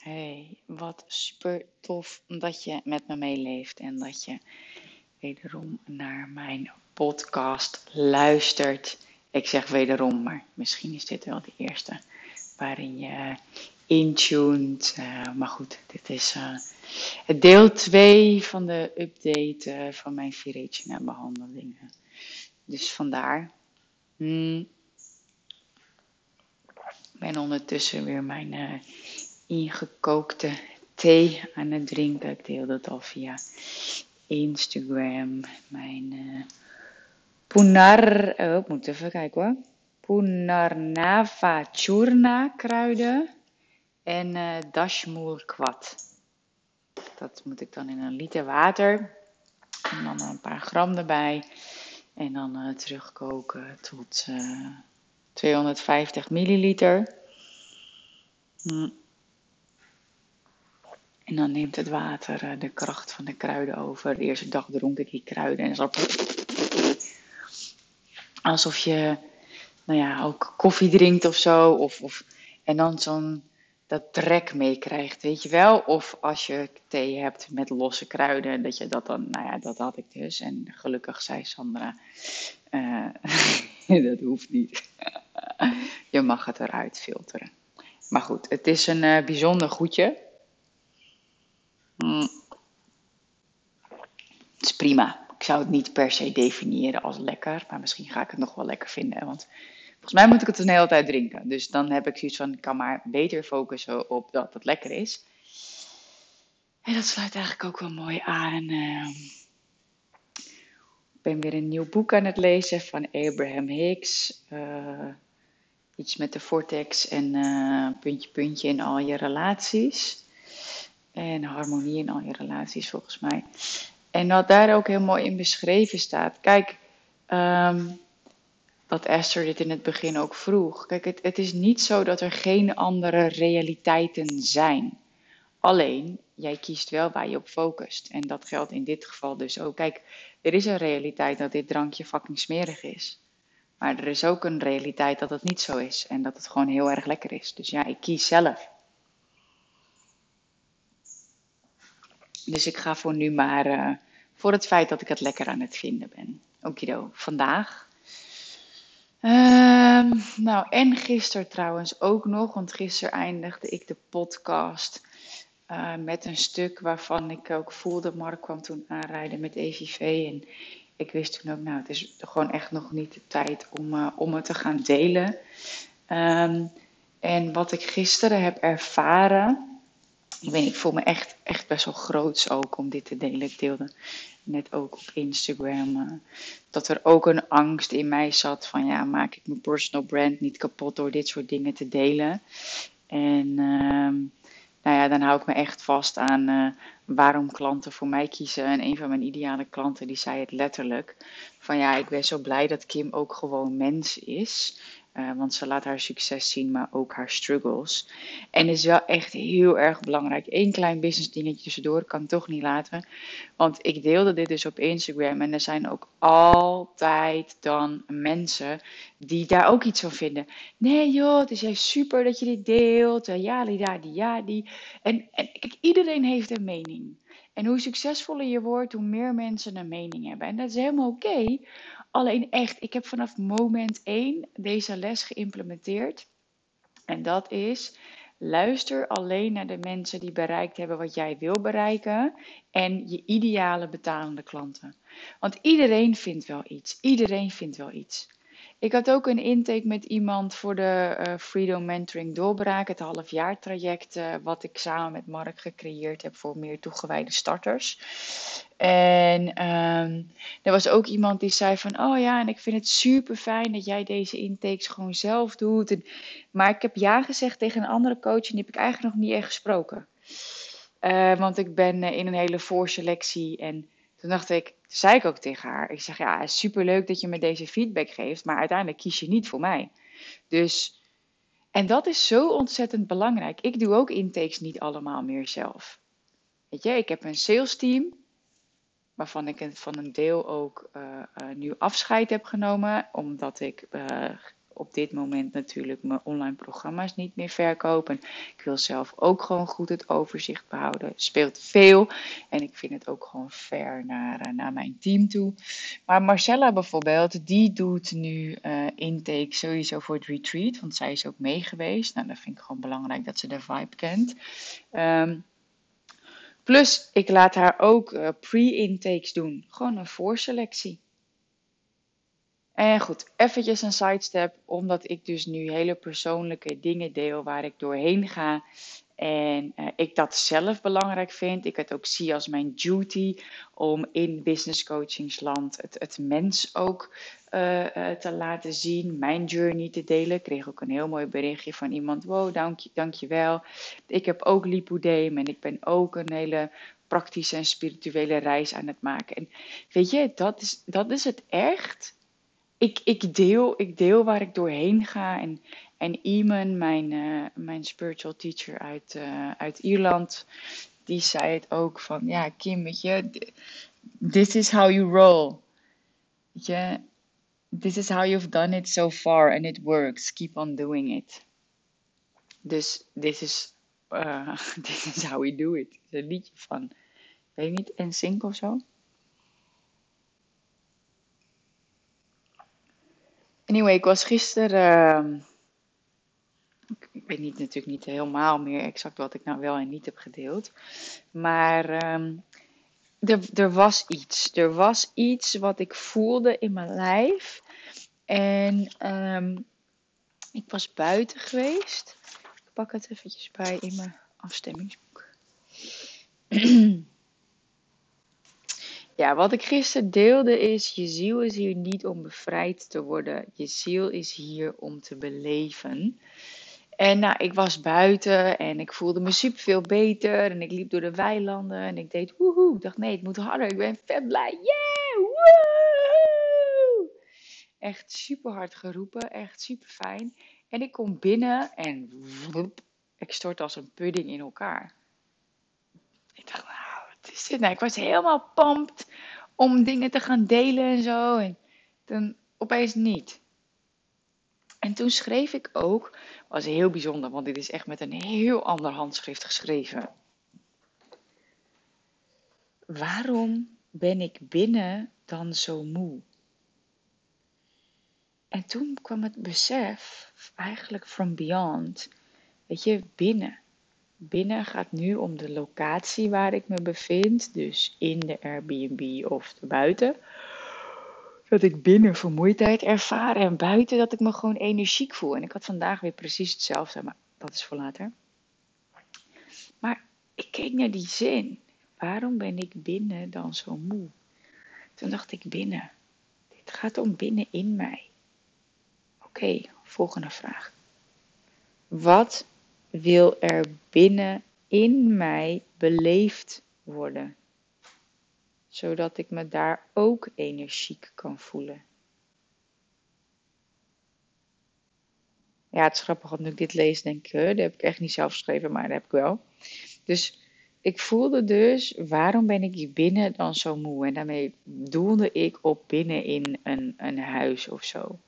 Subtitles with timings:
[0.00, 4.38] Hey, wat super tof dat je met me meeleeft en dat je
[5.18, 8.98] wederom naar mijn podcast luistert.
[9.30, 12.00] Ik zeg wederom, maar misschien is dit wel de eerste
[12.56, 13.34] waarin je
[13.86, 14.96] intuned.
[14.98, 16.58] Uh, maar goed, dit is uh,
[17.40, 21.92] deel 2 van de update van mijn Viragina behandelingen.
[22.64, 23.50] Dus vandaar.
[24.16, 24.68] Hmm.
[27.12, 28.82] Ben ondertussen weer mijn
[29.50, 30.58] ingekookte
[30.94, 32.30] thee aan het drinken.
[32.30, 33.34] Ik deel dat al via
[34.26, 35.40] Instagram.
[35.68, 36.42] Mijn uh,
[37.46, 39.56] Punar, oh, moet even kijken hoor.
[40.00, 43.28] Punarnava Churna kruiden
[44.02, 44.36] en
[44.74, 45.96] uh, kwad.
[47.18, 49.14] Dat moet ik dan in een liter water.
[49.90, 51.44] En dan een paar gram erbij.
[52.14, 54.68] En dan uh, terugkoken tot uh,
[55.32, 57.14] 250 milliliter.
[58.62, 58.99] Mm.
[61.30, 64.16] En dan neemt het water eh, de kracht van de kruiden over.
[64.16, 65.90] De eerste dag dronk ik die kruiden en zo.
[68.42, 69.16] Alsof je,
[69.84, 71.72] nou ja, ook koffie drinkt of zo.
[71.72, 72.24] Of, of,
[72.64, 73.42] en dan zo'n
[73.86, 75.78] dat trek meekrijgt, weet je wel.
[75.78, 79.78] Of als je thee hebt met losse kruiden, dat je dat dan, nou ja, dat
[79.78, 80.40] had ik dus.
[80.40, 81.96] En gelukkig zei Sandra,
[82.70, 83.06] uh,
[84.08, 84.88] dat hoeft niet.
[86.10, 87.50] je mag het eruit filteren.
[88.08, 90.28] Maar goed, het is een uh, bijzonder goedje.
[92.04, 92.28] Mm.
[94.56, 95.26] Het is prima.
[95.38, 98.54] Ik zou het niet per se definiëren als lekker, maar misschien ga ik het nog
[98.54, 99.26] wel lekker vinden.
[99.26, 99.48] Want
[99.90, 101.48] volgens mij moet ik het een hele tijd drinken.
[101.48, 104.90] Dus dan heb ik zoiets van, ik kan maar beter focussen op dat het lekker
[104.90, 105.24] is.
[106.82, 108.70] En dat sluit eigenlijk ook wel mooi aan.
[108.70, 109.08] Uh,
[111.12, 114.42] ik ben weer een nieuw boek aan het lezen van Abraham Hicks.
[114.52, 115.08] Uh,
[115.96, 120.24] iets met de vortex en uh, puntje puntje in al je relaties.
[121.12, 123.44] En harmonie in al je relaties, volgens mij.
[124.10, 126.38] En wat daar ook heel mooi in beschreven staat.
[126.40, 126.76] Kijk,
[127.28, 128.00] um,
[128.90, 130.86] wat Esther dit in het begin ook vroeg.
[130.86, 134.98] Kijk, het, het is niet zo dat er geen andere realiteiten zijn.
[135.60, 138.08] Alleen, jij kiest wel waar je op focust.
[138.10, 139.76] En dat geldt in dit geval dus ook.
[139.76, 140.00] Kijk,
[140.40, 143.20] er is een realiteit dat dit drankje fucking smerig is.
[143.78, 146.06] Maar er is ook een realiteit dat het niet zo is.
[146.08, 147.54] En dat het gewoon heel erg lekker is.
[147.54, 148.68] Dus ja, ik kies zelf.
[152.50, 153.90] Dus ik ga voor nu maar uh,
[154.34, 156.42] voor het feit dat ik het lekker aan het vinden ben.
[156.62, 157.88] Okido, vandaag.
[159.20, 165.02] Uh, nou, en gisteren trouwens ook nog, want gisteren eindigde ik de podcast
[165.70, 170.48] uh, met een stuk waarvan ik ook voelde, Mark kwam toen aanrijden met EVV en
[170.96, 174.06] ik wist toen ook, nou, het is gewoon echt nog niet de tijd om, uh,
[174.16, 175.36] om het te gaan delen.
[176.08, 176.72] Um,
[177.20, 179.69] en wat ik gisteren heb ervaren,
[180.40, 183.42] ik weet ik voel me echt, echt best wel groots ook om dit te delen.
[183.42, 183.90] Ik deelde
[184.42, 186.12] net ook op Instagram uh,
[186.70, 190.40] dat er ook een angst in mij zat van ja, maak ik mijn personal brand
[190.40, 192.42] niet kapot door dit soort dingen te delen.
[193.06, 194.10] En uh,
[194.82, 196.70] nou ja, dan hou ik me echt vast aan uh,
[197.04, 198.64] waarom klanten voor mij kiezen.
[198.64, 201.16] En een van mijn ideale klanten die zei het letterlijk
[201.58, 204.80] van ja, ik ben zo blij dat Kim ook gewoon mens is.
[205.16, 208.08] Uh, want ze laat haar succes zien, maar ook haar struggles.
[208.50, 210.46] En is wel echt heel erg belangrijk.
[210.48, 213.06] Eén klein business dingetje tussendoor kan toch niet laten.
[213.56, 215.40] Want ik deelde dit dus op Instagram.
[215.40, 218.80] En er zijn ook altijd dan mensen
[219.18, 220.46] die daar ook iets van vinden.
[220.76, 223.26] Nee joh, het is juist super dat je dit deelt.
[223.26, 224.68] Ja, die, die, ja, die.
[225.02, 225.48] En, en
[225.80, 227.18] iedereen heeft een mening.
[227.52, 230.46] En hoe succesvoller je wordt, hoe meer mensen een mening hebben.
[230.46, 231.58] En dat is helemaal oké.
[232.10, 236.28] Alleen echt, ik heb vanaf moment 1 deze les geïmplementeerd.
[237.04, 237.96] En dat is,
[238.38, 242.34] luister alleen naar de mensen die bereikt hebben wat jij wil bereiken.
[242.70, 244.94] En je ideale betalende klanten.
[245.40, 246.98] Want iedereen vindt wel iets.
[247.00, 248.28] Iedereen vindt wel iets.
[248.80, 254.16] Ik had ook een intake met iemand voor de uh, Freedom Mentoring Doorbraak, het halfjaartraject
[254.16, 258.00] uh, wat ik samen met Mark gecreëerd heb voor meer toegewijde starters.
[258.76, 260.32] En um,
[260.62, 263.72] er was ook iemand die zei van, oh ja, en ik vind het super fijn
[263.72, 265.96] dat jij deze intakes gewoon zelf doet.
[266.50, 269.24] Maar ik heb ja gezegd tegen een andere coach en die heb ik eigenlijk nog
[269.24, 270.06] niet echt gesproken.
[271.00, 273.88] Uh, want ik ben in een hele voorselectie en
[274.20, 275.90] toen dacht ik, zei ik ook tegen haar.
[275.90, 279.48] Ik zeg, ja, superleuk dat je me deze feedback geeft, maar uiteindelijk kies je niet
[279.48, 279.90] voor mij.
[280.48, 281.00] Dus,
[281.70, 283.60] en dat is zo ontzettend belangrijk.
[283.60, 286.00] Ik doe ook intakes niet allemaal meer zelf.
[286.68, 288.14] Weet je, ik heb een sales team,
[289.14, 291.02] waarvan ik van een deel ook uh,
[291.42, 294.30] uh, nu afscheid heb genomen, omdat ik uh,
[294.72, 298.20] op dit moment natuurlijk mijn online programma's niet meer verkopen.
[298.56, 301.12] Ik wil zelf ook gewoon goed het overzicht behouden.
[301.16, 302.08] Speelt veel
[302.48, 305.54] en ik vind het ook gewoon fair naar, eh, naar mijn team toe.
[306.04, 311.26] Maar Marcella bijvoorbeeld, die doet nu uh, intake sowieso voor het retreat, want zij is
[311.26, 312.14] ook mee geweest.
[312.14, 314.34] Nou, dat vind ik gewoon belangrijk dat ze de vibe kent.
[314.90, 315.38] Ehm,
[316.62, 319.64] plus, ik laat haar ook uh, pre-intakes doen.
[319.68, 321.00] Gewoon een voorselectie.
[322.74, 327.74] En goed, eventjes een sidestep, omdat ik dus nu hele persoonlijke dingen deel waar ik
[327.76, 328.64] doorheen ga.
[329.20, 331.66] En uh, ik dat zelf belangrijk vind.
[331.66, 333.34] Ik het ook zie als mijn duty
[333.74, 337.14] om in business coachingsland het, het mens ook
[337.50, 339.18] uh, uh, te laten zien.
[339.18, 340.36] Mijn journey te delen.
[340.36, 342.24] Ik kreeg ook een heel mooi berichtje van iemand.
[342.24, 343.62] Wow, dank je, dankjewel.
[344.06, 346.70] Ik heb ook lipodeem en ik ben ook een hele
[347.06, 349.36] praktische en spirituele reis aan het maken.
[349.36, 349.48] En
[349.92, 352.18] weet je, dat is, dat is het echt
[352.80, 355.40] ik, ik, deel, ik deel waar ik doorheen ga.
[355.40, 355.62] En,
[355.96, 360.46] en Iman, mijn, uh, mijn spiritual teacher uit, uh, uit Ierland,
[361.04, 363.30] die zei het ook van, ja Kim, je,
[364.30, 365.56] this is how you roll.
[366.52, 367.00] Weet je,
[367.78, 370.32] this is how you've done it so far and it works.
[370.32, 371.44] Keep on doing it.
[372.60, 373.74] Dus this is,
[374.10, 374.56] uh,
[374.86, 375.88] this is how we do it.
[375.92, 376.90] Is een liedje van,
[377.54, 378.78] weet je niet, NSYNC of zo?
[383.70, 385.24] Anyway, ik was gisteren.
[385.24, 385.40] Uh,
[387.12, 390.16] ik weet niet, natuurlijk niet helemaal meer exact wat ik nou wel en niet heb
[390.16, 390.72] gedeeld.
[391.30, 394.50] Maar uh, er, was iets.
[394.56, 397.62] Er was iets wat ik voelde in mijn lijf.
[398.24, 399.64] En um,
[400.52, 402.16] ik was buiten geweest.
[402.56, 405.24] Ik pak het eventjes bij in mijn afstemmingsboek.
[409.20, 413.44] Ja, wat ik gisteren deelde is, je ziel is hier niet om bevrijd te worden.
[413.54, 416.20] Je ziel is hier om te beleven.
[416.96, 420.50] En nou, ik was buiten en ik voelde me super veel beter.
[420.50, 422.74] En ik liep door de weilanden en ik deed woehoe.
[422.74, 423.70] Ik dacht, nee, het moet harder.
[423.70, 424.50] Ik ben vet blij.
[424.50, 427.10] Yeah, woehoe!
[427.78, 429.30] Echt super hard geroepen.
[429.30, 430.36] Echt super fijn.
[430.68, 432.24] En ik kom binnen en
[433.18, 434.94] ik stort als een pudding in elkaar.
[436.34, 436.69] Ik dacht,
[437.58, 437.72] nou?
[437.72, 439.06] Ik was helemaal pumped
[439.54, 441.36] om dingen te gaan delen en zo.
[441.36, 441.58] En
[442.04, 443.40] dan opeens niet.
[444.78, 446.18] En toen schreef ik ook,
[446.48, 450.14] was heel bijzonder, want dit is echt met een heel ander handschrift geschreven.
[452.86, 456.20] Waarom ben ik binnen dan zo moe?
[458.48, 462.08] En toen kwam het besef, eigenlijk from beyond,
[462.66, 463.59] weet je, binnen
[464.22, 469.54] binnen gaat nu om de locatie waar ik me bevind, dus in de Airbnb of
[469.60, 470.16] buiten.
[471.48, 475.36] Dat ik binnen vermoeidheid ervaar en buiten dat ik me gewoon energiek voel.
[475.36, 478.12] En ik had vandaag weer precies hetzelfde, maar dat is voor later.
[479.78, 481.58] Maar ik keek naar die zin.
[481.98, 484.08] Waarom ben ik binnen dan zo moe?
[484.94, 485.90] Toen dacht ik binnen.
[486.48, 488.02] Dit gaat om binnen in mij.
[489.22, 490.72] Oké, volgende vraag.
[491.88, 492.46] Wat
[492.90, 497.36] wil er binnen in mij beleefd worden,
[498.68, 501.82] zodat ik me daar ook energiek kan voelen.
[505.70, 508.00] Ja, het is grappig, want nu ik dit lees, denk ik, dat heb ik echt
[508.00, 509.40] niet zelf geschreven, maar dat heb ik wel.
[510.04, 510.38] Dus
[510.80, 514.06] ik voelde dus, waarom ben ik hier binnen dan zo moe?
[514.06, 518.18] En daarmee doelde ik op binnen in een, een huis of zo.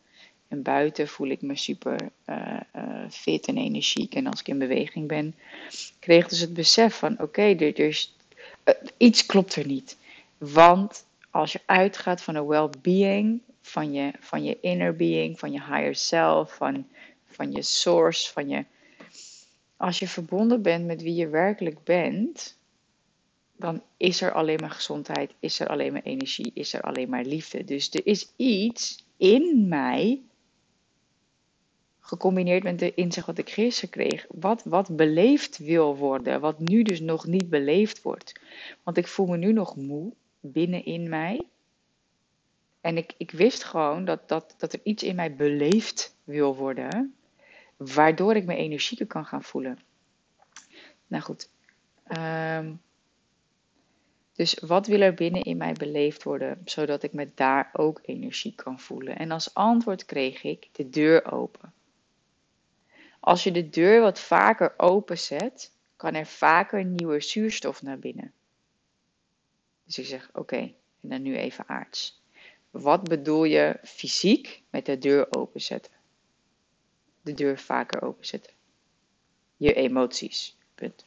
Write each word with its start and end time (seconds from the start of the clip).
En 0.52 0.62
buiten 0.62 1.08
voel 1.08 1.28
ik 1.28 1.42
me 1.42 1.56
super 1.56 2.10
uh, 2.26 2.60
uh, 2.76 3.10
fit 3.10 3.46
en 3.46 3.56
energiek. 3.56 4.14
En 4.14 4.26
als 4.26 4.40
ik 4.40 4.48
in 4.48 4.58
beweging 4.58 5.08
ben, 5.08 5.34
kreeg 5.98 6.28
dus 6.28 6.40
het 6.40 6.54
besef 6.54 6.94
van: 6.94 7.12
oké, 7.12 7.22
okay, 7.22 7.74
uh, 7.76 8.74
iets 8.96 9.26
klopt 9.26 9.56
er 9.56 9.66
niet. 9.66 9.96
Want 10.38 11.04
als 11.30 11.52
je 11.52 11.60
uitgaat 11.66 12.22
van 12.22 12.34
een 12.34 12.46
well-being, 12.46 13.40
van 13.60 13.92
je, 13.92 14.12
van 14.20 14.44
je 14.44 14.58
inner 14.60 14.96
being, 14.96 15.38
van 15.38 15.52
je 15.52 15.60
higher 15.60 15.94
self, 15.94 16.54
van, 16.54 16.86
van 17.26 17.52
je 17.52 17.62
source, 17.62 18.32
van 18.32 18.48
je. 18.48 18.64
Als 19.76 19.98
je 19.98 20.08
verbonden 20.08 20.62
bent 20.62 20.86
met 20.86 21.02
wie 21.02 21.14
je 21.14 21.28
werkelijk 21.28 21.84
bent, 21.84 22.56
dan 23.56 23.82
is 23.96 24.20
er 24.20 24.32
alleen 24.32 24.58
maar 24.60 24.70
gezondheid, 24.70 25.30
is 25.40 25.60
er 25.60 25.66
alleen 25.66 25.92
maar 25.92 26.02
energie, 26.02 26.50
is 26.54 26.72
er 26.72 26.80
alleen 26.80 27.08
maar 27.08 27.24
liefde. 27.24 27.64
Dus 27.64 27.90
er 27.90 28.06
is 28.06 28.28
iets 28.36 29.04
in 29.16 29.68
mij 29.68 30.20
gecombineerd 32.02 32.62
met 32.62 32.78
de 32.78 32.94
inzicht 32.94 33.26
wat 33.26 33.38
ik 33.38 33.50
gisteren 33.50 33.90
kreeg, 33.90 34.26
wat, 34.28 34.62
wat 34.64 34.96
beleefd 34.96 35.58
wil 35.58 35.96
worden, 35.96 36.40
wat 36.40 36.58
nu 36.58 36.82
dus 36.82 37.00
nog 37.00 37.26
niet 37.26 37.50
beleefd 37.50 38.02
wordt. 38.02 38.40
Want 38.82 38.96
ik 38.96 39.06
voel 39.06 39.26
me 39.26 39.36
nu 39.36 39.52
nog 39.52 39.76
moe 39.76 40.12
binnenin 40.40 41.08
mij. 41.08 41.42
En 42.80 42.96
ik, 42.96 43.14
ik 43.16 43.30
wist 43.30 43.64
gewoon 43.64 44.04
dat, 44.04 44.28
dat, 44.28 44.54
dat 44.58 44.72
er 44.72 44.80
iets 44.82 45.02
in 45.02 45.14
mij 45.14 45.34
beleefd 45.34 46.16
wil 46.24 46.56
worden, 46.56 47.14
waardoor 47.76 48.36
ik 48.36 48.44
me 48.44 48.56
energieker 48.56 49.06
kan 49.06 49.24
gaan 49.24 49.42
voelen. 49.42 49.78
Nou 51.06 51.22
goed. 51.22 51.48
Um, 52.18 52.80
dus 54.32 54.58
wat 54.58 54.86
wil 54.86 55.00
er 55.00 55.14
binnen 55.14 55.42
in 55.42 55.56
mij 55.56 55.72
beleefd 55.72 56.22
worden, 56.22 56.62
zodat 56.64 57.02
ik 57.02 57.12
me 57.12 57.28
daar 57.34 57.70
ook 57.72 58.00
energie 58.02 58.54
kan 58.54 58.80
voelen? 58.80 59.18
En 59.18 59.30
als 59.30 59.54
antwoord 59.54 60.04
kreeg 60.04 60.42
ik 60.42 60.68
de 60.72 60.88
deur 60.88 61.32
open. 61.32 61.72
Als 63.24 63.44
je 63.44 63.52
de 63.52 63.68
deur 63.68 64.00
wat 64.00 64.20
vaker 64.20 64.74
openzet, 64.76 65.72
kan 65.96 66.14
er 66.14 66.26
vaker 66.26 66.84
nieuwe 66.84 67.20
zuurstof 67.20 67.82
naar 67.82 67.98
binnen. 67.98 68.32
Dus 69.84 69.98
ik 69.98 70.06
zeg: 70.06 70.30
Oké, 70.32 70.56
en 71.00 71.08
dan 71.08 71.22
nu 71.22 71.36
even 71.36 71.68
aards. 71.68 72.22
Wat 72.70 73.02
bedoel 73.08 73.44
je 73.44 73.78
fysiek 73.82 74.62
met 74.70 74.86
de 74.86 74.98
deur 74.98 75.26
openzetten? 75.36 75.92
de 77.22 77.34
deur 77.34 77.58
vaker 77.58 78.02
openzetten. 78.02 78.52
Je 79.56 79.74
emoties. 79.74 80.56
Punt. 80.74 81.04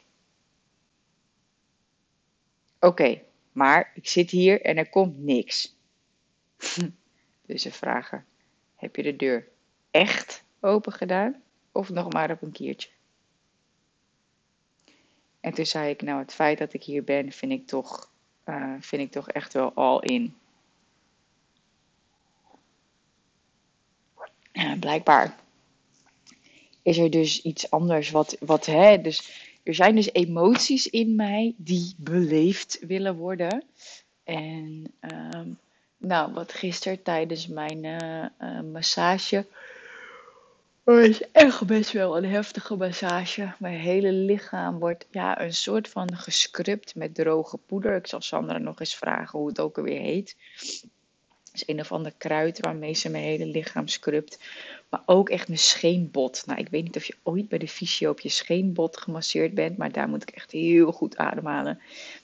Oké, 2.80 3.22
maar 3.52 3.92
ik 3.94 4.08
zit 4.08 4.30
hier 4.30 4.62
en 4.62 4.76
er 4.76 4.88
komt 4.88 5.18
niks. 5.18 5.76
dus 7.46 7.62
ze 7.62 7.72
vragen: 7.72 8.26
Heb 8.74 8.96
je 8.96 9.02
de 9.02 9.16
deur 9.16 9.48
echt 9.90 10.44
open 10.60 10.92
gedaan? 10.92 11.42
Of 11.76 11.90
nog 11.90 12.12
maar 12.12 12.30
op 12.30 12.42
een 12.42 12.52
kiertje? 12.52 12.88
En 15.40 15.52
toen 15.52 15.66
zei 15.66 15.90
ik: 15.90 16.02
Nou, 16.02 16.18
het 16.18 16.32
feit 16.32 16.58
dat 16.58 16.72
ik 16.72 16.82
hier 16.82 17.04
ben, 17.04 17.32
vind 17.32 17.52
ik 17.52 17.66
toch, 17.66 18.10
uh, 18.44 18.74
vind 18.80 19.02
ik 19.02 19.10
toch 19.10 19.28
echt 19.28 19.52
wel 19.52 19.72
al 19.74 20.02
in. 20.02 20.34
Ja, 24.52 24.76
blijkbaar 24.76 25.36
is 26.82 26.98
er 26.98 27.10
dus 27.10 27.42
iets 27.42 27.70
anders 27.70 28.10
wat, 28.10 28.36
wat 28.40 28.66
hè, 28.66 29.00
dus 29.00 29.44
er 29.62 29.74
zijn 29.74 29.94
dus 29.94 30.12
emoties 30.12 30.86
in 30.90 31.14
mij 31.14 31.54
die 31.56 31.94
beleefd 31.96 32.78
willen 32.80 33.16
worden. 33.16 33.64
En 34.24 34.84
um, 35.00 35.58
nou, 35.96 36.32
wat 36.32 36.52
gisteren 36.52 37.02
tijdens 37.02 37.46
mijn 37.46 37.84
uh, 37.84 38.60
massage. 40.86 41.08
was 41.08 41.30
echt 41.32 41.66
best 41.66 41.92
wel 41.92 42.16
een 42.16 42.24
heftige 42.24 42.76
massage. 42.76 43.52
Mijn 43.58 43.78
hele 43.78 44.12
lichaam 44.12 44.78
wordt 44.78 45.06
ja, 45.10 45.40
een 45.40 45.54
soort 45.54 45.88
van 45.88 46.16
gescrubt 46.16 46.94
met 46.94 47.14
droge 47.14 47.58
poeder. 47.66 47.96
Ik 47.96 48.06
zal 48.06 48.20
Sandra 48.20 48.58
nog 48.58 48.80
eens 48.80 48.94
vragen 48.94 49.38
hoe 49.38 49.48
het 49.48 49.60
ook 49.60 49.78
alweer 49.78 50.00
heet. 50.00 50.36
Het 50.56 51.54
is 51.54 51.74
een 51.74 51.80
of 51.80 51.92
ander 51.92 52.12
kruid 52.18 52.60
waarmee 52.60 52.94
ze 52.94 53.08
mijn 53.08 53.24
hele 53.24 53.46
lichaam 53.46 53.88
scrubt. 53.88 54.38
Maar 54.88 55.02
ook 55.06 55.28
echt 55.28 55.48
mijn 55.48 55.60
scheenbot. 55.60 56.42
Nou, 56.46 56.58
ik 56.58 56.68
weet 56.68 56.82
niet 56.82 56.96
of 56.96 57.04
je 57.04 57.16
ooit 57.22 57.48
bij 57.48 57.58
de 57.58 57.68
fysio 57.68 58.10
op 58.10 58.20
je 58.20 58.28
scheenbot 58.28 58.96
gemasseerd 58.96 59.54
bent. 59.54 59.76
Maar 59.76 59.92
daar 59.92 60.08
moet 60.08 60.22
ik 60.22 60.30
echt 60.30 60.50
heel 60.50 60.92
goed 60.92 61.16
ademhalen. 61.16 61.80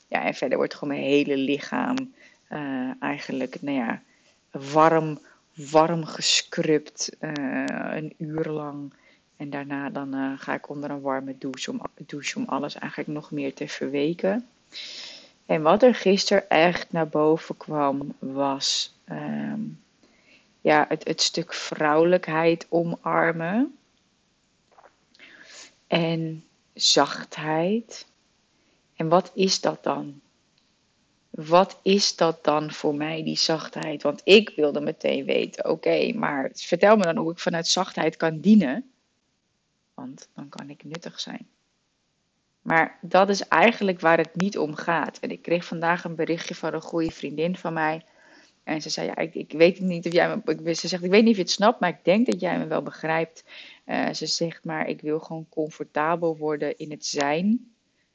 Ja, 0.08 0.24
en 0.24 0.34
verder 0.34 0.58
wordt 0.58 0.74
gewoon 0.74 0.94
mijn 0.94 1.08
hele 1.08 1.36
lichaam 1.36 2.14
uh, 2.50 2.90
eigenlijk, 3.00 3.62
nou 3.62 3.76
ja, 3.76 4.02
warm, 4.50 5.20
warm 5.54 6.04
gescrubt. 6.04 7.16
Uh, 7.20 7.64
een 7.94 8.14
uur 8.18 8.44
lang. 8.44 8.92
En 9.36 9.50
daarna 9.50 9.90
dan 9.90 10.14
uh, 10.14 10.32
ga 10.36 10.54
ik 10.54 10.68
onder 10.68 10.90
een 10.90 11.00
warme 11.00 11.38
douche 11.38 11.70
om, 11.70 11.82
douche 12.06 12.38
om 12.38 12.44
alles 12.44 12.74
eigenlijk 12.74 13.10
nog 13.10 13.30
meer 13.30 13.54
te 13.54 13.68
verweken. 13.68 14.46
En 15.46 15.62
wat 15.62 15.82
er 15.82 15.94
gisteren 15.94 16.48
echt 16.48 16.92
naar 16.92 17.08
boven 17.08 17.56
kwam 17.56 18.14
was 18.18 18.94
um, 19.10 19.80
ja, 20.60 20.84
het, 20.88 21.04
het 21.04 21.20
stuk 21.20 21.54
vrouwelijkheid 21.54 22.66
omarmen. 22.68 23.78
En 25.86 26.44
zachtheid. 26.74 28.06
En 28.96 29.08
wat 29.08 29.30
is 29.34 29.60
dat 29.60 29.82
dan? 29.82 30.20
Wat 31.32 31.78
is 31.82 32.16
dat 32.16 32.44
dan 32.44 32.72
voor 32.72 32.94
mij, 32.94 33.22
die 33.22 33.38
zachtheid? 33.38 34.02
Want 34.02 34.20
ik 34.24 34.52
wilde 34.56 34.80
meteen 34.80 35.24
weten, 35.24 35.70
oké, 35.70 36.12
maar 36.12 36.50
vertel 36.54 36.96
me 36.96 37.02
dan 37.02 37.16
hoe 37.16 37.32
ik 37.32 37.38
vanuit 37.38 37.66
zachtheid 37.66 38.16
kan 38.16 38.40
dienen. 38.40 38.90
Want 39.94 40.28
dan 40.34 40.48
kan 40.48 40.70
ik 40.70 40.84
nuttig 40.84 41.20
zijn. 41.20 41.48
Maar 42.62 42.98
dat 43.00 43.28
is 43.28 43.48
eigenlijk 43.48 44.00
waar 44.00 44.18
het 44.18 44.36
niet 44.36 44.58
om 44.58 44.74
gaat. 44.74 45.18
En 45.18 45.30
ik 45.30 45.42
kreeg 45.42 45.64
vandaag 45.64 46.04
een 46.04 46.14
berichtje 46.14 46.54
van 46.54 46.74
een 46.74 46.80
goede 46.80 47.10
vriendin 47.10 47.56
van 47.56 47.72
mij. 47.72 48.04
En 48.64 48.82
ze 48.82 48.88
zei, 48.88 49.06
ja, 49.06 49.16
ik, 49.16 49.34
ik 49.34 49.52
weet 49.52 49.80
niet 49.80 50.06
of 50.06 50.12
jij 50.12 50.36
me... 50.44 50.74
Ze 50.74 50.88
zegt, 50.88 51.04
ik 51.04 51.10
weet 51.10 51.22
niet 51.22 51.30
of 51.30 51.36
je 51.36 51.42
het 51.42 51.50
snapt, 51.50 51.80
maar 51.80 51.90
ik 51.90 52.04
denk 52.04 52.26
dat 52.26 52.40
jij 52.40 52.58
me 52.58 52.66
wel 52.66 52.82
begrijpt. 52.82 53.44
Uh, 53.86 54.12
ze 54.12 54.26
zegt, 54.26 54.64
maar 54.64 54.88
ik 54.88 55.00
wil 55.00 55.20
gewoon 55.20 55.46
comfortabel 55.48 56.36
worden 56.36 56.78
in 56.78 56.90
het 56.90 57.06
zijn, 57.06 57.71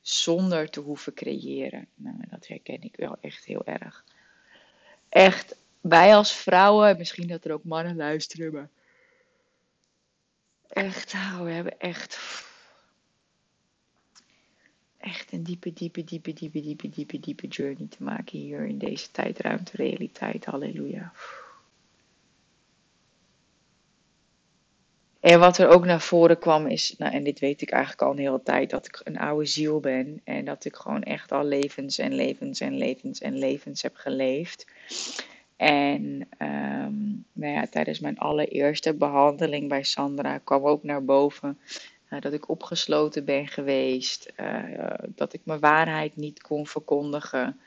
zonder 0.10 0.70
te 0.70 0.80
hoeven 0.80 1.14
creëren. 1.14 1.88
Nou, 1.96 2.18
dat 2.30 2.48
herken 2.48 2.82
ik 2.82 2.96
wel 2.96 3.18
echt 3.22 3.46
heel 3.46 3.66
erg. 3.66 4.04
Echt, 5.10 5.56
wij 5.82 6.16
als 6.16 6.34
vrouwen, 6.34 6.98
misschien 6.98 7.28
dat 7.28 7.46
er 7.46 7.52
ook 7.52 7.64
mannen 7.64 7.96
luisteren, 7.96 8.54
maar... 8.54 8.70
Echt, 10.68 11.14
oh, 11.14 11.42
we 11.42 11.52
hebben 11.52 11.80
echt 11.80 12.46
echt 14.98 15.32
een 15.32 15.44
diepe, 15.44 15.74
diepe, 15.74 16.04
diepe, 16.04 16.34
diepe, 16.34 16.62
diepe, 16.62 16.90
diepe, 16.90 17.20
diepe 17.20 17.48
journey 17.48 17.88
te 17.90 18.04
maken 18.04 18.40
hier 18.40 18.66
in 18.66 18.78
deze 18.78 19.12
tijdruimte, 19.12 19.72
realiteit. 19.76 20.46
Halleluja. 20.46 21.14
En 25.28 25.40
wat 25.40 25.58
er 25.58 25.68
ook 25.68 25.86
naar 25.86 26.02
voren 26.02 26.40
kwam 26.40 26.68
is, 26.68 26.96
nou, 26.98 27.14
en 27.14 27.24
dit 27.24 27.40
weet 27.40 27.62
ik 27.62 27.70
eigenlijk 27.70 28.02
al 28.02 28.12
een 28.12 28.18
hele 28.18 28.42
tijd, 28.44 28.70
dat 28.70 28.86
ik 28.86 29.02
een 29.04 29.18
oude 29.18 29.46
ziel 29.46 29.80
ben. 29.80 30.22
En 30.24 30.46
dat 30.46 30.66
ik 30.66 30.76
gewoon 30.76 31.04
echt 31.04 31.32
al 31.32 31.44
levens 31.44 31.98
en 31.98 32.14
levens 32.14 32.60
en 32.60 32.78
levens 32.78 33.22
en 33.22 33.38
levens 33.38 33.82
heb 33.82 33.96
geleefd. 33.96 34.66
En 35.56 36.28
um, 36.40 37.26
nou 37.34 37.54
ja, 37.54 37.68
tijdens 37.70 38.00
mijn 38.00 38.18
allereerste 38.18 38.94
behandeling 38.94 39.70
bij 39.70 39.84
Sandra 39.84 40.38
kwam 40.38 40.66
ook 40.66 40.84
naar 40.84 41.06
boven 41.06 41.60
uh, 42.10 42.22
dat 42.22 42.34
ik 42.34 42.50
opgesloten 42.50 43.26
ben 43.26 43.48
geweest, 43.48 44.34
uh, 44.40 44.94
dat 45.16 45.34
ik 45.34 45.42
mijn 45.44 45.60
waarheid 45.60 46.16
niet 46.16 46.42
kon 46.42 46.68
verkondigen. 46.68 47.60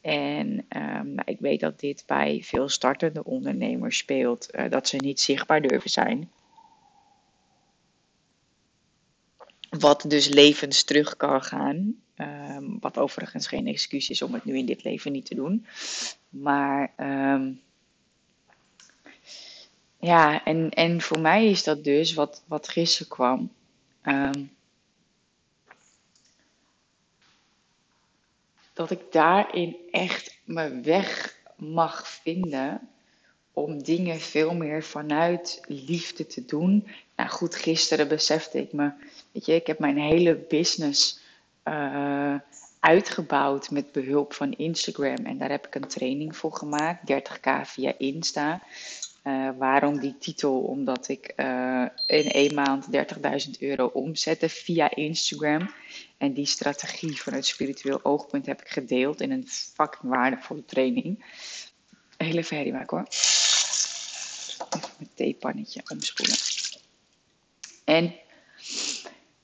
En 0.00 0.48
um, 0.76 1.14
nou, 1.14 1.22
ik 1.24 1.40
weet 1.40 1.60
dat 1.60 1.80
dit 1.80 2.02
bij 2.06 2.40
veel 2.42 2.68
startende 2.68 3.24
ondernemers 3.24 3.96
speelt, 3.96 4.48
uh, 4.54 4.64
dat 4.70 4.88
ze 4.88 4.96
niet 4.96 5.20
zichtbaar 5.20 5.62
durven 5.62 5.90
zijn. 5.90 6.30
Wat 9.78 10.04
dus 10.08 10.28
levens 10.28 10.84
terug 10.84 11.16
kan 11.16 11.42
gaan. 11.42 11.94
Um, 12.16 12.76
wat 12.80 12.98
overigens 12.98 13.46
geen 13.46 13.66
excuus 13.66 14.10
is 14.10 14.22
om 14.22 14.34
het 14.34 14.44
nu 14.44 14.56
in 14.58 14.66
dit 14.66 14.84
leven 14.84 15.12
niet 15.12 15.26
te 15.26 15.34
doen. 15.34 15.66
Maar 16.28 16.92
um, 16.96 17.60
ja, 19.98 20.44
en, 20.44 20.70
en 20.70 21.00
voor 21.00 21.20
mij 21.20 21.46
is 21.46 21.64
dat 21.64 21.84
dus 21.84 22.14
wat, 22.14 22.42
wat 22.46 22.68
gisteren 22.68 23.08
kwam. 23.08 23.52
Um, 24.02 24.50
dat 28.72 28.90
ik 28.90 29.12
daarin 29.12 29.76
echt 29.90 30.38
mijn 30.44 30.82
weg 30.82 31.38
mag 31.56 32.08
vinden 32.08 32.88
om 33.52 33.82
dingen 33.82 34.20
veel 34.20 34.54
meer 34.54 34.82
vanuit 34.82 35.62
liefde 35.66 36.26
te 36.26 36.44
doen. 36.44 36.86
Nou 37.16 37.30
goed, 37.30 37.54
gisteren 37.54 38.08
besefte 38.08 38.58
ik 38.58 38.72
me, 38.72 38.90
weet 39.32 39.46
je, 39.46 39.54
ik 39.54 39.66
heb 39.66 39.78
mijn 39.78 39.98
hele 39.98 40.34
business 40.34 41.20
uh, 41.64 42.34
uitgebouwd 42.80 43.70
met 43.70 43.92
behulp 43.92 44.32
van 44.32 44.52
Instagram. 44.52 45.24
En 45.24 45.38
daar 45.38 45.50
heb 45.50 45.66
ik 45.66 45.74
een 45.74 45.88
training 45.88 46.36
voor 46.36 46.52
gemaakt, 46.52 47.12
30k 47.12 47.60
via 47.62 47.94
Insta. 47.98 48.62
Uh, 49.24 49.48
waarom 49.58 49.98
die 49.98 50.18
titel? 50.18 50.60
Omdat 50.60 51.08
ik 51.08 51.32
uh, 51.36 51.86
in 52.06 52.30
één 52.30 52.54
maand 52.54 52.86
30.000 52.92 53.50
euro 53.58 53.86
omzette 53.86 54.48
via 54.48 54.94
Instagram. 54.94 55.70
En 56.18 56.32
die 56.32 56.46
strategie 56.46 57.20
vanuit 57.20 57.46
spiritueel 57.46 58.00
oogpunt 58.02 58.46
heb 58.46 58.60
ik 58.60 58.68
gedeeld 58.68 59.20
in 59.20 59.30
een 59.30 59.48
fucking 59.48 60.12
waardevolle 60.12 60.64
training. 60.64 61.24
Heel 62.24 62.36
even 62.36 62.56
herrie 62.56 62.72
maken 62.72 62.96
hoor. 62.96 63.06
Even 64.70 64.90
mijn 64.96 65.10
theepannetje 65.14 65.82
omspoelen. 65.92 66.36
En 67.84 68.14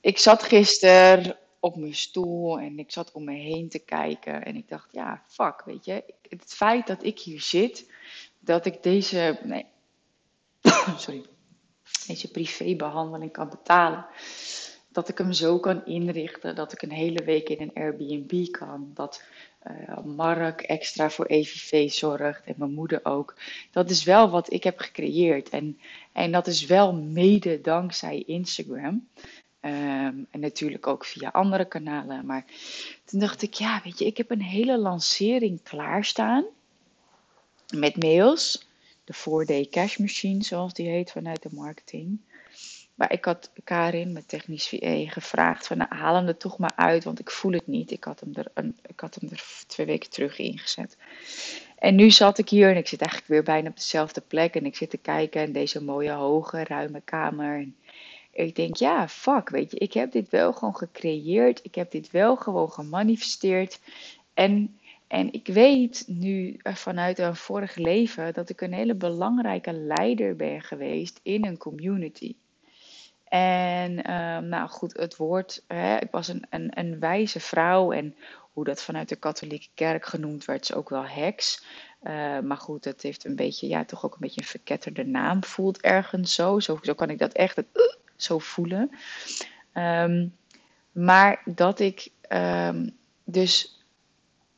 ik 0.01 0.17
zat 0.17 0.43
gisteren 0.43 1.37
op 1.59 1.75
mijn 1.75 1.95
stoel 1.95 2.59
en 2.59 2.79
ik 2.79 2.91
zat 2.91 3.11
om 3.11 3.23
me 3.23 3.33
heen 3.33 3.69
te 3.69 3.79
kijken. 3.79 4.43
En 4.43 4.55
ik 4.55 4.67
dacht, 4.67 4.91
ja, 4.91 5.23
fuck, 5.27 5.61
weet 5.65 5.85
je. 5.85 6.03
Het 6.29 6.53
feit 6.53 6.87
dat 6.87 7.03
ik 7.03 7.19
hier 7.19 7.41
zit 7.41 7.91
dat 8.39 8.65
ik 8.65 8.83
deze, 8.83 9.39
nee, 9.43 9.65
sorry, 10.97 11.25
deze 12.07 12.31
privébehandeling 12.31 13.31
kan 13.31 13.49
betalen. 13.49 14.05
Dat 14.89 15.09
ik 15.09 15.17
hem 15.17 15.31
zo 15.31 15.59
kan 15.59 15.85
inrichten 15.85 16.55
dat 16.55 16.71
ik 16.71 16.81
een 16.81 16.91
hele 16.91 17.23
week 17.23 17.49
in 17.49 17.61
een 17.61 17.83
Airbnb 17.83 18.51
kan. 18.51 18.91
Dat 18.93 19.23
uh, 19.71 20.03
Mark 20.03 20.61
extra 20.61 21.09
voor 21.09 21.25
EVV 21.25 21.91
zorgt 21.91 22.43
en 22.45 22.55
mijn 22.57 22.73
moeder 22.73 22.99
ook. 23.03 23.35
Dat 23.71 23.89
is 23.89 24.03
wel 24.03 24.29
wat 24.29 24.53
ik 24.53 24.63
heb 24.63 24.79
gecreëerd. 24.79 25.49
En, 25.49 25.79
en 26.11 26.31
dat 26.31 26.47
is 26.47 26.65
wel 26.65 26.93
mede 26.93 27.61
dankzij 27.61 28.23
Instagram. 28.25 29.07
Um, 29.61 30.27
en 30.31 30.39
natuurlijk 30.39 30.87
ook 30.87 31.05
via 31.05 31.29
andere 31.29 31.65
kanalen. 31.65 32.25
Maar 32.25 32.45
toen 33.05 33.19
dacht 33.19 33.41
ik, 33.41 33.53
ja, 33.53 33.81
weet 33.83 33.99
je, 33.99 34.05
ik 34.05 34.17
heb 34.17 34.31
een 34.31 34.41
hele 34.41 34.77
lancering 34.77 35.63
klaarstaan 35.63 36.45
met 37.75 38.03
mails. 38.03 38.65
De 39.03 39.15
4-day 39.15 39.67
cash 39.69 39.97
machine, 39.97 40.43
zoals 40.43 40.73
die 40.73 40.89
heet 40.89 41.11
vanuit 41.11 41.43
de 41.43 41.49
marketing. 41.51 42.19
Maar 42.97 43.11
ik 43.11 43.25
had 43.25 43.51
Karin, 43.63 44.11
met 44.11 44.27
technisch 44.27 44.67
VA, 44.67 45.09
gevraagd 45.09 45.67
van 45.67 45.77
nou, 45.77 45.95
haal 45.95 46.15
hem 46.15 46.27
er 46.27 46.37
toch 46.37 46.57
maar 46.57 46.73
uit, 46.75 47.03
want 47.03 47.19
ik 47.19 47.29
voel 47.29 47.51
het 47.51 47.67
niet. 47.67 47.91
Ik 47.91 48.03
had 48.03 48.19
hem 48.19 48.31
er, 48.33 48.45
een, 48.53 48.77
ik 48.87 48.99
had 48.99 49.17
hem 49.19 49.29
er 49.29 49.43
twee 49.67 49.85
weken 49.85 50.09
terug 50.09 50.37
ingezet. 50.37 50.97
En 51.77 51.95
nu 51.95 52.11
zat 52.11 52.37
ik 52.37 52.49
hier 52.49 52.69
en 52.69 52.77
ik 52.77 52.87
zit 52.87 53.01
eigenlijk 53.01 53.31
weer 53.31 53.43
bijna 53.43 53.69
op 53.69 53.75
dezelfde 53.75 54.21
plek. 54.21 54.55
En 54.55 54.65
ik 54.65 54.75
zit 54.75 54.89
te 54.89 54.97
kijken 54.97 55.43
in 55.43 55.51
deze 55.51 55.83
mooie, 55.83 56.11
hoge, 56.11 56.63
ruime 56.63 57.01
kamer. 57.01 57.67
Ik 58.31 58.55
denk, 58.55 58.75
ja, 58.75 59.07
fuck, 59.07 59.49
weet 59.49 59.71
je, 59.71 59.77
ik 59.77 59.93
heb 59.93 60.11
dit 60.11 60.29
wel 60.29 60.53
gewoon 60.53 60.75
gecreëerd. 60.75 61.59
Ik 61.63 61.75
heb 61.75 61.91
dit 61.91 62.11
wel 62.11 62.35
gewoon 62.35 62.71
gemanifesteerd. 62.71 63.79
En, 64.33 64.79
en 65.07 65.33
ik 65.33 65.47
weet 65.47 66.03
nu 66.07 66.59
vanuit 66.63 67.19
een 67.19 67.35
vorig 67.35 67.75
leven 67.75 68.33
dat 68.33 68.49
ik 68.49 68.61
een 68.61 68.73
hele 68.73 68.95
belangrijke 68.95 69.73
leider 69.73 70.35
ben 70.35 70.61
geweest 70.61 71.19
in 71.23 71.45
een 71.45 71.57
community. 71.57 72.35
En 73.29 74.03
ehm, 74.03 74.47
nou 74.47 74.69
goed, 74.69 74.97
het 74.97 75.15
woord, 75.15 75.63
hè, 75.67 75.97
ik 75.97 76.11
was 76.11 76.27
een, 76.27 76.45
een, 76.49 76.71
een 76.73 76.99
wijze 76.99 77.39
vrouw 77.39 77.91
en 77.91 78.15
hoe 78.53 78.63
dat 78.63 78.81
vanuit 78.81 79.09
de 79.09 79.15
katholieke 79.15 79.67
kerk 79.73 80.05
genoemd 80.05 80.45
werd, 80.45 80.61
is 80.61 80.73
ook 80.73 80.89
wel 80.89 81.05
heks. 81.05 81.65
Uh, 82.03 82.39
maar 82.39 82.57
goed, 82.57 82.85
het 82.85 83.01
heeft 83.01 83.25
een 83.25 83.35
beetje, 83.35 83.67
ja, 83.67 83.85
toch 83.85 84.05
ook 84.05 84.13
een 84.13 84.19
beetje 84.19 84.41
een 84.41 84.47
verketterde 84.47 85.05
naam. 85.05 85.43
Voelt 85.43 85.81
ergens 85.81 86.33
zo. 86.33 86.59
Zo, 86.59 86.79
kan 86.95 87.09
ik 87.09 87.19
dat 87.19 87.33
echt 87.33 87.57
uh, 87.57 87.63
zo 88.15 88.39
voelen. 88.39 88.91
Um, 89.73 90.35
maar 90.91 91.41
dat 91.45 91.79
ik 91.79 92.09
um, 92.29 92.97
dus 93.23 93.76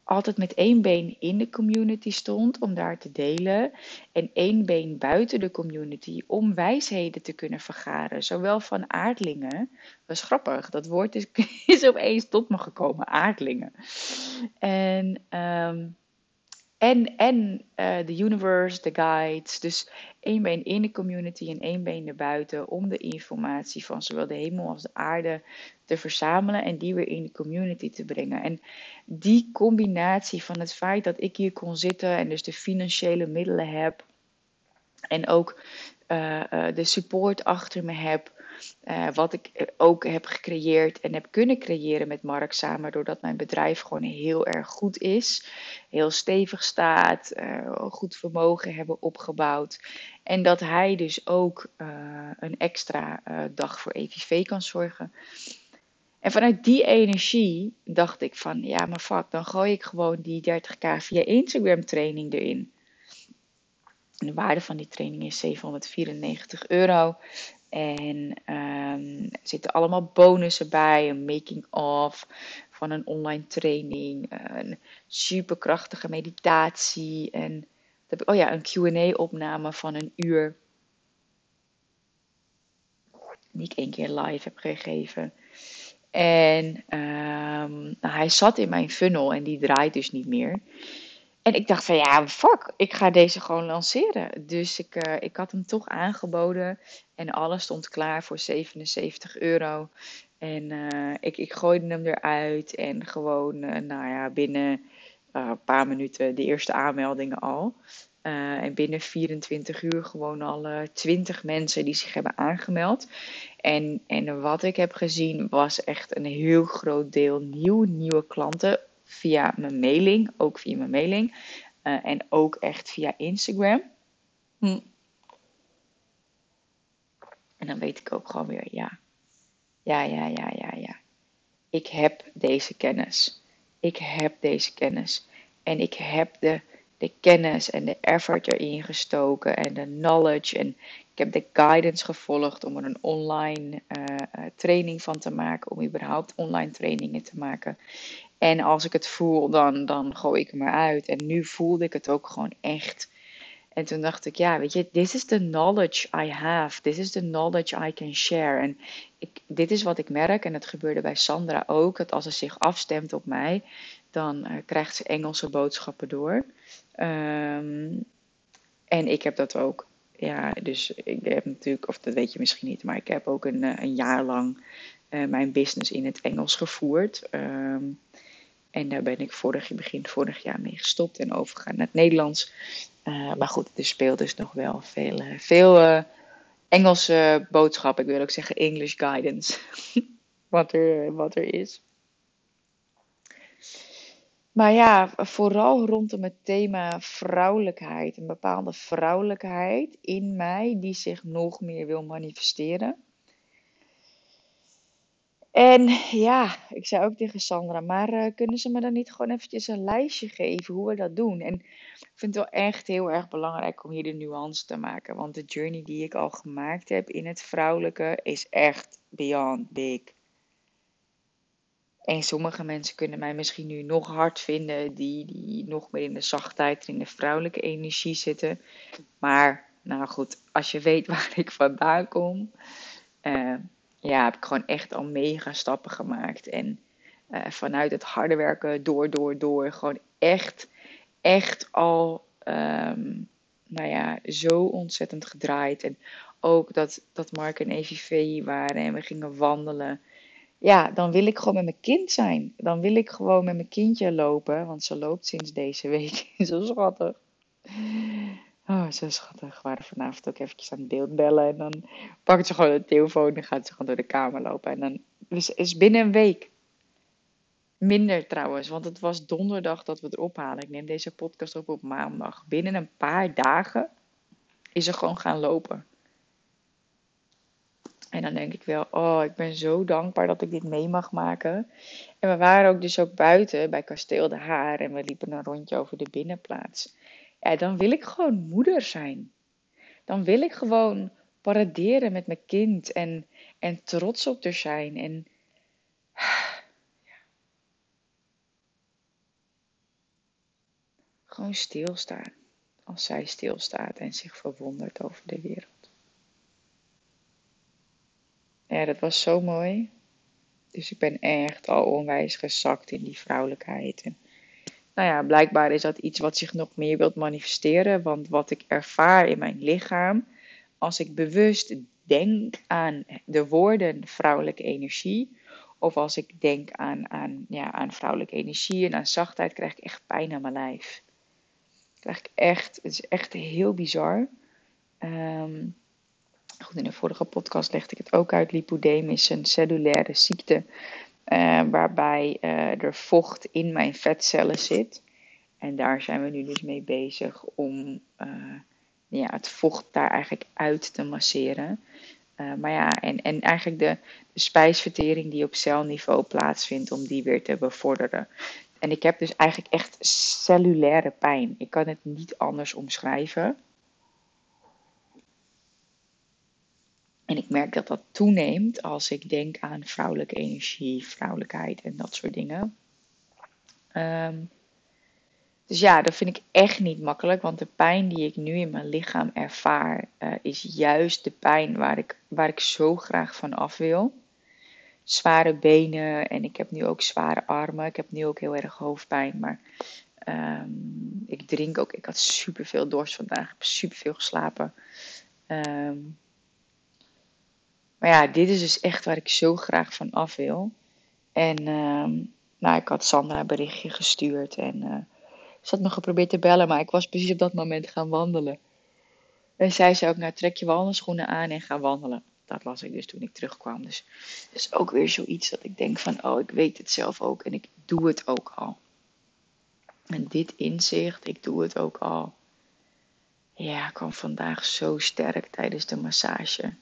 altijd 0.10 0.38
met 0.38 0.54
één 0.54 0.82
been 0.82 1.16
in 1.20 1.38
de 1.38 1.50
community 1.50 2.12
stond 2.12 2.60
om 2.60 2.74
daar 2.74 2.98
te 2.98 3.12
delen. 3.12 3.72
En 4.12 4.30
één 4.34 4.66
been 4.66 4.98
buiten 4.98 5.40
de 5.40 5.52
community 5.52 6.22
om 6.28 6.54
wijsheden 6.54 7.22
te 7.22 7.34
kunnen 7.34 7.60
vergaren. 7.60 8.24
Zowel 8.24 8.60
van 8.60 8.94
aardlingen. 8.94 9.70
Dat 10.06 10.20
grappig. 10.20 10.70
Dat 10.70 10.88
woord 10.88 11.16
is, 11.66 11.88
opeens 11.88 12.30
tot 12.30 12.50
me 12.50 12.58
gekomen. 12.58 13.08
Aardlingen. 13.08 13.72
En 14.60 15.22
um, 15.30 15.98
en, 16.80 17.16
en 17.18 17.62
uh, 17.76 17.98
de 18.06 18.18
universe, 18.18 18.82
de 18.82 18.90
guides. 18.94 19.60
Dus 19.60 19.90
één 20.20 20.42
been 20.42 20.64
in 20.64 20.82
de 20.82 20.92
community 20.92 21.50
en 21.50 21.60
één 21.60 21.84
been 21.84 22.08
erbuiten. 22.08 22.70
Om 22.70 22.90
de 22.90 22.98
informatie 22.98 23.86
van 23.86 24.02
zowel 24.02 24.28
de 24.28 24.36
hemel 24.36 24.68
als 24.68 24.82
de 24.82 24.90
aarde 24.94 25.42
te 25.86 25.98
verzamelen. 25.98 26.64
En 26.64 26.78
die 26.78 26.96
weer 26.96 27.08
in 27.08 27.24
de 27.24 27.32
community 27.32 27.90
te 27.90 28.06
brengen. 28.06 28.44
En 28.44 28.62
die 29.06 29.50
combinatie 29.54 30.44
van 30.44 30.60
het 30.60 30.74
feit 30.74 31.04
dat 31.04 31.22
ik 31.22 31.38
hier 31.38 31.52
kon 31.52 31.78
zitten. 31.78 32.18
En 32.18 32.30
dus 32.30 32.44
de 32.44 32.54
financiële 32.54 33.28
middelen 33.28 33.70
heb. 33.70 34.06
En 35.08 35.28
ook 35.28 35.62
uh, 36.08 36.44
uh, 36.54 36.76
de 36.76 36.84
support 36.84 37.44
achter 37.44 37.84
me 37.84 37.94
heb. 37.94 38.32
Uh, 38.84 39.08
wat 39.14 39.34
ik 39.34 39.72
ook 39.78 40.06
heb 40.06 40.26
gecreëerd 40.26 41.00
en 41.00 41.14
heb 41.14 41.28
kunnen 41.32 41.60
creëren 41.60 42.08
met 42.08 42.22
Mark 42.22 42.54
samen, 42.54 42.92
doordat 42.92 43.22
mijn 43.22 43.38
bedrijf 43.38 43.82
gewoon 43.82 44.04
heel 44.04 44.46
erg 44.46 44.68
goed 44.68 44.98
is, 44.98 45.46
heel 45.90 46.12
stevig 46.12 46.64
staat, 46.64 47.32
uh, 47.36 47.76
goed 47.90 48.16
vermogen 48.16 48.74
hebben 48.74 49.02
opgebouwd. 49.02 49.80
En 50.24 50.44
dat 50.44 50.60
hij 50.60 50.96
dus 50.96 51.28
ook 51.28 51.68
een 52.40 52.58
extra 52.58 53.22
dag 53.54 53.80
voor 53.80 53.92
EVV 53.92 54.46
kan 54.46 54.62
zorgen. 54.62 55.12
En 56.20 56.32
vanuit 56.32 56.64
die 56.64 56.84
energie 56.84 57.74
dacht 57.84 58.22
ik 58.22 58.36
van, 58.36 58.64
ja 58.64 58.86
maar 58.86 59.00
fuck, 59.00 59.26
dan 59.30 59.46
gooi 59.46 59.72
ik 59.72 59.84
gewoon 59.84 60.22
die 60.22 60.44
30k 60.52 60.98
via 60.98 61.26
Instagram 61.26 61.86
training 61.86 62.34
erin. 62.34 62.72
De 64.18 64.34
waarde 64.34 64.62
van 64.62 64.78
die 64.78 64.88
training 64.88 65.24
is 65.24 65.40
794 65.40 66.68
euro. 66.68 67.18
En 67.70 68.42
um, 68.46 69.24
er 69.32 69.40
zitten 69.44 69.72
allemaal 69.72 70.12
bonussen 70.14 70.70
bij. 70.70 71.10
Een 71.10 71.26
making 71.26 71.66
of 71.70 72.28
van 72.72 72.92
een 72.92 73.08
online 73.08 73.48
training. 73.48 74.26
Een 74.30 74.80
superkrachtige 75.08 76.10
meditatie. 76.10 77.32
En 77.32 77.68
oh 78.26 78.36
ja, 78.36 78.54
een 78.54 78.62
QA 78.62 79.14
opname 79.16 79.74
van 79.74 79.96
een 79.96 80.12
uur. 80.16 80.56
Die 83.52 83.66
ik 83.66 83.74
één 83.74 83.90
keer 83.90 84.10
live 84.10 84.44
heb 84.44 84.58
gegeven. 84.58 85.34
En 86.12 86.66
um, 86.90 87.98
nou, 88.00 88.14
hij 88.16 88.30
zat 88.30 88.58
in 88.58 88.70
mijn 88.70 88.90
funnel 88.90 89.34
en 89.34 89.44
die 89.44 89.60
draait 89.60 89.94
dus 89.94 90.12
niet 90.12 90.28
meer. 90.28 90.60
En 91.50 91.56
ik 91.56 91.68
dacht 91.68 91.86
van 91.86 91.96
ja, 91.96 92.28
fuck, 92.28 92.72
ik 92.76 92.94
ga 92.94 93.10
deze 93.10 93.40
gewoon 93.40 93.66
lanceren. 93.66 94.30
Dus 94.46 94.80
ik, 94.80 95.08
uh, 95.08 95.16
ik 95.20 95.36
had 95.38 95.52
hem 95.52 95.66
toch 95.66 95.88
aangeboden 95.88 96.80
en 97.16 97.30
alles 97.30 97.64
stond 97.64 97.90
klaar 97.90 98.24
voor 98.24 98.40
77 98.40 99.40
euro. 99.40 99.90
En 100.38 100.70
uh, 100.70 101.14
ik, 101.20 101.38
ik 101.38 101.54
gooide 101.54 101.88
hem 101.88 102.06
eruit 102.06 102.76
en 102.76 103.06
gewoon, 103.06 103.56
uh, 103.56 103.70
nou 103.72 104.08
ja, 104.08 104.30
binnen 104.30 104.90
een 105.32 105.64
paar 105.64 105.88
minuten 105.88 106.36
de 106.36 106.44
eerste 106.44 106.74
aanmeldingen 106.74 107.40
al. 107.40 107.74
en 108.22 108.74
binnen 108.74 109.00
24 109.00 109.84
uur 109.84 110.06
gewoon 110.06 110.42
al 110.42 110.68
20 110.94 111.44
mensen 111.44 111.86
die 111.86 111.96
zich 111.96 112.14
hebben 112.14 112.38
aangemeld. 112.38 113.08
En, 113.58 114.04
en 114.08 114.42
wat 114.42 114.64
ik 114.64 114.76
heb 114.76 114.94
gezien 114.94 115.48
was 115.50 115.84
echt 115.84 116.18
een 116.18 116.26
heel 116.26 116.64
groot 116.64 117.12
deel 117.12 117.40
nieuw, 117.40 117.84
nieuwe 117.84 118.26
klanten 118.28 118.80
via 119.10 119.54
mijn 119.58 119.80
mailing, 119.80 120.32
ook 120.38 120.60
via 120.60 120.78
mijn 120.78 120.90
mailing. 120.90 121.36
Uh, 121.84 122.06
en 122.06 122.26
ook 122.30 122.56
echt 122.56 122.90
via 122.90 123.14
Instagram. 123.18 123.82
Hm. 124.58 124.80
En 127.58 127.68
dan 127.68 127.80
weet 127.80 128.00
ik 128.00 128.12
ook 128.12 128.30
gewoon 128.30 128.48
weer, 128.48 128.68
ja. 128.72 129.00
Ja, 129.84 130.02
ja, 130.02 130.28
ja, 130.28 130.52
ja, 130.56 130.74
ja. 130.76 130.96
Ik 131.70 131.88
heb 131.88 132.24
deze 132.34 132.78
kennis. 132.78 133.44
Ik 133.80 133.98
heb 133.98 134.36
deze 134.40 134.74
kennis. 134.74 135.28
En 135.64 135.80
ik 135.80 135.94
heb 135.94 136.36
de, 136.40 136.62
de 136.98 137.12
kennis 137.20 137.70
en 137.70 137.86
de 137.86 137.98
effort 138.02 138.54
erin 138.54 138.84
gestoken 138.84 139.56
en 139.56 139.74
de 139.74 139.86
knowledge. 139.86 140.58
En 140.58 140.68
ik 141.12 141.18
heb 141.18 141.32
de 141.32 141.46
guidance 141.54 142.06
gevolgd 142.06 142.64
om 142.64 142.78
er 142.78 142.84
een 142.84 142.98
online 143.02 143.82
uh, 143.98 144.16
training 144.56 145.02
van 145.02 145.20
te 145.20 145.32
maken. 145.32 145.72
Om 145.72 145.84
überhaupt 145.84 146.34
online 146.36 146.72
trainingen 146.72 147.24
te 147.24 147.38
maken. 147.38 147.78
En 148.40 148.60
als 148.60 148.86
ik 148.86 148.94
het 148.94 149.08
voel, 149.08 149.50
dan, 149.50 149.86
dan 149.86 150.16
gooi 150.16 150.42
ik 150.42 150.52
hem 150.52 150.62
eruit. 150.62 151.08
En 151.08 151.26
nu 151.26 151.46
voelde 151.46 151.84
ik 151.84 151.94
het 151.94 152.10
ook 152.10 152.28
gewoon 152.28 152.54
echt. 152.62 153.12
En 153.74 153.86
toen 153.86 154.02
dacht 154.02 154.26
ik, 154.26 154.36
ja, 154.36 154.60
weet 154.60 154.74
je, 154.74 154.90
this 154.92 155.16
is 155.16 155.26
the 155.26 155.38
knowledge 155.38 156.08
I 156.24 156.30
have. 156.30 156.82
This 156.82 156.98
is 156.98 157.12
the 157.12 157.20
knowledge 157.20 157.88
I 157.88 157.94
can 157.94 158.16
share. 158.16 158.60
En 158.62 158.78
dit 159.48 159.72
is 159.72 159.84
wat 159.84 159.98
ik 159.98 160.10
merk, 160.10 160.46
en 160.46 160.54
het 160.54 160.66
gebeurde 160.66 161.02
bij 161.02 161.16
Sandra 161.16 161.64
ook, 161.68 161.98
dat 161.98 162.12
als 162.12 162.24
ze 162.24 162.32
zich 162.32 162.60
afstemt 162.60 163.14
op 163.14 163.26
mij, 163.26 163.64
dan 164.12 164.48
uh, 164.48 164.58
krijgt 164.66 164.96
ze 164.96 165.04
Engelse 165.04 165.50
boodschappen 165.50 166.10
door. 166.10 166.46
Um, 167.00 168.06
en 168.88 169.08
ik 169.08 169.22
heb 169.22 169.36
dat 169.36 169.56
ook. 169.56 169.88
Ja, 170.16 170.52
dus 170.52 170.92
ik 170.92 171.20
heb 171.24 171.46
natuurlijk, 171.46 171.88
of 171.88 172.00
dat 172.00 172.14
weet 172.14 172.34
je 172.34 172.40
misschien 172.40 172.68
niet, 172.68 172.84
maar 172.84 172.96
ik 172.96 173.08
heb 173.08 173.28
ook 173.28 173.46
een, 173.46 173.64
een 173.82 173.96
jaar 173.96 174.24
lang 174.24 174.64
uh, 175.10 175.26
mijn 175.26 175.52
business 175.52 175.92
in 175.92 176.06
het 176.06 176.22
Engels 176.22 176.56
gevoerd. 176.56 177.28
Um, 177.32 178.00
en 178.72 178.90
daar 178.90 179.04
ben 179.04 179.20
ik 179.20 179.34
vorig, 179.34 179.72
begin 179.72 180.08
vorig 180.08 180.44
jaar 180.44 180.60
mee 180.60 180.78
gestopt 180.78 181.20
en 181.20 181.34
overgegaan 181.34 181.76
naar 181.76 181.86
het 181.86 181.96
Nederlands. 181.96 182.52
Uh, 183.04 183.34
maar 183.34 183.48
goed, 183.48 183.70
er 183.76 183.86
speelt 183.86 184.18
dus 184.18 184.36
nog 184.36 184.52
wel 184.52 184.82
veel, 184.82 185.22
uh, 185.22 185.40
veel 185.40 185.82
uh, 185.82 186.02
Engelse 186.68 187.48
boodschappen. 187.52 188.04
Ik 188.04 188.10
wil 188.10 188.22
ook 188.22 188.30
zeggen 188.30 188.56
English 188.56 188.94
guidance. 188.98 189.60
wat, 190.48 190.74
er, 190.74 191.14
wat 191.14 191.36
er 191.36 191.54
is. 191.54 191.82
Maar 194.52 194.72
ja, 194.72 195.10
vooral 195.16 195.86
rondom 195.86 196.24
het 196.24 196.36
thema 196.44 197.00
vrouwelijkheid. 197.00 198.18
Een 198.18 198.28
bepaalde 198.28 198.74
vrouwelijkheid 198.74 199.98
in 200.02 200.36
mij 200.36 200.78
die 200.80 200.94
zich 200.94 201.24
nog 201.24 201.62
meer 201.62 201.86
wil 201.86 202.04
manifesteren. 202.04 203.04
En 205.52 205.88
ja, 206.12 206.56
ik 206.70 206.88
zei 206.88 207.06
ook 207.06 207.18
tegen 207.18 207.40
Sandra, 207.40 207.80
maar 207.80 208.14
uh, 208.14 208.26
kunnen 208.36 208.58
ze 208.58 208.70
me 208.70 208.82
dan 208.82 208.94
niet 208.94 209.12
gewoon 209.12 209.32
eventjes 209.32 209.68
een 209.68 209.84
lijstje 209.84 210.30
geven 210.30 210.74
hoe 210.74 210.88
we 210.88 210.96
dat 210.96 211.16
doen? 211.16 211.42
En 211.42 211.54
ik 212.00 212.12
vind 212.16 212.36
het 212.36 212.44
wel 212.44 212.64
echt 212.64 212.88
heel 212.88 213.12
erg 213.12 213.28
belangrijk 213.28 213.84
om 213.84 213.92
hier 213.92 214.04
de 214.04 214.14
nuance 214.14 214.66
te 214.66 214.78
maken. 214.78 215.16
Want 215.16 215.36
de 215.36 215.44
journey 215.46 215.84
die 215.84 216.04
ik 216.04 216.16
al 216.16 216.30
gemaakt 216.30 216.90
heb 216.90 217.10
in 217.10 217.26
het 217.28 217.42
vrouwelijke 217.42 218.20
is 218.24 218.50
echt 218.50 219.00
beyond 219.10 219.70
big. 219.70 220.02
En 222.02 222.24
sommige 222.24 222.64
mensen 222.64 222.96
kunnen 222.96 223.20
mij 223.20 223.34
misschien 223.34 223.68
nu 223.68 223.82
nog 223.82 224.08
hard 224.08 224.40
vinden, 224.40 224.94
die, 224.94 225.26
die 225.26 225.68
nog 225.68 225.92
meer 225.92 226.04
in 226.04 226.14
de 226.14 226.22
zachtheid, 226.22 226.88
in 226.88 227.00
de 227.00 227.06
vrouwelijke 227.06 227.60
energie 227.60 228.16
zitten. 228.16 228.62
Maar, 229.20 229.70
nou 229.82 230.08
goed, 230.08 230.42
als 230.52 230.72
je 230.72 230.80
weet 230.80 231.08
waar 231.14 231.32
ik 231.36 231.52
vandaan 231.52 232.08
kom, 232.08 232.52
uh, 233.24 233.56
ja, 234.00 234.24
heb 234.24 234.36
ik 234.36 234.46
gewoon 234.46 234.66
echt 234.66 234.94
al 234.94 235.04
mega 235.04 235.54
stappen 235.54 235.92
gemaakt. 235.92 236.50
En 236.50 236.80
uh, 237.32 237.46
vanuit 237.50 237.92
het 237.92 238.04
harde 238.04 238.36
werken, 238.36 238.84
door, 238.84 239.10
door, 239.10 239.38
door, 239.38 239.72
gewoon 239.72 240.00
echt, 240.18 240.68
echt 241.22 241.68
al, 241.72 242.26
um, 242.46 243.28
nou 243.68 243.90
ja, 243.90 244.20
zo 244.24 244.64
ontzettend 244.64 245.26
gedraaid. 245.26 245.84
En 245.84 245.98
ook 246.40 246.74
dat, 246.74 247.02
dat 247.14 247.32
Mark 247.32 247.60
en 247.60 247.72
EVV 247.72 248.44
waren 248.44 248.82
en 248.82 248.94
we 248.94 249.02
gingen 249.02 249.38
wandelen. 249.38 250.02
Ja, 250.58 250.92
dan 250.92 251.12
wil 251.12 251.26
ik 251.26 251.38
gewoon 251.38 251.54
met 251.54 251.64
mijn 251.64 251.80
kind 251.82 252.12
zijn. 252.12 252.54
Dan 252.58 252.80
wil 252.80 252.96
ik 252.96 253.10
gewoon 253.10 253.46
met 253.46 253.56
mijn 253.56 253.68
kindje 253.68 254.12
lopen, 254.12 254.66
want 254.66 254.84
ze 254.84 254.98
loopt 254.98 255.26
sinds 255.28 255.54
deze 255.54 255.88
week. 255.88 256.28
zo 256.38 256.64
schattig. 256.64 257.16
Oh, 258.70 258.92
zo 258.92 259.10
schattig. 259.10 259.56
We 259.56 259.60
waren 259.62 259.84
vanavond 259.84 260.28
ook 260.28 260.40
eventjes 260.40 260.72
aan 260.72 260.80
het 260.80 260.88
beeld 260.88 261.16
bellen. 261.16 261.48
En 261.48 261.58
dan 261.58 261.84
pakt 262.24 262.48
ze 262.48 262.54
gewoon 262.54 262.72
de 262.72 262.86
telefoon 262.86 263.36
en 263.36 263.44
gaat 263.44 263.68
ze 263.68 263.72
gewoon 263.72 263.88
door 263.88 263.96
de 263.96 264.04
kamer 264.04 264.42
lopen. 264.42 264.72
En 264.72 264.80
dan 264.80 265.00
is 265.56 265.78
binnen 265.78 266.02
een 266.02 266.12
week. 266.12 266.50
Minder 267.78 268.28
trouwens, 268.28 268.68
want 268.68 268.86
het 268.86 269.00
was 269.00 269.26
donderdag 269.26 269.84
dat 269.84 270.00
we 270.00 270.06
het 270.06 270.18
ophalen. 270.18 270.64
Ik 270.64 270.70
neem 270.70 270.86
deze 270.86 271.16
podcast 271.16 271.56
op 271.56 271.70
op 271.70 271.82
maandag. 271.82 272.46
Binnen 272.48 272.76
een 272.76 272.90
paar 272.98 273.34
dagen 273.34 273.90
is 274.74 274.86
ze 274.86 274.94
gewoon 274.94 275.18
gaan 275.18 275.40
lopen. 275.40 275.86
En 278.10 278.22
dan 278.22 278.34
denk 278.34 278.54
ik 278.54 278.64
wel, 278.64 278.88
oh, 278.92 279.22
ik 279.24 279.36
ben 279.36 279.54
zo 279.54 279.84
dankbaar 279.84 280.28
dat 280.28 280.42
ik 280.42 280.52
dit 280.52 280.64
mee 280.64 280.88
mag 280.88 281.12
maken. 281.12 281.70
En 282.20 282.30
we 282.30 282.38
waren 282.38 282.70
ook 282.70 282.82
dus 282.82 283.00
ook 283.00 283.14
buiten 283.14 283.70
bij 283.70 283.84
Kasteel 283.84 284.30
de 284.30 284.38
Haar 284.38 284.80
en 284.80 284.94
we 284.94 285.04
liepen 285.04 285.32
een 285.32 285.44
rondje 285.44 285.78
over 285.78 285.98
de 285.98 286.08
binnenplaats. 286.12 286.96
Ja, 287.40 287.56
dan 287.56 287.78
wil 287.78 287.92
ik 287.92 288.04
gewoon 288.04 288.48
moeder 288.48 288.82
zijn. 288.82 289.32
Dan 290.06 290.24
wil 290.24 290.42
ik 290.42 290.54
gewoon 290.54 291.12
paraderen 291.42 292.12
met 292.12 292.28
mijn 292.28 292.46
kind 292.46 292.92
en, 292.92 293.26
en 293.60 293.84
trots 293.84 294.28
op 294.28 294.44
er 294.44 294.54
zijn. 294.54 294.98
En 294.98 295.28
gewoon 301.26 301.54
stilstaan. 301.54 302.34
Als 302.84 303.04
zij 303.04 303.26
stilstaat 303.26 303.98
en 303.98 304.14
zich 304.14 304.38
verwondert 304.38 305.02
over 305.04 305.22
de 305.26 305.42
wereld. 305.42 305.90
Ja, 308.68 308.86
dat 308.86 309.00
was 309.00 309.22
zo 309.22 309.42
mooi. 309.42 309.90
Dus 310.72 310.92
ik 310.92 310.98
ben 310.98 311.20
echt 311.20 311.68
al 311.68 311.86
onwijs 311.86 312.36
gezakt 312.36 312.92
in 312.92 313.04
die 313.04 313.18
vrouwelijkheid. 313.18 314.12
Nou 315.00 315.12
ja, 315.12 315.24
blijkbaar 315.24 315.72
is 315.72 315.82
dat 315.82 315.98
iets 315.98 316.20
wat 316.20 316.38
zich 316.38 316.54
nog 316.54 316.70
meer 316.74 316.98
wilt 316.98 317.16
manifesteren. 317.16 318.02
Want 318.02 318.28
wat 318.28 318.52
ik 318.52 318.64
ervaar 318.68 319.28
in 319.28 319.40
mijn 319.40 319.58
lichaam, 319.60 320.26
als 320.78 321.00
ik 321.00 321.16
bewust 321.16 321.76
denk 322.04 322.62
aan 322.68 323.04
de 323.26 323.48
woorden 323.48 324.08
vrouwelijke 324.08 324.64
energie, 324.64 325.38
of 325.78 325.98
als 325.98 326.18
ik 326.18 326.42
denk 326.42 326.72
aan, 326.72 327.12
aan, 327.12 327.46
ja, 327.50 327.72
aan 327.72 327.92
vrouwelijke 327.92 328.36
energie 328.36 328.86
en 328.86 328.96
aan 328.96 329.08
zachtheid, 329.08 329.54
krijg 329.54 329.72
ik 329.72 329.84
echt 329.84 330.02
pijn 330.06 330.34
aan 330.34 330.42
mijn 330.42 330.54
lijf. 330.54 331.04
Krijg 332.00 332.20
ik 332.20 332.30
echt, 332.36 332.76
het 332.76 332.92
is 332.92 333.02
echt 333.02 333.34
heel 333.34 333.74
bizar. 333.74 334.28
Ehm, 334.98 335.66
goed, 336.64 336.78
in 336.78 336.84
de 336.84 336.92
vorige 336.92 337.26
podcast 337.26 337.74
legde 337.74 337.92
ik 337.92 337.98
het 337.98 338.14
ook 338.14 338.34
uit. 338.34 338.52
Lipodem 338.52 339.10
is 339.10 339.30
een 339.30 339.46
cellulaire 339.46 340.14
ziekte 340.14 340.64
uh, 341.30 341.62
waarbij 341.70 342.38
uh, 342.42 342.84
er 342.84 342.94
vocht 342.94 343.46
in 343.52 343.74
mijn 343.74 343.94
vetcellen 343.94 344.60
zit. 344.60 345.02
En 345.58 345.76
daar 345.76 346.02
zijn 346.02 346.24
we 346.24 346.30
nu 346.30 346.44
dus 346.44 346.62
mee 346.62 346.82
bezig 346.82 347.44
om 347.56 348.02
uh, 348.22 348.60
ja, 349.08 349.28
het 349.32 349.50
vocht 349.50 349.86
daar 349.92 350.10
eigenlijk 350.10 350.46
uit 350.54 350.94
te 350.94 351.04
masseren. 351.04 351.80
maar 352.36 352.72
ja, 352.72 352.90
en, 352.90 353.22
en 353.22 353.42
eigenlijk 353.42 353.80
de, 353.80 353.98
de 354.34 354.40
spijsvertering 354.40 355.32
die 355.32 355.44
op 355.44 355.56
celniveau 355.56 356.24
plaatsvindt, 356.24 356.92
om 356.92 357.08
die 357.08 357.24
weer 357.24 357.44
te 357.44 357.58
bevorderen. 357.58 358.28
En 358.80 358.92
ik 358.92 359.04
heb 359.04 359.20
dus 359.20 359.36
eigenlijk 359.36 359.74
echt 359.74 359.98
cellulaire 360.00 361.10
pijn. 361.20 361.56
Ik 361.58 361.70
kan 361.70 361.88
het 361.88 362.00
niet 362.02 362.38
anders 362.38 362.74
omschrijven. 362.74 363.58
En 367.30 367.38
ik 367.38 367.50
merk 367.50 367.74
dat 367.74 367.88
dat 367.88 368.02
toeneemt 368.12 368.82
als 368.82 369.12
ik 369.12 369.30
denk 369.30 369.58
aan 369.60 369.86
vrouwelijke 369.86 370.36
energie, 370.36 371.08
vrouwelijkheid 371.08 371.82
en 371.82 371.96
dat 371.96 372.14
soort 372.14 372.34
dingen. 372.34 372.76
Um, 373.94 374.50
dus 375.66 375.80
ja, 375.80 376.02
dat 376.02 376.16
vind 376.16 376.38
ik 376.38 376.44
echt 376.52 376.80
niet 376.80 377.02
makkelijk, 377.02 377.42
want 377.42 377.60
de 377.60 377.68
pijn 377.76 378.08
die 378.08 378.26
ik 378.26 378.36
nu 378.36 378.54
in 378.54 378.70
mijn 378.70 378.90
lichaam 378.90 379.32
ervaar, 379.34 380.08
uh, 380.20 380.34
is 380.42 380.62
juist 380.62 381.24
de 381.24 381.32
pijn 381.32 381.78
waar 381.78 381.98
ik, 381.98 382.18
waar 382.28 382.48
ik 382.48 382.60
zo 382.60 382.96
graag 382.96 383.36
van 383.36 383.54
af 383.54 383.78
wil. 383.78 384.14
Zware 385.04 385.54
benen 385.54 386.28
en 386.28 386.44
ik 386.44 386.56
heb 386.56 386.72
nu 386.72 386.86
ook 386.86 387.02
zware 387.02 387.48
armen. 387.48 387.86
Ik 387.86 387.96
heb 387.96 388.12
nu 388.12 388.26
ook 388.26 388.40
heel 388.40 388.56
erg 388.56 388.74
hoofdpijn, 388.74 389.40
maar 389.40 389.60
um, 390.28 391.24
ik 391.28 391.48
drink 391.48 391.78
ook. 391.78 391.94
Ik 391.94 392.06
had 392.06 392.18
superveel 392.18 392.90
dorst 392.90 393.16
vandaag, 393.16 393.44
ik 393.44 393.50
heb 393.50 393.64
superveel 393.64 394.14
geslapen. 394.14 394.74
Um, 395.48 396.18
maar 398.00 398.10
ja, 398.10 398.28
dit 398.28 398.50
is 398.50 398.60
dus 398.60 398.80
echt 398.80 399.06
waar 399.06 399.18
ik 399.18 399.30
zo 399.30 399.56
graag 399.56 399.94
van 399.94 400.12
af 400.12 400.36
wil. 400.36 400.72
En 401.32 401.68
um, 401.68 402.34
nou, 402.58 402.82
ik 402.82 402.88
had 402.88 403.04
Sandra 403.04 403.40
een 403.40 403.48
berichtje 403.48 403.90
gestuurd 403.90 404.56
en 404.56 404.76
uh, 404.76 404.96
ze 405.62 405.76
had 405.76 405.80
me 405.80 405.90
geprobeerd 405.90 406.30
te 406.30 406.40
bellen, 406.40 406.68
maar 406.68 406.80
ik 406.80 406.90
was 406.90 407.08
precies 407.08 407.32
op 407.32 407.38
dat 407.38 407.54
moment 407.54 407.88
gaan 407.88 408.10
wandelen. 408.10 408.60
En 409.56 409.72
zij 409.72 409.94
zei 409.94 410.12
ook, 410.12 410.18
nou 410.18 410.34
trek 410.34 410.58
je 410.58 410.66
wandelschoenen 410.66 411.28
aan 411.28 411.50
en 411.50 411.62
ga 411.62 411.80
wandelen. 411.80 412.24
Dat 412.46 412.64
las 412.64 412.84
ik 412.84 412.92
dus 412.92 413.06
toen 413.06 413.22
ik 413.22 413.34
terugkwam. 413.34 413.84
Dus 413.84 414.06
dat 414.52 414.62
is 414.62 414.74
ook 414.74 414.92
weer 414.92 415.10
zoiets 415.10 415.50
dat 415.50 415.64
ik 415.64 415.78
denk 415.78 416.00
van, 416.00 416.24
oh, 416.24 416.40
ik 416.40 416.52
weet 416.52 416.78
het 416.78 416.92
zelf 416.92 417.22
ook 417.22 417.44
en 417.44 417.54
ik 417.54 417.68
doe 417.86 418.08
het 418.08 418.28
ook 418.28 418.52
al. 418.56 418.78
En 420.06 420.26
dit 420.28 420.54
inzicht, 420.56 421.28
ik 421.28 421.44
doe 421.44 421.62
het 421.62 421.78
ook 421.78 421.98
al. 421.98 422.34
Ja, 423.54 423.90
kwam 423.90 424.14
vandaag 424.14 424.66
zo 424.66 424.98
sterk 424.98 425.48
tijdens 425.48 425.86
de 425.86 425.98
massage 425.98 426.74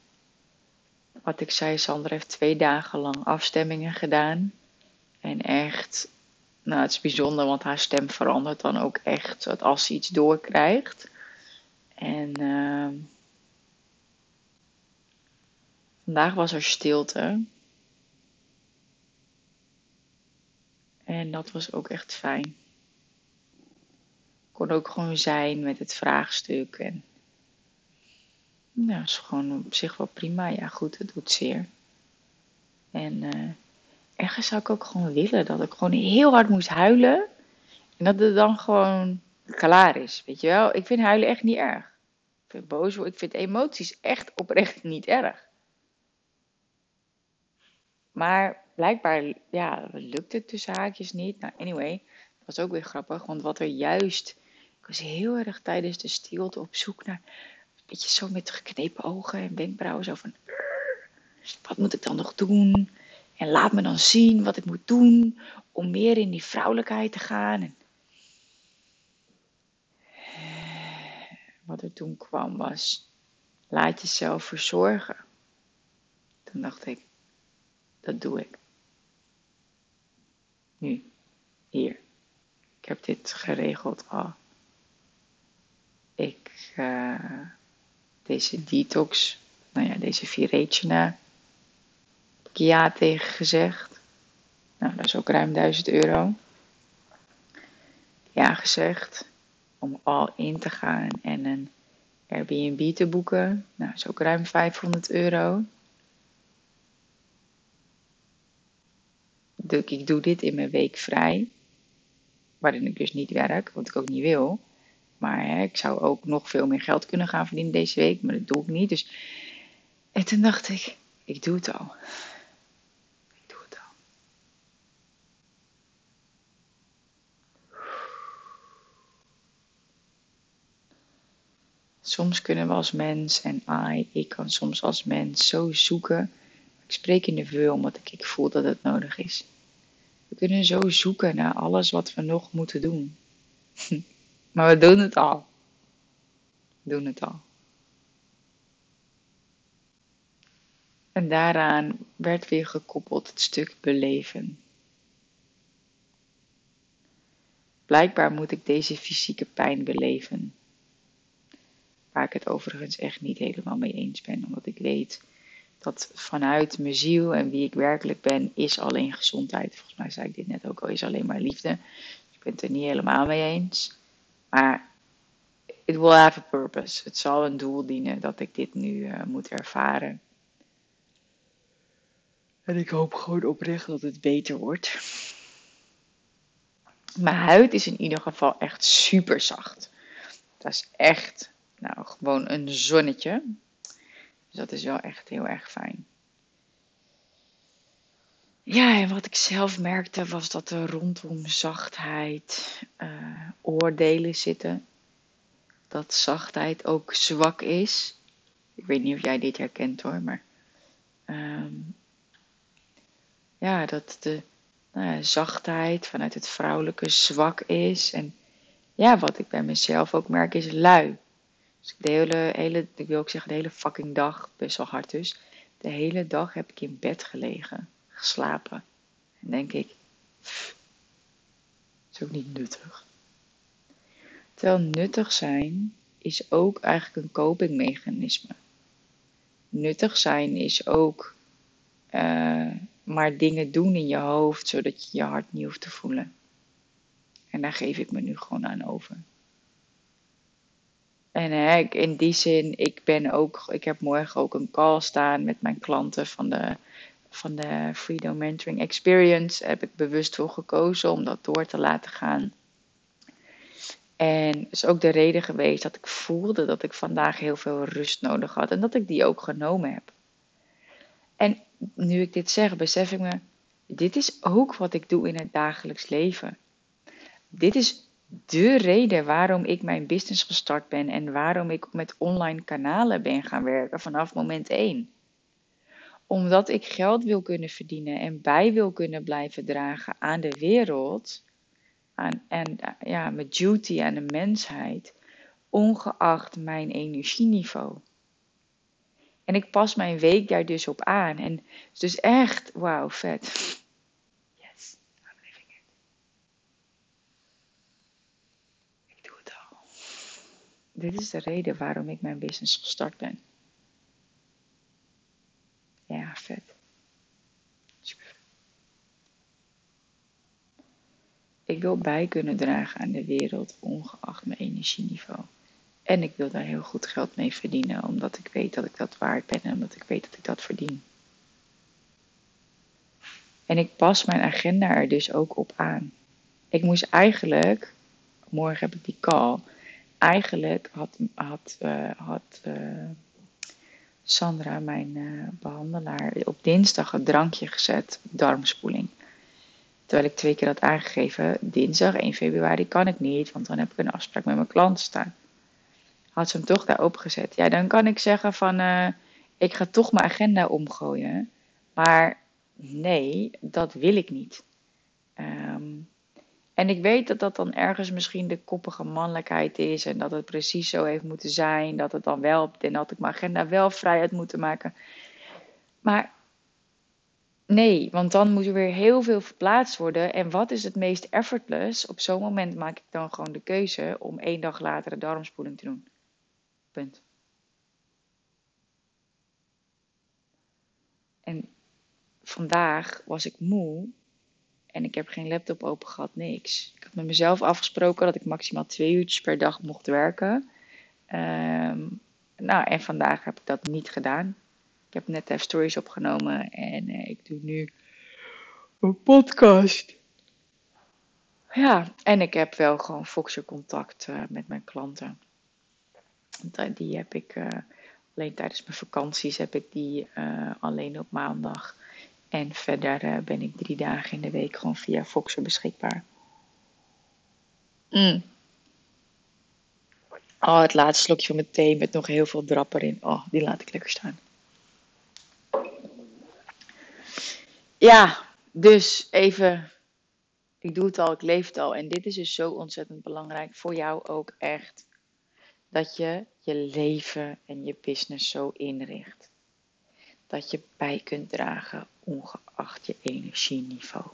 wat 1.23 1.39
ik 1.39 1.51
zei, 1.51 1.77
Sander 1.77 2.11
heeft 2.11 2.29
twee 2.29 2.55
dagen 2.55 2.99
lang 2.99 3.23
afstemmingen 3.23 3.93
gedaan. 3.93 4.53
En 5.19 5.41
echt, 5.41 6.09
nou 6.63 6.81
het 6.81 6.91
is 6.91 7.01
bijzonder, 7.01 7.45
want 7.45 7.63
haar 7.63 7.79
stem 7.79 8.09
verandert 8.09 8.61
dan 8.61 8.77
ook 8.77 8.97
echt 8.97 9.61
als 9.61 9.85
ze 9.85 9.93
iets 9.93 10.07
doorkrijgt. 10.07 11.09
En 11.95 12.41
uh, 12.41 12.87
vandaag 16.03 16.33
was 16.33 16.51
er 16.51 16.63
stilte. 16.63 17.43
En 21.03 21.31
dat 21.31 21.51
was 21.51 21.71
ook 21.71 21.89
echt 21.89 22.13
fijn. 22.13 22.55
Kon 24.51 24.71
ook 24.71 24.87
gewoon 24.87 25.17
zijn 25.17 25.59
met 25.59 25.79
het 25.79 25.93
vraagstuk 25.93 26.75
en 26.75 27.03
nou, 28.79 29.03
is 29.03 29.17
gewoon 29.17 29.65
op 29.65 29.73
zich 29.73 29.97
wel 29.97 30.09
prima. 30.13 30.47
Ja, 30.47 30.67
goed, 30.67 30.97
het 30.97 31.13
doet 31.13 31.31
zeer. 31.31 31.65
En 32.91 33.23
uh, 33.23 33.49
ergens 34.15 34.47
zou 34.47 34.61
ik 34.61 34.69
ook 34.69 34.83
gewoon 34.83 35.13
willen 35.13 35.45
dat 35.45 35.61
ik 35.61 35.73
gewoon 35.73 35.91
heel 35.91 36.31
hard 36.31 36.49
moest 36.49 36.67
huilen. 36.67 37.25
En 37.97 38.05
dat 38.05 38.19
het 38.19 38.35
dan 38.35 38.57
gewoon 38.57 39.21
klaar 39.45 39.95
is. 39.95 40.23
Weet 40.25 40.41
je 40.41 40.47
wel? 40.47 40.75
Ik 40.75 40.85
vind 40.85 41.01
huilen 41.01 41.27
echt 41.27 41.43
niet 41.43 41.57
erg. 41.57 41.85
Ik 42.45 42.51
vind 42.51 42.67
boos 42.67 42.95
worden, 42.95 43.13
ik 43.13 43.19
vind 43.19 43.33
emoties 43.33 43.99
echt 44.01 44.31
oprecht 44.35 44.83
niet 44.83 45.05
erg. 45.05 45.45
Maar 48.11 48.61
blijkbaar, 48.75 49.33
ja, 49.49 49.87
lukt 49.91 50.33
het 50.33 50.47
tussen 50.47 50.75
haakjes 50.75 51.13
niet. 51.13 51.39
Nou, 51.39 51.53
anyway, 51.57 52.01
dat 52.37 52.55
was 52.55 52.59
ook 52.59 52.71
weer 52.71 52.83
grappig. 52.83 53.25
Want 53.25 53.41
wat 53.41 53.59
er 53.59 53.67
juist. 53.67 54.35
Ik 54.79 54.87
was 54.87 54.99
heel 54.99 55.37
erg 55.37 55.61
tijdens 55.61 55.97
de 55.97 56.07
stilte 56.07 56.59
op 56.59 56.75
zoek 56.75 57.05
naar 57.05 57.21
beetje 57.87 58.09
zo 58.09 58.29
met 58.29 58.49
geknepen 58.49 59.03
ogen 59.03 59.39
en 59.39 59.55
wenkbrauwen. 59.55 60.03
Zo 60.03 60.15
van, 60.15 60.33
wat 61.61 61.77
moet 61.77 61.93
ik 61.93 62.01
dan 62.01 62.15
nog 62.15 62.35
doen? 62.35 62.89
En 63.35 63.49
laat 63.49 63.71
me 63.71 63.81
dan 63.81 63.99
zien 63.99 64.43
wat 64.43 64.57
ik 64.57 64.65
moet 64.65 64.87
doen 64.87 65.39
om 65.71 65.91
meer 65.91 66.17
in 66.17 66.29
die 66.29 66.43
vrouwelijkheid 66.43 67.11
te 67.11 67.19
gaan. 67.19 67.61
En 67.61 67.75
wat 71.63 71.81
er 71.81 71.93
toen 71.93 72.17
kwam 72.17 72.57
was, 72.57 73.09
laat 73.67 74.01
jezelf 74.01 74.43
verzorgen. 74.43 75.17
Toen 76.43 76.61
dacht 76.61 76.85
ik, 76.85 77.05
dat 77.99 78.21
doe 78.21 78.39
ik. 78.39 78.57
Nu, 80.77 81.11
hier. 81.69 81.99
Ik 82.79 82.85
heb 82.85 83.03
dit 83.03 83.33
geregeld 83.33 84.09
al. 84.09 84.33
Ik... 86.15 86.73
Uh, 86.77 87.55
deze 88.27 88.63
detox, 88.63 89.39
nou 89.71 89.87
ja, 89.87 89.95
deze 89.95 90.25
ik 92.49 92.57
ja 92.57 92.91
tegen 92.91 93.33
gezegd. 93.33 93.99
Nou, 94.77 94.95
dat 94.95 95.05
is 95.05 95.15
ook 95.15 95.29
ruim 95.29 95.53
1000 95.53 95.87
euro. 95.87 96.33
Ja 98.31 98.53
gezegd 98.53 99.27
om 99.79 99.99
al 100.03 100.33
in 100.35 100.59
te 100.59 100.69
gaan 100.69 101.09
en 101.21 101.45
een 101.45 101.69
Airbnb 102.27 102.95
te 102.95 103.07
boeken. 103.07 103.65
Nou, 103.75 103.91
dat 103.91 103.99
is 103.99 104.07
ook 104.07 104.19
ruim 104.19 104.45
500 104.45 105.11
euro. 105.11 105.63
Ik 109.85 110.07
doe 110.07 110.19
dit 110.19 110.41
in 110.41 110.55
mijn 110.55 110.69
week 110.69 110.95
vrij, 110.95 111.47
waarin 112.57 112.85
ik 112.85 112.97
dus 112.97 113.13
niet 113.13 113.31
werk, 113.31 113.71
wat 113.73 113.87
ik 113.87 113.95
ook 113.95 114.09
niet 114.09 114.21
wil. 114.21 114.59
Maar 115.17 115.63
ik 115.63 115.77
zou 115.77 115.99
ook 115.99 116.25
nog 116.25 116.49
veel 116.49 116.67
meer 116.67 116.81
geld 116.81 117.05
kunnen 117.05 117.27
gaan 117.27 117.47
verdienen 117.47 117.73
deze 117.73 117.99
week, 117.99 118.21
maar 118.21 118.33
dat 118.33 118.47
doe 118.47 118.61
ik 118.61 118.67
niet. 118.67 118.89
Dus, 118.89 119.07
en 120.11 120.25
toen 120.25 120.41
dacht 120.41 120.69
ik, 120.69 120.95
ik 121.23 121.43
doe 121.43 121.55
het 121.55 121.73
al. 121.73 121.95
Ik 123.33 123.41
doe 123.47 123.59
het 123.69 123.77
al. 123.77 123.95
Soms 132.01 132.41
kunnen 132.41 132.67
we 132.67 132.73
als 132.73 132.91
mens 132.91 133.41
en 133.41 133.63
I, 133.69 134.09
ik 134.11 134.29
kan 134.29 134.49
soms 134.49 134.81
als 134.81 135.03
mens 135.03 135.47
zo 135.47 135.71
zoeken. 135.71 136.31
Ik 136.85 136.91
spreek 136.91 137.27
in 137.27 137.35
de 137.35 137.45
veel 137.45 137.73
omdat 137.73 137.97
ik, 137.97 138.11
ik 138.11 138.25
voel 138.25 138.49
dat 138.49 138.63
het 138.63 138.83
nodig 138.83 139.17
is. 139.17 139.43
We 140.27 140.35
kunnen 140.35 140.65
zo 140.65 140.89
zoeken 140.89 141.35
naar 141.35 141.53
alles 141.53 141.91
wat 141.91 142.13
we 142.13 142.21
nog 142.21 142.51
moeten 142.51 142.81
doen. 142.81 143.15
maar 144.57 144.67
we 144.67 144.77
doen 144.77 144.99
het 144.99 145.15
al. 145.15 145.45
We 146.81 146.89
doen 146.89 147.05
het 147.05 147.21
al. 147.21 147.39
En 151.11 151.29
daaraan 151.29 151.97
werd 152.15 152.47
weer 152.49 152.65
gekoppeld 152.67 153.27
het 153.27 153.41
stuk 153.41 153.75
beleven. 153.79 154.59
Blijkbaar 157.85 158.31
moet 158.31 158.51
ik 158.51 158.65
deze 158.65 158.97
fysieke 158.97 159.45
pijn 159.45 159.83
beleven. 159.83 160.53
Waar 162.11 162.23
ik 162.23 162.33
het 162.33 162.47
overigens 162.47 162.95
echt 162.95 163.21
niet 163.21 163.37
helemaal 163.37 163.77
mee 163.77 163.93
eens 163.93 164.21
ben, 164.21 164.43
omdat 164.45 164.65
ik 164.65 164.77
weet 164.77 165.21
dat 165.77 166.11
vanuit 166.13 166.77
mijn 166.77 166.95
ziel 166.95 167.35
en 167.35 167.49
wie 167.49 167.65
ik 167.65 167.73
werkelijk 167.73 168.21
ben, 168.21 168.51
is 168.53 168.79
alleen 168.79 169.13
gezondheid. 169.13 169.75
Volgens 169.75 169.97
mij 169.97 170.09
zei 170.09 170.27
ik 170.27 170.35
dit 170.35 170.47
net 170.47 170.65
ook 170.65 170.79
al, 170.79 170.87
is 170.87 171.03
alleen 171.03 171.25
maar 171.25 171.41
liefde. 171.41 171.69
Ik 172.31 172.43
ben 172.43 172.53
het 172.53 172.61
er 172.61 172.71
niet 172.71 172.87
helemaal 172.87 173.25
mee 173.25 173.43
eens. 173.43 173.97
Maar 174.49 174.89
it 175.85 175.95
will 175.95 176.11
have 176.11 176.39
a 176.39 176.45
purpose. 176.49 177.01
Het 177.03 177.17
zal 177.17 177.45
een 177.45 177.57
doel 177.57 177.85
dienen 177.85 178.19
dat 178.19 178.39
ik 178.39 178.55
dit 178.55 178.73
nu 178.73 178.89
uh, 178.89 179.23
moet 179.23 179.47
ervaren. 179.47 180.21
En 182.63 182.75
ik 182.77 182.89
hoop 182.89 183.13
gewoon 183.13 183.43
oprecht 183.43 183.87
dat 183.87 184.01
het 184.01 184.21
beter 184.21 184.57
wordt. 184.57 184.99
Mijn 187.17 187.35
huid 187.35 187.73
is 187.73 187.87
in 187.87 188.01
ieder 188.01 188.21
geval 188.21 188.59
echt 188.59 188.83
super 188.83 189.41
zacht. 189.41 189.91
Dat 190.57 190.71
is 190.71 190.89
echt, 190.95 191.51
nou, 191.79 192.05
gewoon 192.05 192.49
een 192.49 192.69
zonnetje. 192.69 193.43
Dus 194.47 194.59
dat 194.59 194.71
is 194.71 194.83
wel 194.83 194.99
echt 194.99 195.29
heel 195.29 195.47
erg 195.47 195.71
fijn. 195.71 196.05
Ja, 198.69 199.01
en 199.01 199.09
wat 199.09 199.25
ik 199.25 199.35
zelf 199.35 199.79
merkte 199.79 200.25
was 200.25 200.49
dat 200.49 200.69
er 200.69 200.89
rondom 200.89 201.45
zachtheid 201.45 202.81
uh, 202.97 203.49
oordelen 203.61 204.35
zitten. 204.35 204.85
Dat 205.87 206.13
zachtheid 206.13 206.85
ook 206.85 207.13
zwak 207.13 207.61
is. 207.61 208.19
Ik 208.75 208.85
weet 208.85 209.03
niet 209.03 209.15
of 209.15 209.23
jij 209.23 209.39
dit 209.39 209.57
herkent 209.57 210.01
hoor, 210.01 210.21
maar 210.21 210.41
um, 211.25 211.95
ja, 213.57 213.85
dat 213.85 214.17
de 214.19 214.41
nou 214.93 215.23
zachtheid 215.23 216.07
vanuit 216.07 216.33
het 216.33 216.47
vrouwelijke 216.47 217.09
zwak 217.09 217.61
is. 217.61 218.13
En 218.13 218.35
ja, 218.95 219.17
wat 219.17 219.39
ik 219.39 219.47
bij 219.47 219.63
mezelf 219.63 220.13
ook 220.13 220.27
merk 220.27 220.53
is 220.53 220.71
lui. 220.71 221.17
Dus 221.81 221.95
de 221.97 222.11
hele, 222.11 222.51
hele, 222.55 222.87
ik 222.95 223.07
wil 223.07 223.19
ook 223.19 223.29
zeggen 223.29 223.49
de 223.49 223.55
hele 223.55 223.69
fucking 223.69 224.15
dag, 224.15 224.49
best 224.57 224.77
wel 224.77 224.87
hard 224.87 225.09
dus. 225.09 225.39
De 225.77 225.89
hele 225.89 226.27
dag 226.27 226.53
heb 226.53 226.69
ik 226.69 226.81
in 226.81 226.97
bed 226.99 227.23
gelegen, 227.23 227.89
geslapen. 228.17 228.83
En 229.39 229.49
denk 229.49 229.73
ik, 229.73 229.95
is 232.11 232.23
ook 232.23 232.31
niet 232.31 232.53
nuttig. 232.53 233.05
Terwijl 234.53 234.79
nuttig 234.79 235.31
zijn 235.31 235.95
is 236.17 236.51
ook 236.51 236.79
eigenlijk 236.79 237.15
een 237.15 237.31
copingmechanisme. 237.31 238.55
Nuttig 239.69 240.17
zijn 240.17 240.55
is 240.55 240.87
ook 240.87 241.35
uh, 242.13 242.71
maar 243.03 243.37
dingen 243.37 243.71
doen 243.71 243.95
in 243.95 244.07
je 244.07 244.17
hoofd, 244.17 244.67
zodat 244.67 245.03
je 245.03 245.17
je 245.17 245.23
hart 245.23 245.53
niet 245.53 245.63
hoeft 245.65 245.81
te 245.81 245.89
voelen. 245.89 246.33
En 247.49 247.61
daar 247.61 247.73
geef 247.73 247.97
ik 247.97 248.11
me 248.11 248.21
nu 248.21 248.37
gewoon 248.37 248.67
aan 248.67 248.85
over. 248.85 249.15
En 251.31 251.51
hè, 251.51 251.79
in 251.79 252.15
die 252.15 252.33
zin, 252.33 252.77
ik 252.77 253.01
ben 253.03 253.31
ook, 253.31 253.63
ik 253.71 253.83
heb 253.83 254.01
morgen 254.01 254.41
ook 254.41 254.53
een 254.53 254.71
call 254.71 255.01
staan 255.01 255.43
met 255.43 255.61
mijn 255.61 255.79
klanten 255.79 256.27
van 256.27 256.49
de, 256.49 256.77
van 257.37 257.55
de 257.55 257.91
Freedom 257.93 258.37
Mentoring 258.37 258.79
Experience. 258.79 259.65
Heb 259.65 259.83
ik 259.83 259.95
bewust 259.95 260.35
voor 260.35 260.49
gekozen 260.49 261.11
om 261.11 261.23
dat 261.23 261.43
door 261.43 261.65
te 261.65 261.77
laten 261.77 262.11
gaan. 262.11 262.53
En 264.15 264.67
is 264.71 264.85
ook 264.85 265.01
de 265.01 265.09
reden 265.09 265.41
geweest 265.41 265.83
dat 265.83 265.95
ik 265.95 266.07
voelde 266.07 266.65
dat 266.65 266.83
ik 266.83 266.93
vandaag 266.93 267.39
heel 267.39 267.55
veel 267.55 267.83
rust 267.83 268.21
nodig 268.21 268.53
had 268.53 268.71
en 268.71 268.79
dat 268.79 268.95
ik 268.95 269.07
die 269.07 269.25
ook 269.25 269.41
genomen 269.41 269.93
heb. 269.93 270.11
En 271.35 271.57
nu 271.93 272.21
ik 272.21 272.33
dit 272.33 272.49
zeg, 272.49 272.75
besef 272.75 273.11
ik 273.11 273.19
me, 273.19 273.39
dit 273.85 274.15
is 274.15 274.43
ook 274.43 274.75
wat 274.75 274.93
ik 274.93 275.09
doe 275.09 275.27
in 275.27 275.35
het 275.35 275.53
dagelijks 275.53 276.09
leven. 276.09 276.57
Dit 277.49 277.75
is 277.75 278.09
de 278.45 278.77
reden 278.77 279.25
waarom 279.25 279.65
ik 279.65 279.81
mijn 279.81 280.05
business 280.05 280.43
gestart 280.43 280.89
ben 280.89 281.09
en 281.09 281.31
waarom 281.31 281.71
ik 281.71 281.93
met 281.93 282.15
online 282.17 282.61
kanalen 282.61 283.21
ben 283.21 283.43
gaan 283.43 283.63
werken 283.63 283.99
vanaf 283.99 284.33
moment 284.33 284.69
1. 284.69 285.11
Omdat 286.27 286.69
ik 286.69 286.85
geld 286.85 287.23
wil 287.23 287.41
kunnen 287.41 287.69
verdienen 287.69 288.19
en 288.19 288.41
bij 288.41 288.73
wil 288.73 288.91
kunnen 288.91 289.23
blijven 289.23 289.65
dragen 289.65 290.15
aan 290.19 290.39
de 290.39 290.55
wereld 290.59 291.43
aan, 292.15 292.43
en 292.47 292.77
ja, 292.99 293.29
mijn 293.29 293.49
duty 293.49 294.01
aan 294.01 294.13
de 294.13 294.21
mensheid, 294.21 295.13
ongeacht 295.69 296.57
mijn 296.57 296.91
energieniveau. 296.91 297.97
En 299.47 299.55
ik 299.55 299.71
pas 299.71 299.95
mijn 299.95 300.19
week 300.19 300.47
daar 300.47 300.65
dus 300.65 300.87
op 300.87 301.01
aan. 301.01 301.37
En 301.37 301.51
het 301.51 301.63
is 301.93 301.99
dus 301.99 302.19
echt, 302.19 302.71
wauw, 302.73 303.09
vet. 303.09 303.43
Yes, 304.53 304.97
I'm 305.23 305.39
living 305.41 305.69
it. 305.69 305.83
Ik 309.05 309.23
doe 309.23 309.37
het 309.37 309.53
al. 309.53 309.77
Dit 310.91 311.19
is 311.19 311.29
de 311.29 311.39
reden 311.39 311.77
waarom 311.77 312.09
ik 312.09 312.21
mijn 312.21 312.39
business 312.39 312.75
gestart 312.75 313.17
ben. 313.17 313.39
Ja, 316.17 316.31
vet. 316.35 316.75
Ik 321.65 321.81
wil 321.81 321.97
bij 321.97 322.27
kunnen 322.27 322.55
dragen 322.55 323.01
aan 323.01 323.11
de 323.11 323.25
wereld, 323.25 323.77
ongeacht 323.79 324.45
mijn 324.45 324.59
energieniveau. 324.59 325.39
En 326.03 326.23
ik 326.23 326.33
wil 326.35 326.49
daar 326.49 326.63
heel 326.63 326.81
goed 326.81 327.05
geld 327.05 327.35
mee 327.35 327.53
verdienen, 327.53 328.03
omdat 328.03 328.37
ik 328.37 328.49
weet 328.53 328.73
dat 328.73 328.85
ik 328.85 328.97
dat 328.97 329.17
waard 329.17 329.45
ben 329.45 329.59
en 329.63 329.73
omdat 329.73 329.95
ik 329.95 330.03
weet 330.03 330.23
dat 330.23 330.37
ik 330.37 330.43
dat 330.43 330.61
verdien. 330.61 331.03
En 333.65 333.77
ik 333.77 333.95
pas 333.95 334.25
mijn 334.25 334.41
agenda 334.41 334.95
er 334.95 335.07
dus 335.07 335.33
ook 335.33 335.57
op 335.57 335.73
aan. 335.75 336.11
Ik 336.69 336.83
moest 336.83 337.03
eigenlijk, 337.03 337.93
morgen 338.49 338.89
heb 338.89 338.95
ik 338.95 339.05
die 339.05 339.17
call, 339.19 339.59
eigenlijk 340.17 340.89
had, 340.91 341.17
had, 341.33 341.77
uh, 341.79 342.11
had 342.17 342.61
uh, 342.65 343.09
Sandra, 344.29 344.79
mijn 344.79 345.15
uh, 345.15 345.47
behandelaar, 345.51 346.33
op 346.45 346.57
dinsdag 346.61 347.13
een 347.13 347.23
drankje 347.23 347.67
gezet, 347.67 348.19
darmspoeling. 348.23 349.09
Terwijl 350.05 350.29
ik 350.29 350.35
twee 350.35 350.55
keer 350.55 350.67
had 350.67 350.81
aangegeven, 350.81 351.57
dinsdag 351.59 352.15
1 352.15 352.33
februari 352.33 352.87
kan 352.87 353.07
ik 353.07 353.19
niet, 353.19 353.51
want 353.51 353.67
dan 353.67 353.77
heb 353.77 353.91
ik 353.91 353.97
een 353.97 354.11
afspraak 354.11 354.45
met 354.45 354.55
mijn 354.55 354.67
klant 354.67 354.99
staan 354.99 355.35
had 356.37 356.49
ze 356.49 356.57
hem 356.57 356.65
toch 356.65 356.85
daar 356.85 357.03
opgezet. 357.03 357.55
Ja, 357.55 357.69
dan 357.69 357.87
kan 357.87 358.07
ik 358.07 358.19
zeggen 358.19 358.53
van, 358.53 358.79
uh, 358.79 359.07
ik 359.57 359.73
ga 359.73 359.85
toch 359.85 360.11
mijn 360.11 360.25
agenda 360.25 360.65
omgooien. 360.65 361.49
Maar 361.93 362.37
nee, 362.75 363.51
dat 363.59 363.93
wil 363.93 364.15
ik 364.15 364.29
niet. 364.29 364.63
Um, 365.39 366.09
en 366.77 366.89
ik 366.89 367.01
weet 367.01 367.27
dat 367.27 367.39
dat 367.39 367.55
dan 367.55 367.73
ergens 367.73 368.11
misschien 368.11 368.47
de 368.47 368.59
koppige 368.59 369.03
mannelijkheid 369.03 369.77
is 369.79 370.05
en 370.05 370.17
dat 370.17 370.31
het 370.31 370.45
precies 370.45 370.89
zo 370.89 371.03
heeft 371.03 371.23
moeten 371.23 371.49
zijn, 371.49 371.95
dat 371.95 372.11
het 372.11 372.23
dan 372.23 372.41
wel, 372.41 372.71
en 372.79 372.93
dat 372.93 373.11
ik 373.11 373.19
mijn 373.19 373.33
agenda 373.33 373.67
wel 373.67 373.89
vrij 373.89 374.19
had 374.19 374.31
moeten 374.31 374.59
maken. 374.59 374.95
Maar 375.99 376.33
nee, 377.65 378.09
want 378.11 378.31
dan 378.31 378.51
moet 378.51 378.65
er 378.65 378.73
weer 378.73 378.93
heel 378.93 379.21
veel 379.21 379.41
verplaatst 379.41 379.97
worden. 379.97 380.33
En 380.33 380.49
wat 380.49 380.71
is 380.71 380.83
het 380.83 380.95
meest 380.95 381.27
effortless? 381.29 382.05
Op 382.05 382.19
zo'n 382.19 382.41
moment 382.41 382.75
maak 382.75 382.97
ik 382.97 383.05
dan 383.09 383.33
gewoon 383.33 383.51
de 383.51 383.61
keuze 383.61 384.15
om 384.19 384.39
één 384.39 384.61
dag 384.61 384.79
later 384.79 385.11
de 385.11 385.17
darmspoeling 385.17 385.77
te 385.77 385.85
doen. 385.85 386.07
En 391.43 391.69
vandaag 392.43 393.21
was 393.25 393.45
ik 393.45 393.59
moe 393.59 394.07
en 394.97 395.03
ik 395.03 395.15
heb 395.15 395.27
geen 395.27 395.47
laptop 395.47 395.83
open 395.83 396.07
gehad, 396.07 396.29
niks. 396.33 396.93
Ik 396.95 397.03
had 397.03 397.13
met 397.13 397.25
mezelf 397.25 397.61
afgesproken 397.61 398.25
dat 398.25 398.35
ik 398.35 398.45
maximaal 398.45 398.85
twee 398.85 399.13
uurtjes 399.13 399.41
per 399.41 399.57
dag 399.57 399.81
mocht 399.81 400.07
werken. 400.07 400.69
Um, 401.33 402.19
nou, 402.55 402.83
en 402.83 403.01
vandaag 403.01 403.43
heb 403.43 403.59
ik 403.59 403.65
dat 403.65 403.87
niet 403.87 404.09
gedaan. 404.09 404.55
Ik 405.07 405.13
heb 405.13 405.27
net 405.27 405.49
even 405.49 405.63
stories 405.63 405.97
opgenomen 405.97 406.69
en 406.69 407.09
uh, 407.09 407.27
ik 407.27 407.45
doe 407.45 407.59
nu 407.61 407.89
een 408.99 409.23
podcast. 409.23 410.15
Ja, 411.73 412.13
en 412.23 412.41
ik 412.41 412.53
heb 412.53 412.75
wel 412.75 412.97
gewoon 412.97 413.25
Foxer 413.25 413.65
contact 413.65 414.27
uh, 414.29 414.43
met 414.49 414.67
mijn 414.67 414.83
klanten. 414.83 415.39
Die 416.93 417.17
heb 417.17 417.33
ik 417.33 417.55
alleen 418.35 418.53
tijdens 418.53 418.83
mijn 418.83 418.97
vakanties 418.97 419.57
heb 419.57 419.75
ik 419.75 419.91
die 419.91 420.27
alleen 420.79 421.19
op 421.19 421.27
maandag. 421.29 421.95
En 422.49 422.73
verder 422.73 423.23
uh, 423.23 423.37
ben 423.37 423.61
ik 423.61 423.77
drie 423.77 423.95
dagen 423.95 424.31
in 424.31 424.41
de 424.41 424.49
week 424.49 424.77
gewoon 424.77 424.95
via 424.95 425.25
Foxer 425.25 425.61
beschikbaar. 425.61 426.23
Mm. 428.09 428.43
Oh, 430.59 430.81
het 430.81 430.93
laatste 430.93 431.23
slokje 431.23 431.47
van 431.47 431.55
mijn 431.55 431.69
thee 431.71 431.97
met 431.97 432.11
nog 432.11 432.27
heel 432.27 432.45
veel 432.45 432.63
drap 432.63 432.93
erin. 432.93 433.17
Oh, 433.21 433.47
die 433.51 433.61
laat 433.61 433.81
ik 433.81 433.91
lekker 433.93 434.09
staan. 434.09 434.39
Ja, 437.97 438.45
dus 438.71 439.27
even. 439.31 439.91
Ik 440.79 440.95
doe 440.95 441.05
het 441.05 441.19
al, 441.19 441.31
ik 441.31 441.41
leef 441.41 441.67
het 441.67 441.77
al. 441.77 441.95
En 441.95 442.07
dit 442.07 442.25
is 442.25 442.35
dus 442.35 442.53
zo 442.53 442.71
ontzettend 442.71 443.23
belangrijk 443.23 443.75
voor 443.75 443.95
jou 443.95 444.25
ook 444.25 444.55
echt. 444.57 445.05
Dat 445.89 446.15
je 446.15 446.45
je 446.59 446.75
leven 446.75 447.59
en 447.65 447.85
je 447.85 447.95
business 448.01 448.49
zo 448.49 448.69
inricht. 448.73 449.49
Dat 450.47 450.71
je 450.71 450.81
bij 450.97 451.21
kunt 451.23 451.49
dragen 451.49 452.07
ongeacht 452.27 453.05
je 453.05 453.15
energieniveau. 453.21 454.25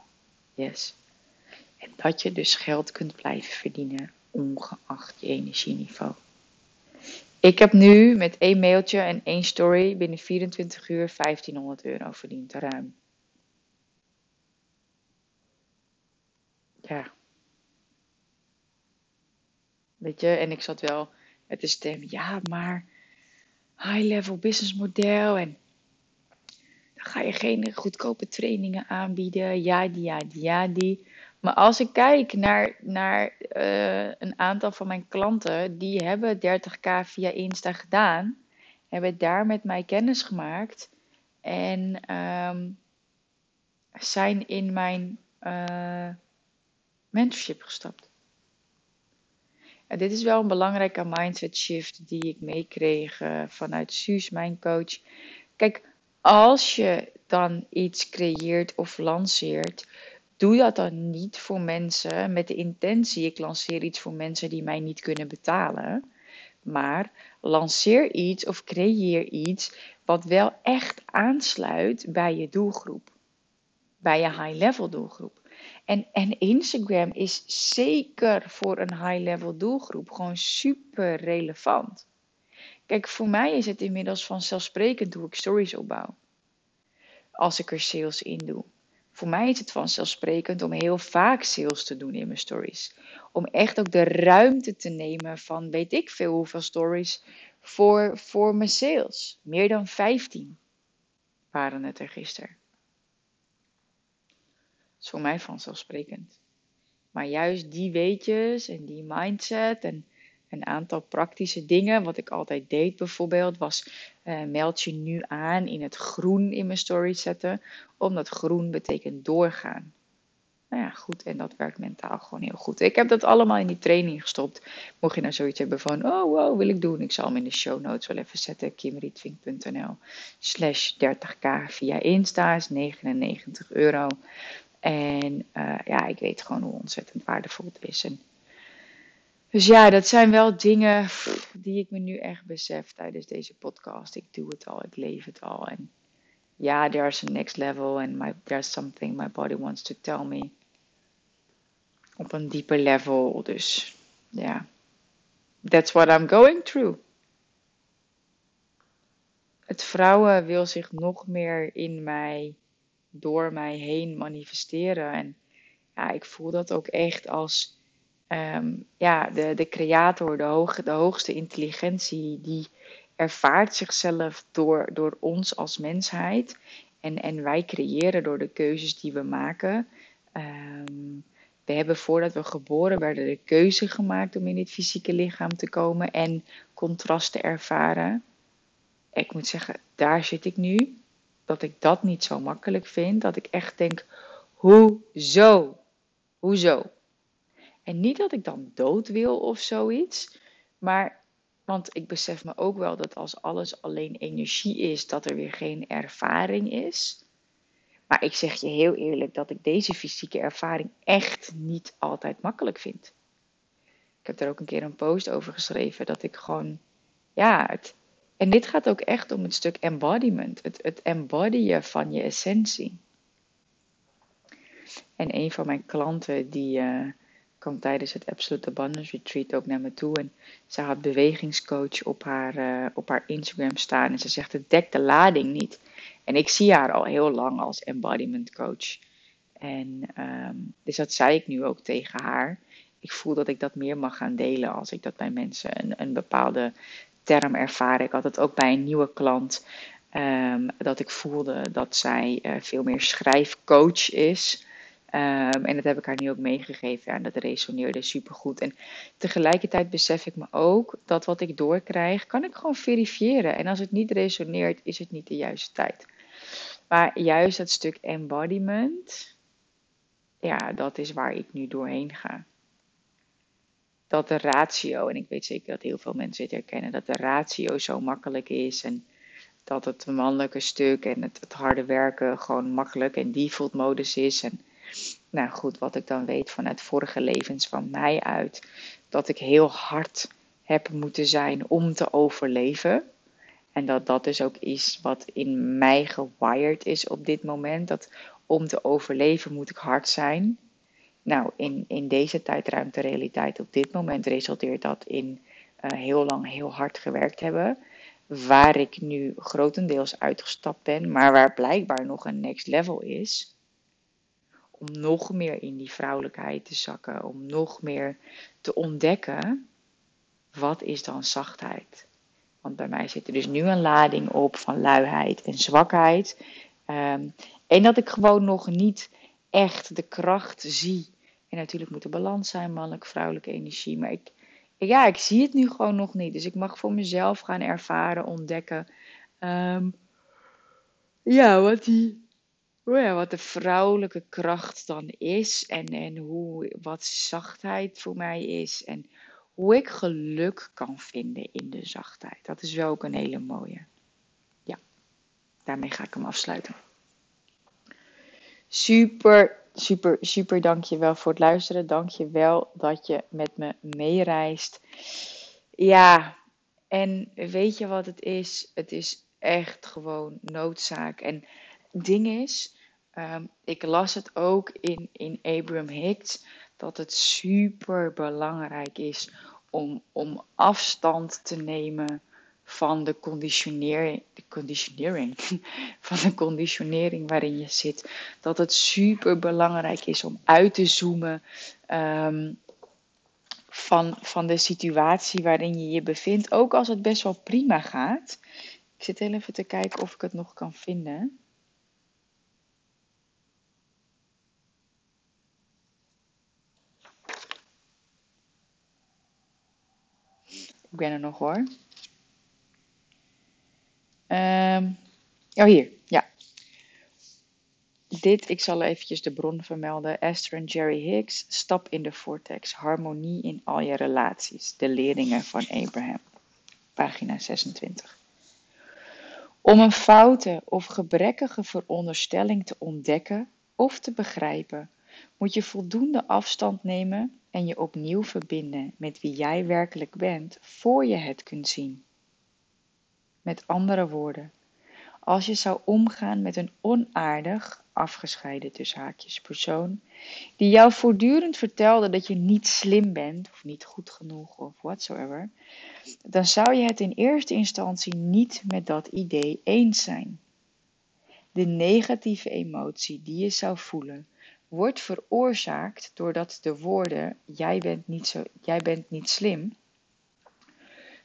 Yes. 0.53 0.95
En 1.77 1.93
dat 1.95 2.21
je 2.21 2.32
dus 2.32 2.56
geld 2.56 2.91
kunt 2.91 3.15
blijven 3.15 3.53
verdienen 3.53 4.12
ongeacht 4.32 5.19
je 5.19 5.27
energieniveau. 5.27 6.13
Ik 7.39 7.60
heb 7.60 7.73
nu 7.73 8.15
met 8.15 8.38
één 8.38 8.60
mailtje 8.60 8.99
en 8.99 9.21
één 9.23 9.43
story 9.43 9.97
binnen 9.97 10.17
24 10.17 10.89
uur 10.89 11.13
1500 11.17 11.86
euro 11.86 12.12
verdiend, 12.12 12.53
ruim. 12.53 12.95
Ja. 16.82 17.12
Weet 19.97 20.21
je, 20.21 20.27
en 20.27 20.51
ik 20.51 20.62
zat 20.62 20.82
wel 20.82 21.10
met 21.47 21.62
de 21.62 21.67
stem, 21.67 22.03
ja, 22.08 22.39
maar 22.49 22.86
high-level 23.77 24.38
business 24.38 24.73
model 24.73 25.38
en 25.38 25.58
ga 27.03 27.21
je 27.21 27.31
geen 27.31 27.73
goedkope 27.73 28.27
trainingen 28.27 28.85
aanbieden, 28.87 29.63
ja, 29.63 29.87
die, 29.87 30.03
ja, 30.03 30.17
die, 30.17 30.41
ja, 30.43 30.67
die. 30.67 31.05
Maar 31.39 31.53
als 31.53 31.79
ik 31.79 31.93
kijk 31.93 32.33
naar, 32.33 32.75
naar 32.81 33.35
uh, 33.55 34.07
een 34.07 34.33
aantal 34.39 34.71
van 34.71 34.87
mijn 34.87 35.07
klanten, 35.07 35.77
die 35.77 36.03
hebben 36.03 36.35
30k 36.37 36.89
via 37.03 37.29
Insta 37.29 37.73
gedaan, 37.73 38.37
hebben 38.89 39.17
daar 39.17 39.45
met 39.45 39.63
mij 39.63 39.83
kennis 39.83 40.21
gemaakt 40.21 40.89
en 41.41 42.13
um, 42.15 42.77
zijn 43.93 44.47
in 44.47 44.73
mijn 44.73 45.19
uh, 45.41 46.09
mentorship 47.09 47.61
gestapt. 47.61 48.09
En 49.87 49.97
dit 49.97 50.11
is 50.11 50.23
wel 50.23 50.41
een 50.41 50.47
belangrijke 50.47 51.05
mindset 51.05 51.57
shift 51.57 52.07
die 52.07 52.27
ik 52.27 52.41
meekreeg 52.41 53.19
uh, 53.19 53.43
vanuit 53.47 53.93
Suus, 53.93 54.29
mijn 54.29 54.59
coach. 54.59 54.99
Kijk, 55.55 55.81
als 56.23 56.75
je 56.75 57.12
dan 57.27 57.65
iets 57.69 58.09
creëert 58.09 58.75
of 58.75 58.97
lanceert, 58.97 59.88
doe 60.38 60.57
dat 60.57 60.75
dan 60.75 61.09
niet 61.09 61.38
voor 61.38 61.62
mensen 61.62 62.33
met 62.33 62.47
de 62.47 62.55
intentie: 62.55 63.25
ik 63.25 63.39
lanceer 63.39 63.83
iets 63.83 63.99
voor 63.99 64.13
mensen 64.13 64.49
die 64.49 64.63
mij 64.63 64.79
niet 64.79 64.99
kunnen 64.99 65.27
betalen. 65.27 66.12
Maar 66.62 67.12
lanceer 67.41 68.13
iets 68.13 68.45
of 68.45 68.63
creëer 68.63 69.29
iets 69.29 69.75
wat 70.05 70.23
wel 70.23 70.53
echt 70.62 71.01
aansluit 71.05 72.05
bij 72.09 72.36
je 72.36 72.49
doelgroep, 72.49 73.12
bij 73.97 74.19
je 74.19 74.29
high-level 74.29 74.89
doelgroep. 74.89 75.41
En, 75.86 76.07
en 76.12 76.39
Instagram 76.39 77.09
is 77.13 77.43
zeker 77.73 78.43
voor 78.47 78.77
een 78.77 78.93
high-level 79.07 79.57
doelgroep 79.57 80.12
gewoon 80.12 80.38
super 80.38 81.15
relevant. 81.15 82.07
Kijk, 82.85 83.07
voor 83.07 83.29
mij 83.29 83.57
is 83.57 83.65
het 83.65 83.81
inmiddels 83.81 84.25
vanzelfsprekend 84.25 85.13
hoe 85.13 85.25
ik 85.25 85.35
stories 85.35 85.75
opbouw. 85.75 86.15
Als 87.31 87.59
ik 87.59 87.71
er 87.71 87.79
sales 87.79 88.21
in 88.21 88.37
doe. 88.37 88.63
Voor 89.11 89.27
mij 89.27 89.49
is 89.49 89.59
het 89.59 89.71
vanzelfsprekend 89.71 90.61
om 90.61 90.71
heel 90.71 90.97
vaak 90.97 91.43
sales 91.43 91.83
te 91.83 91.97
doen 91.97 92.15
in 92.15 92.27
mijn 92.27 92.39
stories. 92.39 92.95
Om 93.31 93.45
echt 93.45 93.79
ook 93.79 93.91
de 93.91 94.03
ruimte 94.03 94.75
te 94.75 94.89
nemen 94.89 95.37
van 95.37 95.71
weet 95.71 95.93
ik 95.93 96.09
veel 96.09 96.33
hoeveel 96.33 96.61
stories 96.61 97.23
voor, 97.61 98.17
voor 98.17 98.55
mijn 98.55 98.69
sales. 98.69 99.39
Meer 99.41 99.67
dan 99.67 99.87
15 99.87 100.57
waren 101.51 101.83
het 101.83 101.99
er 101.99 102.09
gisteren. 102.09 102.57
Dat 104.27 105.01
is 105.01 105.09
voor 105.09 105.21
mij 105.21 105.39
vanzelfsprekend. 105.39 106.39
Maar 107.11 107.25
juist 107.25 107.71
die 107.71 107.91
weetjes 107.91 108.67
en 108.67 108.85
die 108.85 109.03
mindset 109.03 109.83
en 109.83 110.05
een 110.53 110.65
aantal 110.65 110.99
praktische 110.99 111.65
dingen. 111.65 112.03
Wat 112.03 112.17
ik 112.17 112.29
altijd 112.29 112.69
deed 112.69 112.95
bijvoorbeeld 112.95 113.57
was 113.57 113.87
uh, 114.23 114.43
meld 114.43 114.81
je 114.81 114.93
nu 114.93 115.23
aan 115.27 115.67
in 115.67 115.81
het 115.81 115.95
groen 115.95 116.51
in 116.51 116.65
mijn 116.65 116.77
story 116.77 117.13
zetten. 117.13 117.61
Omdat 117.97 118.29
groen 118.29 118.71
betekent 118.71 119.25
doorgaan. 119.25 119.93
Nou 120.69 120.85
ja, 120.85 120.89
goed. 120.89 121.23
En 121.23 121.37
dat 121.37 121.55
werkt 121.57 121.77
mentaal 121.77 122.19
gewoon 122.19 122.43
heel 122.43 122.57
goed. 122.57 122.79
Ik 122.79 122.95
heb 122.95 123.07
dat 123.07 123.23
allemaal 123.23 123.57
in 123.57 123.67
die 123.67 123.79
training 123.79 124.21
gestopt. 124.21 124.61
Mocht 124.99 125.15
je 125.15 125.21
nou 125.21 125.33
zoiets 125.33 125.59
hebben 125.59 125.79
van, 125.79 126.05
oh 126.05 126.23
wow, 126.23 126.57
wil 126.57 126.69
ik 126.69 126.81
doen. 126.81 127.01
Ik 127.01 127.11
zal 127.11 127.25
hem 127.25 127.37
in 127.37 127.43
de 127.43 127.51
show 127.51 127.81
notes 127.81 128.07
wel 128.07 128.17
even 128.17 128.39
zetten. 128.39 128.75
kimrietvink.nl 128.75 129.97
slash 130.39 130.93
30k 130.93 131.65
via 131.67 131.99
Insta 131.99 132.55
is 132.55 132.69
99 132.69 133.71
euro. 133.71 134.07
En 134.79 135.45
uh, 135.53 135.75
ja, 135.85 136.05
ik 136.05 136.19
weet 136.19 136.41
gewoon 136.41 136.61
hoe 136.61 136.79
ontzettend 136.79 137.23
waardevol 137.23 137.65
het 137.65 137.77
is. 137.89 138.03
Dus 139.53 139.65
ja, 139.65 139.89
dat 139.89 140.07
zijn 140.07 140.31
wel 140.31 140.57
dingen 140.57 141.07
die 141.51 141.79
ik 141.79 141.89
me 141.89 141.99
nu 141.99 142.17
echt 142.17 142.45
besef 142.45 142.91
tijdens 142.91 143.25
deze 143.25 143.53
podcast. 143.55 144.15
Ik 144.15 144.25
doe 144.31 144.47
het 144.47 144.65
al, 144.65 144.83
ik 144.83 144.95
leef 144.95 145.25
het 145.25 145.41
al. 145.41 145.67
En 145.67 145.91
ja, 146.55 146.89
there's 146.89 147.23
a 147.23 147.31
next 147.31 147.57
level 147.57 147.99
and 147.99 148.33
there's 148.43 148.71
something 148.71 149.15
my 149.15 149.29
body 149.29 149.55
wants 149.55 149.81
to 149.81 149.95
tell 150.01 150.23
me. 150.23 150.49
Op 152.17 152.31
een 152.31 152.47
dieper 152.47 152.79
level. 152.79 153.43
Dus 153.43 153.95
ja, 154.29 154.65
that's 155.69 155.91
what 155.91 156.07
I'm 156.07 156.27
going 156.27 156.63
through. 156.63 156.99
Het 159.59 159.83
vrouwen 159.83 160.45
wil 160.45 160.65
zich 160.65 160.91
nog 160.91 161.27
meer 161.27 161.75
in 161.75 162.03
mij, 162.03 162.55
door 163.09 163.53
mij 163.53 163.77
heen 163.77 164.17
manifesteren. 164.17 165.11
En 165.11 165.35
ja, 165.95 166.11
ik 166.11 166.25
voel 166.25 166.51
dat 166.51 166.73
ook 166.73 166.87
echt 166.87 167.27
als 167.27 167.81
um, 168.33 168.85
ja, 168.97 169.29
de, 169.29 169.53
de 169.53 169.69
creator, 169.69 170.37
de, 170.37 170.43
hoge, 170.43 170.83
de 170.83 170.91
hoogste 170.91 171.33
intelligentie, 171.33 172.41
die 172.41 172.67
ervaart 173.15 173.75
zichzelf 173.75 174.45
door, 174.51 174.89
door 174.93 175.17
ons 175.19 175.55
als 175.55 175.77
mensheid. 175.77 176.57
En, 176.99 177.21
en 177.21 177.43
wij 177.43 177.65
creëren 177.65 178.23
door 178.23 178.37
de 178.37 178.47
keuzes 178.47 178.99
die 178.99 179.13
we 179.13 179.21
maken. 179.21 179.87
Um, 180.33 181.23
we 181.65 181.73
hebben 181.73 181.97
voordat 181.97 182.33
we 182.33 182.43
geboren 182.43 182.99
werden 182.99 183.25
de 183.25 183.39
keuze 183.45 183.87
gemaakt 183.87 184.35
om 184.35 184.47
in 184.47 184.55
dit 184.55 184.69
fysieke 184.71 185.13
lichaam 185.13 185.55
te 185.55 185.69
komen 185.69 186.11
en 186.11 186.45
contrast 186.73 187.31
te 187.31 187.39
ervaren. 187.39 188.23
Ik 189.13 189.33
moet 189.33 189.47
zeggen, 189.47 189.75
daar 189.95 190.23
zit 190.23 190.45
ik 190.45 190.57
nu. 190.57 190.97
Dat 191.45 191.61
ik 191.61 191.81
dat 191.81 192.03
niet 192.03 192.23
zo 192.23 192.39
makkelijk 192.39 192.85
vind. 192.85 193.21
Dat 193.21 193.35
ik 193.35 193.45
echt 193.45 193.77
denk, 193.77 194.05
hoezo? 194.53 195.77
Hoezo? 196.39 196.83
En 197.83 197.99
niet 197.99 198.17
dat 198.17 198.31
ik 198.31 198.43
dan 198.43 198.71
dood 198.73 199.07
wil 199.07 199.39
of 199.39 199.59
zoiets. 199.59 200.39
Maar, 200.77 201.23
want 201.65 201.95
ik 201.95 202.07
besef 202.07 202.45
me 202.45 202.57
ook 202.57 202.77
wel 202.77 202.97
dat 202.97 203.15
als 203.15 203.41
alles 203.41 203.81
alleen 203.81 204.15
energie 204.15 204.77
is, 204.77 205.07
dat 205.07 205.29
er 205.29 205.35
weer 205.35 205.53
geen 205.53 205.87
ervaring 205.87 206.71
is. 206.71 207.25
Maar 208.07 208.23
ik 208.23 208.33
zeg 208.33 208.53
je 208.53 208.67
heel 208.67 208.95
eerlijk 208.95 209.33
dat 209.33 209.49
ik 209.49 209.63
deze 209.63 209.93
fysieke 209.93 210.39
ervaring 210.39 210.89
echt 211.03 211.53
niet 211.55 211.95
altijd 211.97 212.41
makkelijk 212.41 212.79
vind. 212.79 213.13
Ik 214.21 214.27
heb 214.27 214.39
er 214.39 214.49
ook 214.49 214.59
een 214.59 214.65
keer 214.65 214.83
een 214.83 214.95
post 214.95 215.29
over 215.29 215.53
geschreven 215.53 216.05
dat 216.05 216.23
ik 216.23 216.35
gewoon, 216.35 216.79
ja, 217.33 217.65
het, 217.69 217.95
en 218.37 218.49
dit 218.49 218.67
gaat 218.67 218.89
ook 218.89 219.01
echt 219.01 219.31
om 219.31 219.43
het 219.43 219.53
stuk 219.53 219.77
embodiment, 219.77 220.59
het, 220.63 220.79
het 220.81 221.01
embodyen 221.01 221.83
van 221.83 222.11
je 222.11 222.21
essentie. 222.21 222.97
En 225.15 225.35
een 225.35 225.51
van 225.51 225.65
mijn 225.65 225.85
klanten 225.85 226.49
die, 226.49 226.79
uh, 226.79 227.11
kwam 227.63 227.80
tijdens 227.80 228.13
het 228.13 228.26
Absolute 228.26 228.69
Abundance 228.69 229.12
Retreat 229.12 229.56
ook 229.56 229.65
naar 229.65 229.80
me 229.80 229.93
toe. 229.93 230.17
En 230.17 230.32
ze 230.67 230.82
had 230.82 231.02
bewegingscoach 231.02 232.04
op 232.04 232.23
haar, 232.23 232.58
uh, 232.58 232.86
op 232.93 233.10
haar 233.10 233.24
Instagram 233.28 233.78
staan. 233.78 234.11
En 234.11 234.20
ze 234.20 234.30
zegt, 234.30 234.51
het 234.51 234.70
dekt 234.70 234.91
de 234.91 234.99
lading 234.99 235.53
niet. 235.53 235.80
En 236.24 236.36
ik 236.36 236.49
zie 236.49 236.74
haar 236.74 236.91
al 236.91 237.03
heel 237.03 237.32
lang 237.32 237.59
als 237.59 237.84
embodiment 237.84 238.53
coach. 238.55 238.97
En 239.59 240.01
um, 240.20 240.74
dus 240.84 240.95
dat 240.95 241.14
zei 241.14 241.36
ik 241.36 241.47
nu 241.47 241.64
ook 241.64 241.80
tegen 241.80 242.24
haar. 242.24 242.59
Ik 242.99 243.11
voel 243.11 243.34
dat 243.34 243.47
ik 243.47 243.59
dat 243.59 243.76
meer 243.76 243.97
mag 243.97 244.18
gaan 244.18 244.36
delen 244.36 244.74
als 244.74 244.91
ik 244.91 245.03
dat 245.03 245.16
bij 245.16 245.30
mensen 245.30 245.84
een, 245.84 245.93
een 245.97 246.14
bepaalde 246.14 246.72
term 247.24 247.55
ervaar. 247.55 248.01
Ik 248.01 248.11
had 248.11 248.24
het 248.24 248.39
ook 248.39 248.55
bij 248.55 248.74
een 248.74 248.84
nieuwe 248.84 249.14
klant. 249.14 249.66
Um, 250.14 250.68
dat 250.78 250.99
ik 250.99 251.09
voelde 251.09 251.72
dat 251.72 251.95
zij 251.95 252.39
uh, 252.41 252.55
veel 252.59 252.84
meer 252.84 253.01
schrijfcoach 253.01 254.11
is. 254.11 254.66
Um, 255.16 255.66
en 255.66 255.76
dat 255.76 255.84
heb 255.84 255.97
ik 255.97 256.05
haar 256.05 256.22
nu 256.22 256.30
ook 256.30 256.38
meegegeven. 256.38 257.14
En 257.14 257.24
dat 257.24 257.36
resoneerde 257.36 258.01
supergoed. 258.01 258.61
En 258.61 258.76
tegelijkertijd 259.18 259.89
besef 259.89 260.26
ik 260.26 260.36
me 260.36 260.47
ook 260.51 260.97
dat 261.05 261.26
wat 261.26 261.41
ik 261.41 261.57
doorkrijg, 261.57 262.26
kan 262.26 262.43
ik 262.43 262.55
gewoon 262.55 262.76
verifiëren. 262.76 263.55
En 263.55 263.68
als 263.68 263.80
het 263.80 263.91
niet 263.91 264.11
resoneert, 264.11 264.80
is 264.84 264.99
het 264.99 265.11
niet 265.11 265.28
de 265.28 265.36
juiste 265.36 265.72
tijd. 265.72 266.05
Maar 266.88 267.20
juist 267.20 267.57
dat 267.57 267.70
stuk 267.70 267.97
embodiment, 268.01 269.38
ja, 270.39 270.74
dat 270.74 270.97
is 270.97 271.14
waar 271.14 271.34
ik 271.34 271.45
nu 271.51 271.68
doorheen 271.68 272.16
ga. 272.16 272.45
dat 274.07 274.28
de 274.28 274.38
ratio, 274.38 275.07
en 275.07 275.16
ik 275.16 275.26
weet 275.30 275.45
zeker 275.45 275.72
dat 275.72 275.82
heel 275.82 275.97
veel 275.97 276.14
mensen 276.14 276.43
dit 276.47 276.51
herkennen, 276.51 276.91
dat 276.91 277.05
de 277.05 277.14
ratio 277.14 277.78
zo 277.78 277.99
makkelijk 278.01 278.49
is. 278.49 278.84
En 278.84 279.05
dat 279.64 279.86
het 279.86 280.05
mannelijke 280.05 280.59
stuk 280.59 281.05
en 281.05 281.22
het, 281.22 281.39
het 281.39 281.53
harde 281.53 281.86
werken 281.86 282.39
gewoon 282.39 282.72
makkelijk 282.72 283.16
en 283.16 283.32
default 283.32 283.74
modus 283.74 284.18
is. 284.18 284.43
En 284.43 284.61
nou 285.29 285.49
goed, 285.49 285.77
wat 285.77 285.95
ik 285.95 286.07
dan 286.07 286.25
weet 286.25 286.51
vanuit 286.51 286.81
vorige 286.81 287.21
levens 287.21 287.67
van 287.67 287.89
mij 287.89 288.19
uit, 288.19 288.67
dat 289.09 289.27
ik 289.27 289.37
heel 289.37 289.71
hard 289.71 290.27
heb 290.63 290.89
moeten 290.89 291.25
zijn 291.25 291.69
om 291.69 291.93
te 291.93 292.13
overleven. 292.13 293.03
En 293.71 293.85
dat 293.85 294.05
dat 294.05 294.23
dus 294.23 294.41
ook 294.41 294.57
is 294.57 294.99
wat 295.01 295.25
in 295.33 295.77
mij 295.77 296.05
gewired 296.05 296.85
is 296.85 297.07
op 297.07 297.25
dit 297.25 297.43
moment. 297.43 297.87
Dat 297.87 298.09
om 298.45 298.67
te 298.67 298.83
overleven 298.83 299.53
moet 299.53 299.69
ik 299.69 299.77
hard 299.77 300.09
zijn. 300.09 300.57
Nou, 301.21 301.51
in, 301.55 301.85
in 301.87 302.07
deze 302.07 302.41
tijdruimte 302.41 303.01
realiteit 303.01 303.59
op 303.59 303.73
dit 303.73 303.91
moment 303.91 304.25
resulteert 304.25 304.81
dat 304.81 305.03
in 305.07 305.41
uh, 305.81 305.99
heel 305.99 306.25
lang 306.25 306.51
heel 306.51 306.73
hard 306.73 306.97
gewerkt 306.97 307.39
hebben. 307.39 307.77
Waar 308.25 308.77
ik 308.77 309.01
nu 309.01 309.33
grotendeels 309.37 310.19
uitgestapt 310.19 310.83
ben, 310.83 311.11
maar 311.11 311.31
waar 311.31 311.53
blijkbaar 311.53 312.05
nog 312.05 312.25
een 312.25 312.39
next 312.39 312.67
level 312.67 313.01
is. 313.01 313.53
Om 314.88 314.99
nog 315.01 315.34
meer 315.34 315.61
in 315.61 315.77
die 315.77 315.91
vrouwelijkheid 315.91 316.65
te 316.65 316.75
zakken, 316.75 317.23
om 317.23 317.45
nog 317.45 317.81
meer 317.81 318.17
te 318.61 318.73
ontdekken 318.73 319.67
wat 320.53 320.81
is 320.81 321.03
dan 321.03 321.23
zachtheid? 321.23 322.07
Want 322.61 322.75
bij 322.75 322.88
mij 322.88 323.07
zit 323.07 323.27
er 323.27 323.34
dus 323.34 323.47
nu 323.47 323.59
een 323.59 323.81
lading 323.81 324.29
op 324.29 324.55
van 324.55 324.81
luiheid 324.81 325.41
en 325.41 325.53
zwakheid. 325.53 326.45
Um, 326.88 327.34
en 327.67 327.84
dat 327.84 327.97
ik 327.97 328.09
gewoon 328.09 328.43
nog 328.43 328.67
niet 328.67 329.09
echt 329.49 329.95
de 329.95 330.01
kracht 330.01 330.61
zie. 330.61 331.09
En 331.49 331.57
natuurlijk 331.57 331.91
moet 331.91 332.03
er 332.03 332.09
balans 332.09 332.49
zijn, 332.49 332.73
mannelijk, 332.73 333.05
vrouwelijke 333.05 333.51
energie. 333.51 333.97
Maar 333.97 334.11
ik, 334.11 334.31
ja, 334.77 335.05
ik 335.05 335.17
zie 335.17 335.41
het 335.41 335.53
nu 335.53 335.69
gewoon 335.69 335.95
nog 335.95 336.13
niet. 336.13 336.34
Dus 336.34 336.45
ik 336.45 336.55
mag 336.55 336.77
voor 336.77 336.93
mezelf 336.93 337.39
gaan 337.39 337.61
ervaren, 337.61 338.25
ontdekken. 338.25 338.88
Um, 339.39 339.93
ja, 341.23 341.61
wat 341.61 341.84
die 341.84 342.22
wat 342.84 343.29
de 343.29 343.38
vrouwelijke 343.38 344.23
kracht 344.29 344.88
dan 344.88 345.07
is 345.17 345.65
en, 345.65 345.86
en 345.86 346.17
hoe, 346.17 346.75
wat 346.81 347.03
zachtheid 347.03 347.99
voor 347.99 348.15
mij 348.15 348.45
is 348.45 348.84
en 348.84 349.09
hoe 349.53 349.75
ik 349.75 349.88
geluk 349.88 350.71
kan 350.73 350.99
vinden 350.99 351.49
in 351.51 351.69
de 351.69 351.86
zachtheid. 351.86 352.45
Dat 352.45 352.61
is 352.61 352.73
wel 352.73 352.89
ook 352.89 353.03
een 353.03 353.13
hele 353.13 353.39
mooie. 353.39 353.86
Ja, 354.63 354.79
daarmee 355.63 355.91
ga 355.91 356.03
ik 356.03 356.13
hem 356.13 356.25
afsluiten. 356.25 356.75
Super, 358.67 359.59
super, 359.73 360.17
super 360.21 360.61
dankjewel 360.61 361.15
voor 361.15 361.31
het 361.31 361.41
luisteren. 361.41 361.88
Dankjewel 361.88 362.71
dat 362.73 363.07
je 363.07 363.23
met 363.29 363.57
me 363.57 363.75
meereist. 363.81 364.81
Ja, 365.69 366.38
en 366.88 367.31
weet 367.36 367.77
je 367.77 367.88
wat 367.88 368.05
het 368.05 368.21
is? 368.21 368.71
Het 368.73 368.91
is 368.91 369.25
echt 369.39 369.86
gewoon 369.86 370.38
noodzaak. 370.41 371.21
En 371.21 371.43
ding 371.93 372.27
is, 372.27 372.75
um, 373.17 373.49
ik 373.63 373.83
las 373.83 374.13
het 374.13 374.35
ook 374.35 374.69
in, 374.69 375.09
in 375.11 375.39
Abraham 375.41 375.87
Hicks 375.87 376.45
dat 376.77 376.97
het 376.97 377.13
super 377.13 378.13
belangrijk 378.13 378.97
is 378.97 379.31
om, 379.69 380.01
om 380.11 380.43
afstand 380.55 381.39
te 381.43 381.55
nemen 381.55 382.21
van 382.63 383.03
de 383.03 383.19
conditionering, 383.19 384.23
de 384.33 384.43
conditionering, 384.47 385.35
van 386.09 386.17
de 386.17 386.33
conditionering 386.33 387.29
waarin 387.29 387.57
je 387.57 387.69
zit. 387.69 388.09
Dat 388.39 388.57
het 388.57 388.73
super 388.73 389.39
belangrijk 389.39 390.05
is 390.05 390.23
om 390.23 390.39
uit 390.43 390.73
te 390.73 390.85
zoomen 390.85 391.43
um, 391.91 392.59
van, 393.67 394.17
van 394.21 394.47
de 394.47 394.57
situatie 394.57 395.43
waarin 395.43 395.79
je 395.79 395.89
je 395.89 396.01
bevindt. 396.01 396.51
Ook 396.51 396.73
als 396.73 396.87
het 396.87 397.01
best 397.01 397.23
wel 397.23 397.39
prima 397.43 397.79
gaat. 397.79 398.39
Ik 398.97 399.03
zit 399.03 399.19
heel 399.19 399.33
even 399.33 399.53
te 399.53 399.63
kijken 399.63 400.01
of 400.01 400.13
ik 400.13 400.21
het 400.21 400.33
nog 400.33 400.53
kan 400.53 400.73
vinden. 400.73 401.42
Ik 410.93 410.99
ben 410.99 411.11
er 411.11 411.19
nog 411.19 411.37
hoor. 411.37 411.63
Um, 414.27 414.97
oh, 415.53 415.65
hier. 415.65 415.89
Ja. 416.05 416.27
Dit, 418.07 418.49
ik 418.49 418.61
zal 418.61 418.81
eventjes 418.81 419.21
de 419.21 419.31
bron 419.31 419.63
vermelden. 419.63 420.19
Esther 420.19 420.57
en 420.57 420.63
Jerry 420.63 421.01
Hicks. 421.01 421.45
Stap 421.47 421.87
in 421.89 422.03
de 422.03 422.11
vortex. 422.11 422.73
Harmonie 422.73 423.41
in 423.41 423.61
al 423.63 423.79
je 423.79 423.95
relaties. 423.95 424.75
De 424.77 424.89
leerlingen 424.89 425.41
van 425.41 425.67
Abraham. 425.69 426.19
Pagina 426.93 427.39
26. 427.39 428.17
Om 429.61 429.79
een 429.79 429.91
foute 429.91 430.61
of 430.65 430.85
gebrekkige 430.85 431.63
veronderstelling 431.63 432.65
te 432.65 432.75
ontdekken 432.77 433.49
of 433.75 433.99
te 433.99 434.11
begrijpen, 434.11 434.89
moet 435.37 435.53
je 435.53 435.63
voldoende 435.63 436.27
afstand 436.27 436.83
nemen 436.83 437.39
en 437.54 437.66
je 437.66 437.80
opnieuw 437.80 438.24
verbinden 438.24 438.93
met 438.97 439.22
wie 439.22 439.34
jij 439.34 439.66
werkelijk 439.66 440.16
bent 440.16 440.58
voor 440.62 441.06
je 441.06 441.16
het 441.16 441.43
kunt 441.43 441.68
zien. 441.68 442.04
Met 443.41 443.68
andere 443.68 444.08
woorden, 444.08 444.51
als 445.20 445.45
je 445.45 445.54
zou 445.54 445.80
omgaan 445.86 446.41
met 446.41 446.56
een 446.56 446.72
onaardig, 446.82 447.84
afgescheiden 447.93 448.72
tussen 448.72 448.99
haakjes 448.99 449.41
persoon, 449.41 450.01
die 450.56 450.70
jou 450.70 450.91
voortdurend 450.91 451.58
vertelde 451.58 452.10
dat 452.10 452.28
je 452.28 452.36
niet 452.36 452.68
slim 452.68 453.14
bent 453.14 453.49
of 453.51 453.64
niet 453.64 453.86
goed 453.86 454.10
genoeg 454.10 454.58
of 454.58 454.82
whatsoever, 454.82 455.49
dan 456.26 456.45
zou 456.45 456.74
je 456.76 456.84
het 456.84 456.99
in 456.99 457.12
eerste 457.12 457.54
instantie 457.54 458.16
niet 458.16 458.64
met 458.68 458.86
dat 458.86 459.08
idee 459.08 459.62
eens 459.64 460.04
zijn. 460.04 460.39
De 461.51 461.66
negatieve 461.66 462.49
emotie 462.49 463.22
die 463.24 463.38
je 463.38 463.49
zou 463.49 463.78
voelen 463.78 464.28
wordt 464.74 465.01
veroorzaakt 465.01 466.11
doordat 466.13 466.59
de 466.61 466.78
woorden 466.78 467.38
jij 467.45 467.78
bent 467.78 468.07
niet, 468.07 468.28
zo, 468.28 468.43
jij 468.61 468.78
bent 468.78 469.09
niet 469.09 469.30
slim 469.30 469.76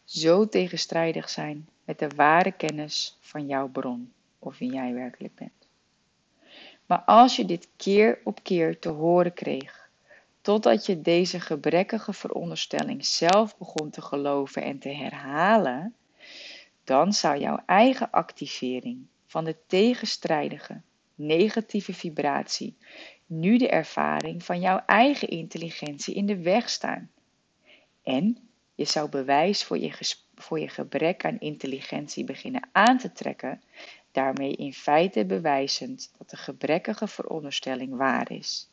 zo 0.05 0.49
tegenstrijdig 0.49 1.29
zijn 1.29 1.69
met 1.85 1.99
de 1.99 2.09
ware 2.17 2.53
kennis 2.53 3.17
van 3.21 3.47
jouw 3.47 3.69
bron 3.69 4.13
of 4.39 4.59
wie 4.59 4.73
jij 4.73 4.95
werkelijk 4.95 5.35
bent. 5.35 5.69
Maar 6.87 7.01
als 7.01 7.37
je 7.37 7.45
dit 7.45 7.69
keer 7.77 8.21
op 8.25 8.43
keer 8.43 8.79
te 8.79 8.89
horen 8.89 9.35
kreeg, 9.35 9.89
totdat 10.41 10.87
je 10.87 11.01
deze 11.01 11.41
gebrekkige 11.41 12.13
veronderstelling 12.13 13.07
zelf 13.07 13.59
begon 13.59 13.91
te 13.91 14.03
geloven 14.03 14.63
en 14.63 14.79
te 14.79 14.89
herhalen, 14.89 15.95
dan 16.85 17.13
zou 17.13 17.39
jouw 17.39 17.63
eigen 17.67 18.11
activering 18.11 19.07
van 19.27 19.45
de 19.45 19.57
tegenstrijdige 19.67 20.81
negatieve 21.19 21.95
vibratie 21.95 22.77
nu 23.27 23.59
de 23.59 23.69
ervaring 23.69 24.45
van 24.45 24.61
jouw 24.61 24.83
eigen 24.87 25.29
intelligentie 25.29 26.15
in 26.15 26.27
de 26.27 26.43
weg 26.43 26.71
staan. 26.71 27.11
En 28.03 28.49
je 28.75 28.85
zou 28.85 29.09
bewijs 29.09 29.65
voor 29.65 29.79
je, 29.79 30.15
voor 30.35 30.61
je 30.61 30.69
gebrek 30.69 31.25
aan 31.25 31.39
intelligentie 31.39 32.25
beginnen 32.25 32.69
aan 32.73 32.99
te 32.99 33.13
trekken, 33.13 33.63
daarmee 34.13 34.53
in 34.53 34.73
feite 34.73 35.25
bewijzend 35.25 36.13
dat 36.19 36.31
de 36.31 36.37
gebrekkige 36.37 37.09
veronderstelling 37.09 37.97
waar 37.97 38.31
is. 38.31 38.69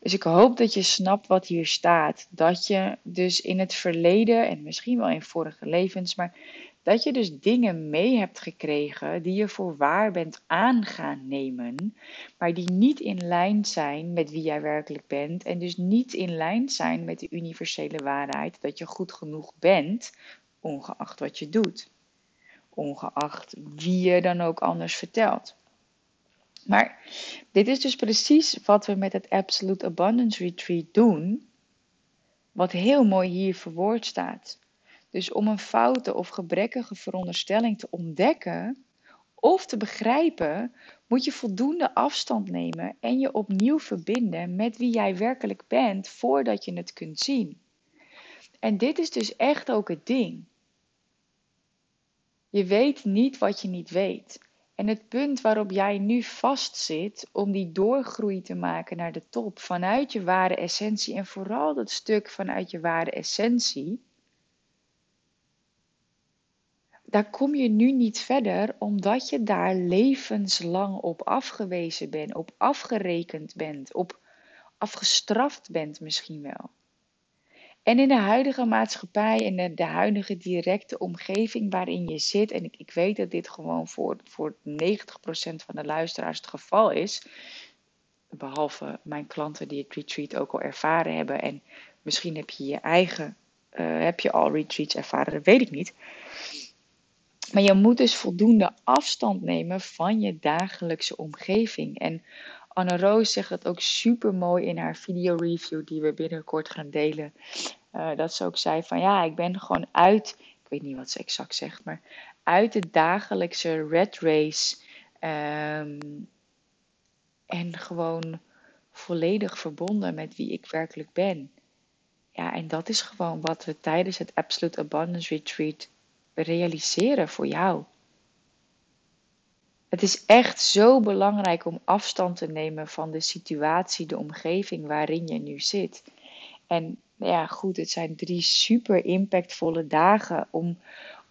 Dus 0.00 0.14
ik 0.14 0.22
hoop 0.22 0.56
dat 0.56 0.74
je 0.74 0.82
snapt 0.82 1.26
wat 1.26 1.46
hier 1.46 1.66
staat. 1.66 2.28
Dat 2.30 2.66
je 2.66 2.98
dus 3.02 3.40
in 3.40 3.58
het 3.58 3.74
verleden 3.74 4.48
en 4.48 4.62
misschien 4.62 4.98
wel 4.98 5.08
in 5.08 5.22
vorige 5.22 5.66
levens, 5.66 6.14
maar 6.14 6.34
dat 6.82 7.02
je 7.02 7.12
dus 7.12 7.38
dingen 7.38 7.90
mee 7.90 8.18
hebt 8.18 8.40
gekregen 8.40 9.22
die 9.22 9.34
je 9.34 9.48
voor 9.48 9.76
waar 9.76 10.10
bent 10.10 10.42
aan 10.46 10.84
gaan 10.84 11.28
nemen, 11.28 11.96
maar 12.38 12.54
die 12.54 12.70
niet 12.72 13.00
in 13.00 13.26
lijn 13.26 13.64
zijn 13.64 14.12
met 14.12 14.30
wie 14.30 14.42
jij 14.42 14.60
werkelijk 14.60 15.06
bent 15.06 15.44
en 15.44 15.58
dus 15.58 15.76
niet 15.76 16.12
in 16.12 16.36
lijn 16.36 16.68
zijn 16.68 17.04
met 17.04 17.18
de 17.18 17.26
universele 17.30 17.98
waarheid 17.98 18.60
dat 18.60 18.78
je 18.78 18.86
goed 18.86 19.12
genoeg 19.12 19.52
bent, 19.58 20.12
ongeacht 20.60 21.20
wat 21.20 21.38
je 21.38 21.48
doet, 21.48 21.90
ongeacht 22.68 23.56
wie 23.74 24.10
je 24.10 24.20
dan 24.20 24.40
ook 24.40 24.60
anders 24.60 24.96
vertelt. 24.96 25.58
Maar 26.66 26.98
dit 27.52 27.68
is 27.68 27.80
dus 27.80 27.96
precies 27.96 28.58
wat 28.64 28.86
we 28.86 28.94
met 28.94 29.12
het 29.12 29.30
Absolute 29.30 29.86
Abundance 29.86 30.42
Retreat 30.42 30.86
doen, 30.92 31.48
wat 32.52 32.72
heel 32.72 33.04
mooi 33.04 33.28
hier 33.28 33.54
verwoord 33.54 34.06
staat. 34.06 34.58
Dus 35.10 35.32
om 35.32 35.48
een 35.48 35.58
foute 35.58 36.14
of 36.14 36.28
gebrekkige 36.28 36.94
veronderstelling 36.94 37.78
te 37.78 37.86
ontdekken 37.90 38.84
of 39.34 39.66
te 39.66 39.76
begrijpen, 39.76 40.74
moet 41.06 41.24
je 41.24 41.32
voldoende 41.32 41.94
afstand 41.94 42.50
nemen 42.50 42.96
en 43.00 43.18
je 43.18 43.32
opnieuw 43.32 43.78
verbinden 43.78 44.56
met 44.56 44.76
wie 44.76 44.92
jij 44.92 45.16
werkelijk 45.16 45.62
bent 45.68 46.08
voordat 46.08 46.64
je 46.64 46.72
het 46.72 46.92
kunt 46.92 47.18
zien. 47.18 47.60
En 48.58 48.78
dit 48.78 48.98
is 48.98 49.10
dus 49.10 49.36
echt 49.36 49.70
ook 49.70 49.88
het 49.88 50.06
ding. 50.06 50.44
Je 52.50 52.64
weet 52.64 53.04
niet 53.04 53.38
wat 53.38 53.60
je 53.60 53.68
niet 53.68 53.90
weet. 53.90 54.40
En 54.74 54.88
het 54.88 55.08
punt 55.08 55.40
waarop 55.40 55.70
jij 55.70 55.98
nu 55.98 56.22
vastzit 56.22 57.28
om 57.32 57.52
die 57.52 57.72
doorgroei 57.72 58.42
te 58.42 58.54
maken 58.54 58.96
naar 58.96 59.12
de 59.12 59.22
top 59.28 59.58
vanuit 59.58 60.12
je 60.12 60.22
ware 60.22 60.56
essentie 60.56 61.16
en 61.16 61.26
vooral 61.26 61.74
dat 61.74 61.90
stuk 61.90 62.30
vanuit 62.30 62.70
je 62.70 62.80
ware 62.80 63.10
essentie, 63.10 64.02
daar 67.10 67.30
kom 67.30 67.54
je 67.54 67.68
nu 67.68 67.92
niet 67.92 68.20
verder 68.20 68.74
omdat 68.78 69.28
je 69.28 69.42
daar 69.42 69.74
levenslang 69.74 70.96
op 70.96 71.22
afgewezen 71.22 72.10
bent, 72.10 72.34
op 72.34 72.50
afgerekend 72.56 73.54
bent, 73.56 73.94
op 73.94 74.18
afgestraft 74.78 75.70
bent 75.70 76.00
misschien 76.00 76.42
wel. 76.42 76.70
En 77.82 77.98
in 77.98 78.08
de 78.08 78.18
huidige 78.18 78.64
maatschappij 78.64 79.46
en 79.46 79.56
de, 79.56 79.74
de 79.74 79.84
huidige 79.84 80.36
directe 80.36 80.98
omgeving 80.98 81.72
waarin 81.72 82.08
je 82.08 82.18
zit, 82.18 82.50
en 82.50 82.64
ik, 82.64 82.76
ik 82.76 82.90
weet 82.90 83.16
dat 83.16 83.30
dit 83.30 83.48
gewoon 83.48 83.88
voor, 83.88 84.16
voor 84.24 84.54
90% 84.54 84.56
van 85.42 85.74
de 85.74 85.84
luisteraars 85.84 86.36
het 86.36 86.46
geval 86.46 86.90
is, 86.90 87.26
behalve 88.28 89.00
mijn 89.02 89.26
klanten 89.26 89.68
die 89.68 89.82
het 89.82 89.94
retreat 89.94 90.36
ook 90.36 90.52
al 90.52 90.60
ervaren 90.60 91.16
hebben, 91.16 91.42
en 91.42 91.62
misschien 92.02 92.36
heb 92.36 92.50
je 92.50 92.64
je 92.64 92.76
eigen, 92.76 93.36
uh, 93.72 94.02
heb 94.02 94.20
je 94.20 94.30
al 94.30 94.52
retreats 94.52 94.96
ervaren, 94.96 95.32
dat 95.32 95.44
weet 95.44 95.60
ik 95.60 95.70
niet. 95.70 95.94
Maar 97.52 97.62
je 97.62 97.74
moet 97.74 97.96
dus 97.96 98.16
voldoende 98.16 98.72
afstand 98.84 99.42
nemen 99.42 99.80
van 99.80 100.20
je 100.20 100.38
dagelijkse 100.38 101.16
omgeving. 101.16 101.98
En 101.98 102.22
Anne 102.68 102.96
Roos 102.96 103.32
zegt 103.32 103.48
het 103.48 103.66
ook 103.66 103.80
super 103.80 104.34
mooi 104.34 104.66
in 104.66 104.78
haar 104.78 104.96
video 104.96 105.34
review 105.34 105.86
die 105.86 106.00
we 106.00 106.12
binnenkort 106.12 106.70
gaan 106.70 106.90
delen. 106.90 107.32
Uh, 107.92 108.16
dat 108.16 108.34
ze 108.34 108.44
ook 108.44 108.56
zei 108.56 108.82
van 108.82 109.00
ja, 109.00 109.22
ik 109.22 109.34
ben 109.34 109.60
gewoon 109.60 109.86
uit, 109.92 110.36
ik 110.38 110.68
weet 110.68 110.82
niet 110.82 110.96
wat 110.96 111.10
ze 111.10 111.18
exact 111.18 111.54
zegt, 111.54 111.84
maar 111.84 112.00
uit 112.42 112.72
de 112.72 112.90
dagelijkse 112.90 113.86
red 113.86 114.18
race. 114.18 114.76
Um, 115.20 116.28
en 117.46 117.78
gewoon 117.78 118.40
volledig 118.90 119.58
verbonden 119.58 120.14
met 120.14 120.36
wie 120.36 120.52
ik 120.52 120.70
werkelijk 120.70 121.12
ben. 121.12 121.50
Ja, 122.32 122.54
en 122.54 122.68
dat 122.68 122.88
is 122.88 123.02
gewoon 123.02 123.40
wat 123.40 123.64
we 123.64 123.80
tijdens 123.80 124.18
het 124.18 124.34
Absolute 124.34 124.80
Abundance 124.80 125.34
Retreat 125.34 125.88
realiseren 126.34 127.28
voor 127.28 127.46
jou. 127.46 127.84
Het 129.88 130.02
is 130.02 130.24
echt 130.26 130.60
zo 130.60 131.00
belangrijk 131.00 131.64
om 131.64 131.80
afstand 131.84 132.36
te 132.36 132.46
nemen 132.46 132.88
van 132.88 133.10
de 133.10 133.20
situatie, 133.20 134.06
de 134.06 134.18
omgeving 134.18 134.86
waarin 134.86 135.26
je 135.26 135.38
nu 135.38 135.60
zit. 135.60 136.04
En 136.66 136.98
ja, 137.16 137.46
goed, 137.46 137.76
het 137.76 137.90
zijn 137.90 138.16
drie 138.16 138.40
super 138.40 139.04
impactvolle 139.04 139.86
dagen 139.86 140.48
om, 140.50 140.78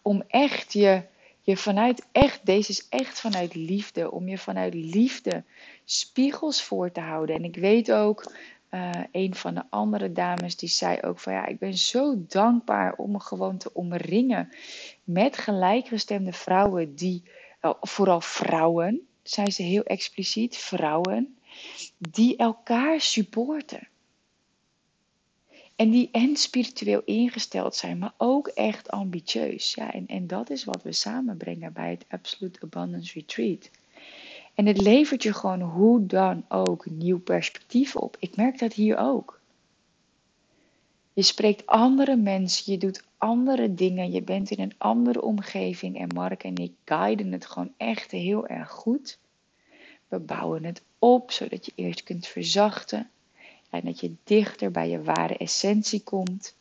om 0.02 0.24
echt 0.28 0.74
je, 0.74 1.02
je 1.42 1.58
vanuit 1.58 2.08
echt, 2.12 2.46
deze 2.46 2.72
is 2.72 2.88
echt 2.90 3.20
vanuit 3.20 3.56
liefde, 3.56 4.12
om 4.12 4.28
je 4.28 4.38
vanuit 4.38 4.74
liefde 4.74 5.44
spiegels 5.86 6.64
voor 6.64 6.92
te 6.92 7.00
houden. 7.00 7.36
En 7.36 7.44
ik 7.44 7.56
weet 7.56 7.92
ook, 7.92 8.34
uh, 8.72 8.92
een 9.12 9.36
van 9.36 9.54
de 9.54 9.64
andere 9.70 10.12
dames 10.12 10.56
die 10.56 10.70
zei 10.70 11.00
ook 11.02 11.20
van 11.20 11.34
ja, 11.34 11.46
ik 11.46 11.60
ben 11.60 11.78
zo 11.78 12.26
dankbaar 12.28 12.94
om 12.94 13.12
me 13.12 13.20
gewoon 13.20 13.58
te 13.58 13.74
omringen 13.74 14.50
met 15.04 15.38
gelijkgestemde 15.38 16.34
vrouwen 16.34 16.96
die, 16.96 17.24
uh, 17.62 17.74
vooral 17.82 18.22
vrouwen, 18.22 19.08
zijn 19.24 19.52
ze 19.52 19.64
heel 19.64 19.84
expliciet, 19.84 20.58
vrouwen, 20.58 21.38
die 21.98 22.38
elkaar 22.38 23.02
supporten. 23.02 23.88
En 25.76 25.90
die 25.90 26.10
en 26.12 26.36
spiritueel 26.36 27.02
ingesteld 27.06 27.76
zijn, 27.76 27.98
maar 27.98 28.14
ook 28.18 28.48
echt 28.48 28.90
ambitieus. 28.90 29.74
Ja, 29.74 29.94
en, 29.94 30.08
en 30.08 30.28
dat 30.28 30.50
is 30.50 30.64
wat 30.64 30.84
we 30.84 30.92
samenbrengen 30.92 31.74
bij 31.74 31.90
het 31.90 32.06
Absolute 32.10 32.60
Abundance 32.62 33.14
Retreat. 33.14 33.70
En 34.60 34.66
het 34.66 34.82
levert 34.82 35.24
je 35.24 35.34
gewoon 35.34 35.62
hoe 35.62 36.06
dan 36.06 36.46
ook 36.50 36.86
nieuw 36.90 37.20
perspectief 37.20 37.96
op. 37.96 38.18
Ik 38.20 38.36
merk 38.36 38.60
dat 38.60 38.74
hier 38.74 38.98
ook. 38.98 39.40
Je 41.14 41.22
spreekt 41.22 41.66
andere 41.66 42.16
mensen, 42.16 42.72
je 42.72 42.78
doet 42.78 43.04
andere 43.18 43.74
dingen, 43.74 44.12
je 44.12 44.22
bent 44.22 44.52
in 44.52 44.60
een 44.60 44.74
andere 44.78 45.22
omgeving. 45.22 46.00
En 46.00 46.08
Mark 46.08 46.44
en 46.44 46.56
ik 46.56 46.72
guiden 46.86 47.32
het 47.32 47.46
gewoon 47.46 47.74
echt 47.78 48.12
heel 48.12 48.48
erg 48.48 48.70
goed. 48.70 49.20
We 50.08 50.20
bouwen 50.20 50.64
het 50.64 50.82
op 50.98 51.32
zodat 51.32 51.66
je 51.66 51.72
eerst 51.76 52.04
kunt 52.04 52.28
verzachten 52.28 53.10
en 53.70 53.82
dat 53.86 54.00
je 54.00 54.16
dichter 54.24 54.72
bij 54.72 54.90
je 54.90 55.04
ware 55.04 55.38
essentie 55.38 56.04
komt. 56.04 56.56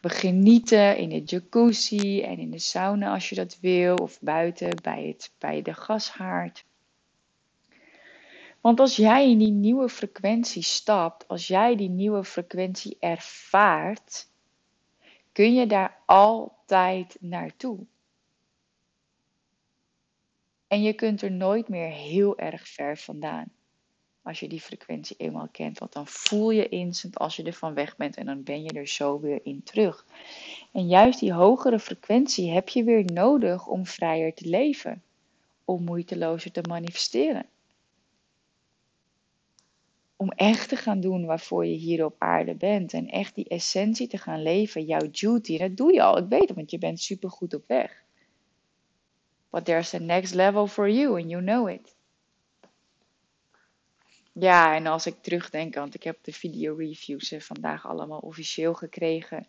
We 0.00 0.08
genieten 0.08 0.96
in 0.96 1.08
de 1.08 1.22
jacuzzi 1.22 2.22
en 2.22 2.38
in 2.38 2.50
de 2.50 2.58
sauna 2.58 3.12
als 3.12 3.28
je 3.28 3.34
dat 3.34 3.58
wil, 3.60 3.94
of 3.94 4.20
buiten 4.20 4.82
bij, 4.82 5.06
het, 5.06 5.30
bij 5.38 5.62
de 5.62 5.74
gashaard. 5.74 6.64
Want 8.60 8.80
als 8.80 8.96
jij 8.96 9.30
in 9.30 9.38
die 9.38 9.50
nieuwe 9.50 9.88
frequentie 9.88 10.62
stapt, 10.62 11.28
als 11.28 11.46
jij 11.46 11.76
die 11.76 11.88
nieuwe 11.88 12.24
frequentie 12.24 12.96
ervaart, 12.98 14.28
kun 15.32 15.54
je 15.54 15.66
daar 15.66 15.98
altijd 16.06 17.16
naartoe. 17.20 17.78
En 20.66 20.82
je 20.82 20.92
kunt 20.92 21.22
er 21.22 21.30
nooit 21.30 21.68
meer 21.68 21.88
heel 21.88 22.38
erg 22.38 22.68
ver 22.68 22.96
vandaan. 22.96 23.52
Als 24.22 24.40
je 24.40 24.48
die 24.48 24.60
frequentie 24.60 25.16
eenmaal 25.16 25.48
kent. 25.52 25.78
Want 25.78 25.92
dan 25.92 26.06
voel 26.06 26.50
je 26.50 26.68
instant 26.68 27.18
als 27.18 27.36
je 27.36 27.42
ervan 27.42 27.74
weg 27.74 27.96
bent 27.96 28.16
en 28.16 28.26
dan 28.26 28.42
ben 28.42 28.62
je 28.62 28.72
er 28.72 28.86
zo 28.86 29.20
weer 29.20 29.40
in 29.42 29.62
terug. 29.62 30.06
En 30.72 30.88
juist 30.88 31.20
die 31.20 31.32
hogere 31.32 31.78
frequentie 31.78 32.50
heb 32.50 32.68
je 32.68 32.84
weer 32.84 33.04
nodig 33.04 33.66
om 33.66 33.86
vrijer 33.86 34.34
te 34.34 34.48
leven. 34.48 35.02
Om 35.64 35.84
moeitelozer 35.84 36.52
te 36.52 36.62
manifesteren 36.68 37.46
om 40.20 40.30
echt 40.30 40.68
te 40.68 40.76
gaan 40.76 41.00
doen 41.00 41.24
waarvoor 41.24 41.66
je 41.66 41.76
hier 41.76 42.04
op 42.04 42.14
aarde 42.18 42.54
bent. 42.54 42.92
En 42.92 43.08
echt 43.08 43.34
die 43.34 43.48
essentie 43.48 44.06
te 44.06 44.18
gaan 44.18 44.42
leven, 44.42 44.84
jouw 44.84 45.10
duty. 45.10 45.56
En 45.56 45.68
dat 45.68 45.76
doe 45.76 45.92
je 45.92 46.02
al, 46.02 46.18
ik 46.18 46.28
weet 46.28 46.48
het, 46.48 46.56
want 46.56 46.70
je 46.70 46.78
bent 46.78 47.00
super 47.00 47.30
goed 47.30 47.54
op 47.54 47.64
weg. 47.66 48.04
But 49.50 49.64
there's 49.64 49.94
a 49.94 49.98
next 49.98 50.34
level 50.34 50.66
for 50.66 50.90
you 50.90 51.20
and 51.20 51.30
you 51.30 51.42
know 51.42 51.68
it. 51.68 51.94
Ja, 54.32 54.74
en 54.74 54.86
als 54.86 55.06
ik 55.06 55.14
terugdenk, 55.20 55.74
want 55.74 55.94
ik 55.94 56.02
heb 56.02 56.18
de 56.22 56.32
video 56.32 56.74
reviews 56.74 57.34
vandaag 57.38 57.86
allemaal 57.86 58.20
officieel 58.20 58.74
gekregen. 58.74 59.46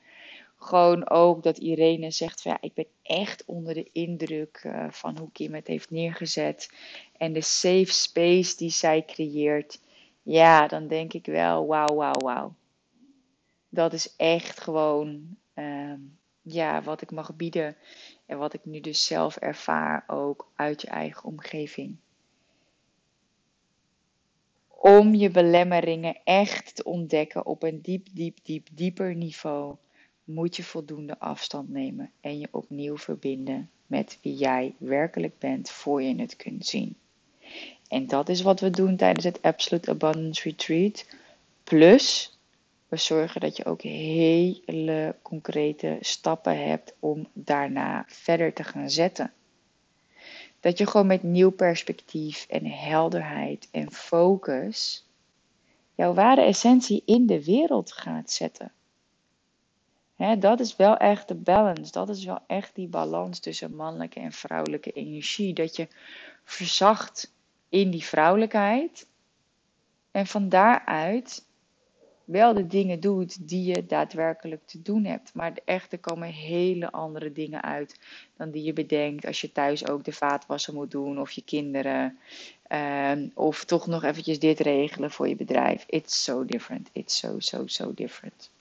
Gewoon 0.57 1.09
ook 1.09 1.43
dat 1.43 1.57
Irene 1.57 2.11
zegt 2.11 2.41
van 2.41 2.51
ja, 2.51 2.57
ik 2.61 2.73
ben 2.73 2.87
echt 3.01 3.45
onder 3.45 3.73
de 3.73 3.89
indruk 3.91 4.63
uh, 4.65 4.85
van 4.91 5.17
hoe 5.17 5.31
Kim 5.31 5.53
het 5.53 5.67
heeft 5.67 5.89
neergezet. 5.89 6.69
En 7.17 7.33
de 7.33 7.41
safe 7.41 7.93
space 7.93 8.57
die 8.57 8.69
zij 8.69 9.05
creëert 9.05 9.79
ja, 10.21 10.67
dan 10.67 10.87
denk 10.87 11.13
ik 11.13 11.25
wel, 11.25 11.67
wauw, 11.67 11.95
wauw, 11.95 12.19
wauw. 12.19 12.53
Dat 13.69 13.93
is 13.93 14.15
echt 14.15 14.59
gewoon 14.59 15.37
uh, 15.55 15.93
ja, 16.41 16.81
wat 16.81 17.01
ik 17.01 17.11
mag 17.11 17.35
bieden 17.35 17.75
en 18.25 18.37
wat 18.37 18.53
ik 18.53 18.65
nu 18.65 18.79
dus 18.79 19.05
zelf 19.05 19.37
ervaar 19.37 20.03
ook 20.07 20.51
uit 20.55 20.81
je 20.81 20.87
eigen 20.87 21.23
omgeving. 21.23 21.95
Om 24.67 25.15
je 25.15 25.29
belemmeringen 25.29 26.17
echt 26.23 26.75
te 26.75 26.83
ontdekken 26.83 27.45
op 27.45 27.63
een 27.63 27.81
diep, 27.81 28.07
diep, 28.11 28.37
diep, 28.43 28.67
dieper 28.71 29.15
niveau, 29.15 29.75
moet 30.23 30.55
je 30.55 30.63
voldoende 30.63 31.19
afstand 31.19 31.69
nemen 31.69 32.11
en 32.21 32.39
je 32.39 32.47
opnieuw 32.51 32.97
verbinden 32.97 33.69
met 33.87 34.19
wie 34.21 34.35
jij 34.35 34.75
werkelijk 34.77 35.39
bent 35.39 35.69
voor 35.69 36.01
je 36.01 36.15
het 36.15 36.35
kunt 36.35 36.65
zien. 36.65 36.95
En 37.91 38.07
dat 38.07 38.29
is 38.29 38.41
wat 38.41 38.59
we 38.59 38.69
doen 38.69 38.95
tijdens 38.95 39.25
het 39.25 39.41
Absolute 39.41 39.89
Abundance 39.89 40.43
Retreat. 40.43 41.05
Plus, 41.63 42.37
we 42.87 42.97
zorgen 42.97 43.41
dat 43.41 43.57
je 43.57 43.65
ook 43.65 43.81
hele 43.81 45.15
concrete 45.21 45.97
stappen 46.01 46.65
hebt 46.65 46.93
om 46.99 47.27
daarna 47.33 48.05
verder 48.07 48.53
te 48.53 48.63
gaan 48.63 48.89
zetten. 48.89 49.33
Dat 50.59 50.77
je 50.77 50.87
gewoon 50.87 51.07
met 51.07 51.23
nieuw 51.23 51.49
perspectief 51.49 52.45
en 52.49 52.65
helderheid 52.65 53.67
en 53.71 53.91
focus 53.91 55.05
jouw 55.95 56.13
ware 56.13 56.41
essentie 56.41 57.03
in 57.05 57.25
de 57.25 57.43
wereld 57.43 57.91
gaat 57.91 58.31
zetten. 58.31 58.71
dat 60.39 60.59
is 60.59 60.75
wel 60.75 60.97
echt 60.97 61.27
de 61.27 61.35
balance. 61.35 61.91
Dat 61.91 62.09
is 62.09 62.25
wel 62.25 62.39
echt 62.47 62.75
die 62.75 62.87
balans 62.87 63.39
tussen 63.39 63.75
mannelijke 63.75 64.19
en 64.19 64.31
vrouwelijke 64.31 64.91
energie. 64.91 65.53
Dat 65.53 65.75
je 65.75 65.87
verzacht 66.43 67.31
in 67.71 67.89
die 67.89 68.03
vrouwelijkheid. 68.03 69.07
En 70.11 70.27
van 70.27 70.49
daaruit 70.49 71.45
wel 72.25 72.53
de 72.53 72.67
dingen 72.67 72.99
doet 72.99 73.47
die 73.47 73.63
je 73.63 73.85
daadwerkelijk 73.85 74.61
te 74.65 74.81
doen 74.81 75.05
hebt. 75.05 75.33
Maar 75.33 75.53
echt, 75.65 75.91
er 75.91 75.99
komen 75.99 76.27
hele 76.27 76.91
andere 76.91 77.31
dingen 77.31 77.61
uit 77.61 77.99
dan 78.37 78.51
die 78.51 78.63
je 78.63 78.73
bedenkt 78.73 79.25
als 79.25 79.41
je 79.41 79.51
thuis 79.51 79.87
ook 79.87 80.03
de 80.03 80.11
vaatwassen 80.11 80.73
moet 80.73 80.91
doen 80.91 81.19
of 81.19 81.31
je 81.31 81.43
kinderen. 81.43 82.19
Ehm, 82.67 83.27
of 83.33 83.65
toch 83.65 83.87
nog 83.87 84.03
eventjes 84.03 84.39
dit 84.39 84.59
regelen 84.59 85.11
voor 85.11 85.27
je 85.27 85.35
bedrijf. 85.35 85.85
It's 85.87 86.23
so 86.23 86.45
different. 86.45 86.89
It's 86.91 87.17
so, 87.17 87.39
so, 87.39 87.67
so 87.67 87.93
different. 87.93 88.51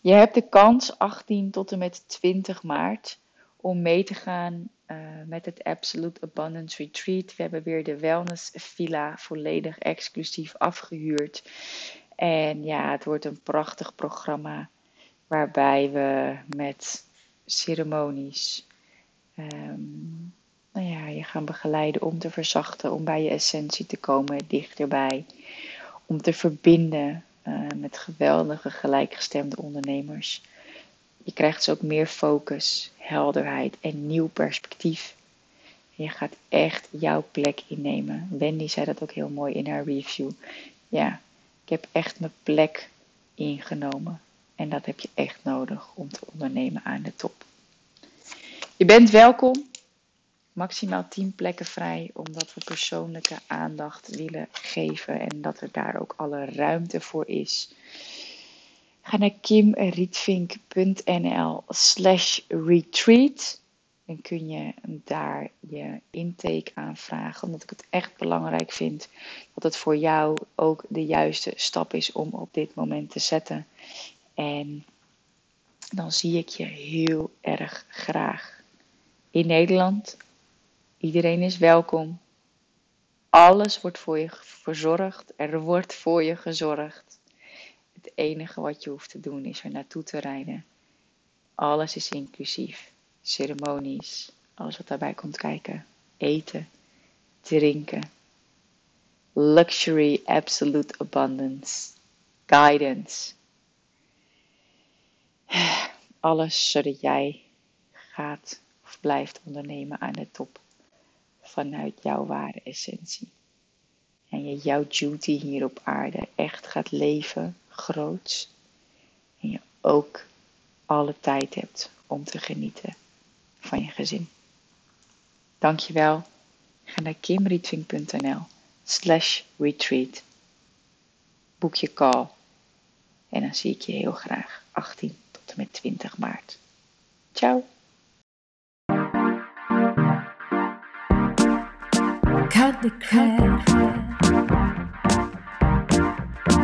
Je 0.00 0.12
hebt 0.12 0.34
de 0.34 0.48
kans 0.48 0.98
18 0.98 1.50
tot 1.50 1.72
en 1.72 1.78
met 1.78 2.08
20 2.08 2.62
maart 2.62 3.18
om 3.56 3.82
mee 3.82 4.04
te 4.04 4.14
gaan 4.14 4.70
uh, 4.90 4.96
met 5.26 5.44
het 5.44 5.64
Absolute 5.64 6.20
Abundance 6.20 6.82
Retreat. 6.82 7.36
We 7.36 7.42
hebben 7.42 7.62
weer 7.62 7.84
de 7.84 7.98
Wellness 7.98 8.50
Villa 8.54 9.16
volledig 9.16 9.78
exclusief 9.78 10.54
afgehuurd. 10.56 11.50
En 12.14 12.64
ja, 12.64 12.90
het 12.90 13.04
wordt 13.04 13.24
een 13.24 13.40
prachtig 13.42 13.94
programma 13.94 14.68
waarbij 15.26 15.90
we 15.90 16.36
met 16.56 17.04
ceremonies 17.46 18.66
um, 19.38 20.34
nou 20.76 20.88
ja, 20.88 21.06
je 21.06 21.22
gaan 21.22 21.44
begeleiden 21.44 22.02
om 22.02 22.18
te 22.18 22.30
verzachten, 22.30 22.92
om 22.92 23.04
bij 23.04 23.22
je 23.22 23.30
essentie 23.30 23.86
te 23.86 23.96
komen, 23.96 24.38
dichterbij. 24.46 25.24
Om 26.06 26.22
te 26.22 26.32
verbinden 26.32 27.24
uh, 27.48 27.68
met 27.76 27.98
geweldige 27.98 28.70
gelijkgestemde 28.70 29.56
ondernemers. 29.56 30.42
Je 31.26 31.32
krijgt 31.32 31.64
dus 31.64 31.74
ook 31.74 31.82
meer 31.82 32.06
focus, 32.06 32.90
helderheid 32.96 33.76
en 33.80 34.06
nieuw 34.06 34.26
perspectief. 34.28 35.14
je 35.94 36.08
gaat 36.08 36.36
echt 36.48 36.88
jouw 36.90 37.24
plek 37.30 37.62
innemen. 37.66 38.28
Wendy 38.38 38.68
zei 38.68 38.86
dat 38.86 39.02
ook 39.02 39.12
heel 39.12 39.28
mooi 39.28 39.54
in 39.54 39.68
haar 39.68 39.84
review. 39.84 40.30
Ja, 40.88 41.20
ik 41.64 41.68
heb 41.68 41.86
echt 41.92 42.20
mijn 42.20 42.32
plek 42.42 42.88
ingenomen. 43.34 44.20
En 44.54 44.68
dat 44.68 44.86
heb 44.86 45.00
je 45.00 45.08
echt 45.14 45.38
nodig 45.42 45.88
om 45.94 46.08
te 46.08 46.20
ondernemen 46.32 46.84
aan 46.84 47.02
de 47.02 47.16
top. 47.16 47.44
Je 48.76 48.84
bent 48.84 49.10
welkom. 49.10 49.66
Maximaal 50.52 51.06
10 51.08 51.34
plekken 51.34 51.66
vrij, 51.66 52.10
omdat 52.12 52.54
we 52.54 52.64
persoonlijke 52.64 53.36
aandacht 53.46 54.08
willen 54.16 54.48
geven 54.52 55.20
en 55.20 55.40
dat 55.42 55.60
er 55.60 55.68
daar 55.72 56.00
ook 56.00 56.14
alle 56.16 56.44
ruimte 56.44 57.00
voor 57.00 57.28
is. 57.28 57.70
Ga 59.08 59.16
naar 59.16 59.34
kimrietvink.nl 59.40 61.64
slash 61.68 62.40
retreat. 62.48 63.60
Dan 64.04 64.20
kun 64.20 64.48
je 64.48 64.72
daar 65.04 65.50
je 65.60 66.00
intake 66.10 66.70
aanvragen. 66.74 67.46
Omdat 67.46 67.62
ik 67.62 67.70
het 67.70 67.86
echt 67.90 68.16
belangrijk 68.16 68.72
vind 68.72 69.08
dat 69.54 69.62
het 69.62 69.76
voor 69.76 69.96
jou 69.96 70.36
ook 70.54 70.84
de 70.88 71.04
juiste 71.04 71.52
stap 71.56 71.94
is 71.94 72.12
om 72.12 72.28
op 72.32 72.54
dit 72.54 72.74
moment 72.74 73.10
te 73.10 73.18
zetten. 73.18 73.66
En 74.34 74.84
dan 75.94 76.12
zie 76.12 76.38
ik 76.38 76.48
je 76.48 76.64
heel 76.64 77.30
erg 77.40 77.86
graag 77.88 78.62
in 79.30 79.46
Nederland. 79.46 80.16
Iedereen 80.98 81.42
is 81.42 81.58
welkom. 81.58 82.18
Alles 83.30 83.80
wordt 83.80 83.98
voor 83.98 84.18
je 84.18 84.28
verzorgd. 84.30 85.32
Er 85.36 85.60
wordt 85.60 85.94
voor 85.94 86.22
je 86.22 86.36
gezorgd. 86.36 87.18
Het 88.06 88.14
enige 88.14 88.60
wat 88.60 88.84
je 88.84 88.90
hoeft 88.90 89.10
te 89.10 89.20
doen 89.20 89.44
is 89.44 89.64
er 89.64 89.70
naartoe 89.70 90.02
te 90.02 90.18
rijden. 90.18 90.64
Alles 91.54 91.96
is 91.96 92.08
inclusief. 92.08 92.92
Ceremonies, 93.22 94.32
alles 94.54 94.76
wat 94.76 94.88
daarbij 94.88 95.14
komt 95.14 95.36
kijken. 95.36 95.86
Eten, 96.16 96.68
drinken. 97.40 98.10
Luxury, 99.32 100.20
absolute 100.24 100.94
abundance. 100.98 101.90
Guidance. 102.46 103.32
Alles 106.20 106.70
zodat 106.70 107.00
jij 107.00 107.42
gaat 107.92 108.60
of 108.84 109.00
blijft 109.00 109.40
ondernemen 109.44 110.00
aan 110.00 110.12
de 110.12 110.30
top 110.30 110.60
vanuit 111.40 112.02
jouw 112.02 112.26
ware 112.26 112.60
essentie. 112.64 113.28
En 114.28 114.44
je 114.44 114.56
jouw 114.56 114.86
duty 114.88 115.38
hier 115.38 115.64
op 115.64 115.80
aarde 115.82 116.28
echt 116.34 116.66
gaat 116.66 116.90
leven, 116.90 117.56
groots. 117.76 118.48
En 119.40 119.50
je 119.50 119.60
ook 119.80 120.24
alle 120.86 121.14
tijd 121.20 121.54
hebt 121.54 121.90
om 122.06 122.24
te 122.24 122.38
genieten 122.38 122.94
van 123.60 123.82
je 123.82 123.90
gezin. 123.90 124.28
Dankjewel. 125.58 126.26
Ga 126.84 127.00
naar 127.00 127.14
kimrietving.nl 127.14 128.40
slash 128.84 129.42
retreat. 129.56 130.22
Boek 131.58 131.74
je 131.74 131.92
call. 131.92 132.26
En 133.28 133.40
dan 133.40 133.54
zie 133.54 133.74
ik 133.74 133.80
je 133.80 133.92
heel 133.92 134.12
graag 134.12 134.62
18 134.72 135.16
tot 135.30 135.42
en 135.46 135.54
met 135.56 135.72
20 135.72 136.18
maart. 136.18 136.58
Ciao. 137.32 137.64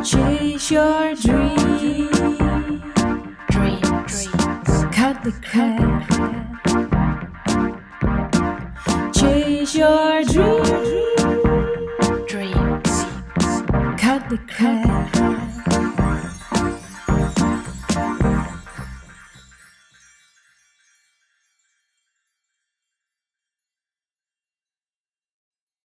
Chase 0.05 0.73
your 0.73 1.15
dreams. 1.15 2.11
Dreams. 3.51 4.27
Cut 4.91 5.23
the 5.23 5.33
crap. 5.45 6.03
Chase 9.15 9.77
your 9.77 10.25
dreams. 10.25 10.89
Dreams. 12.29 13.05
Cut 13.97 14.29
the 14.29 14.39
crap. 14.49 15.42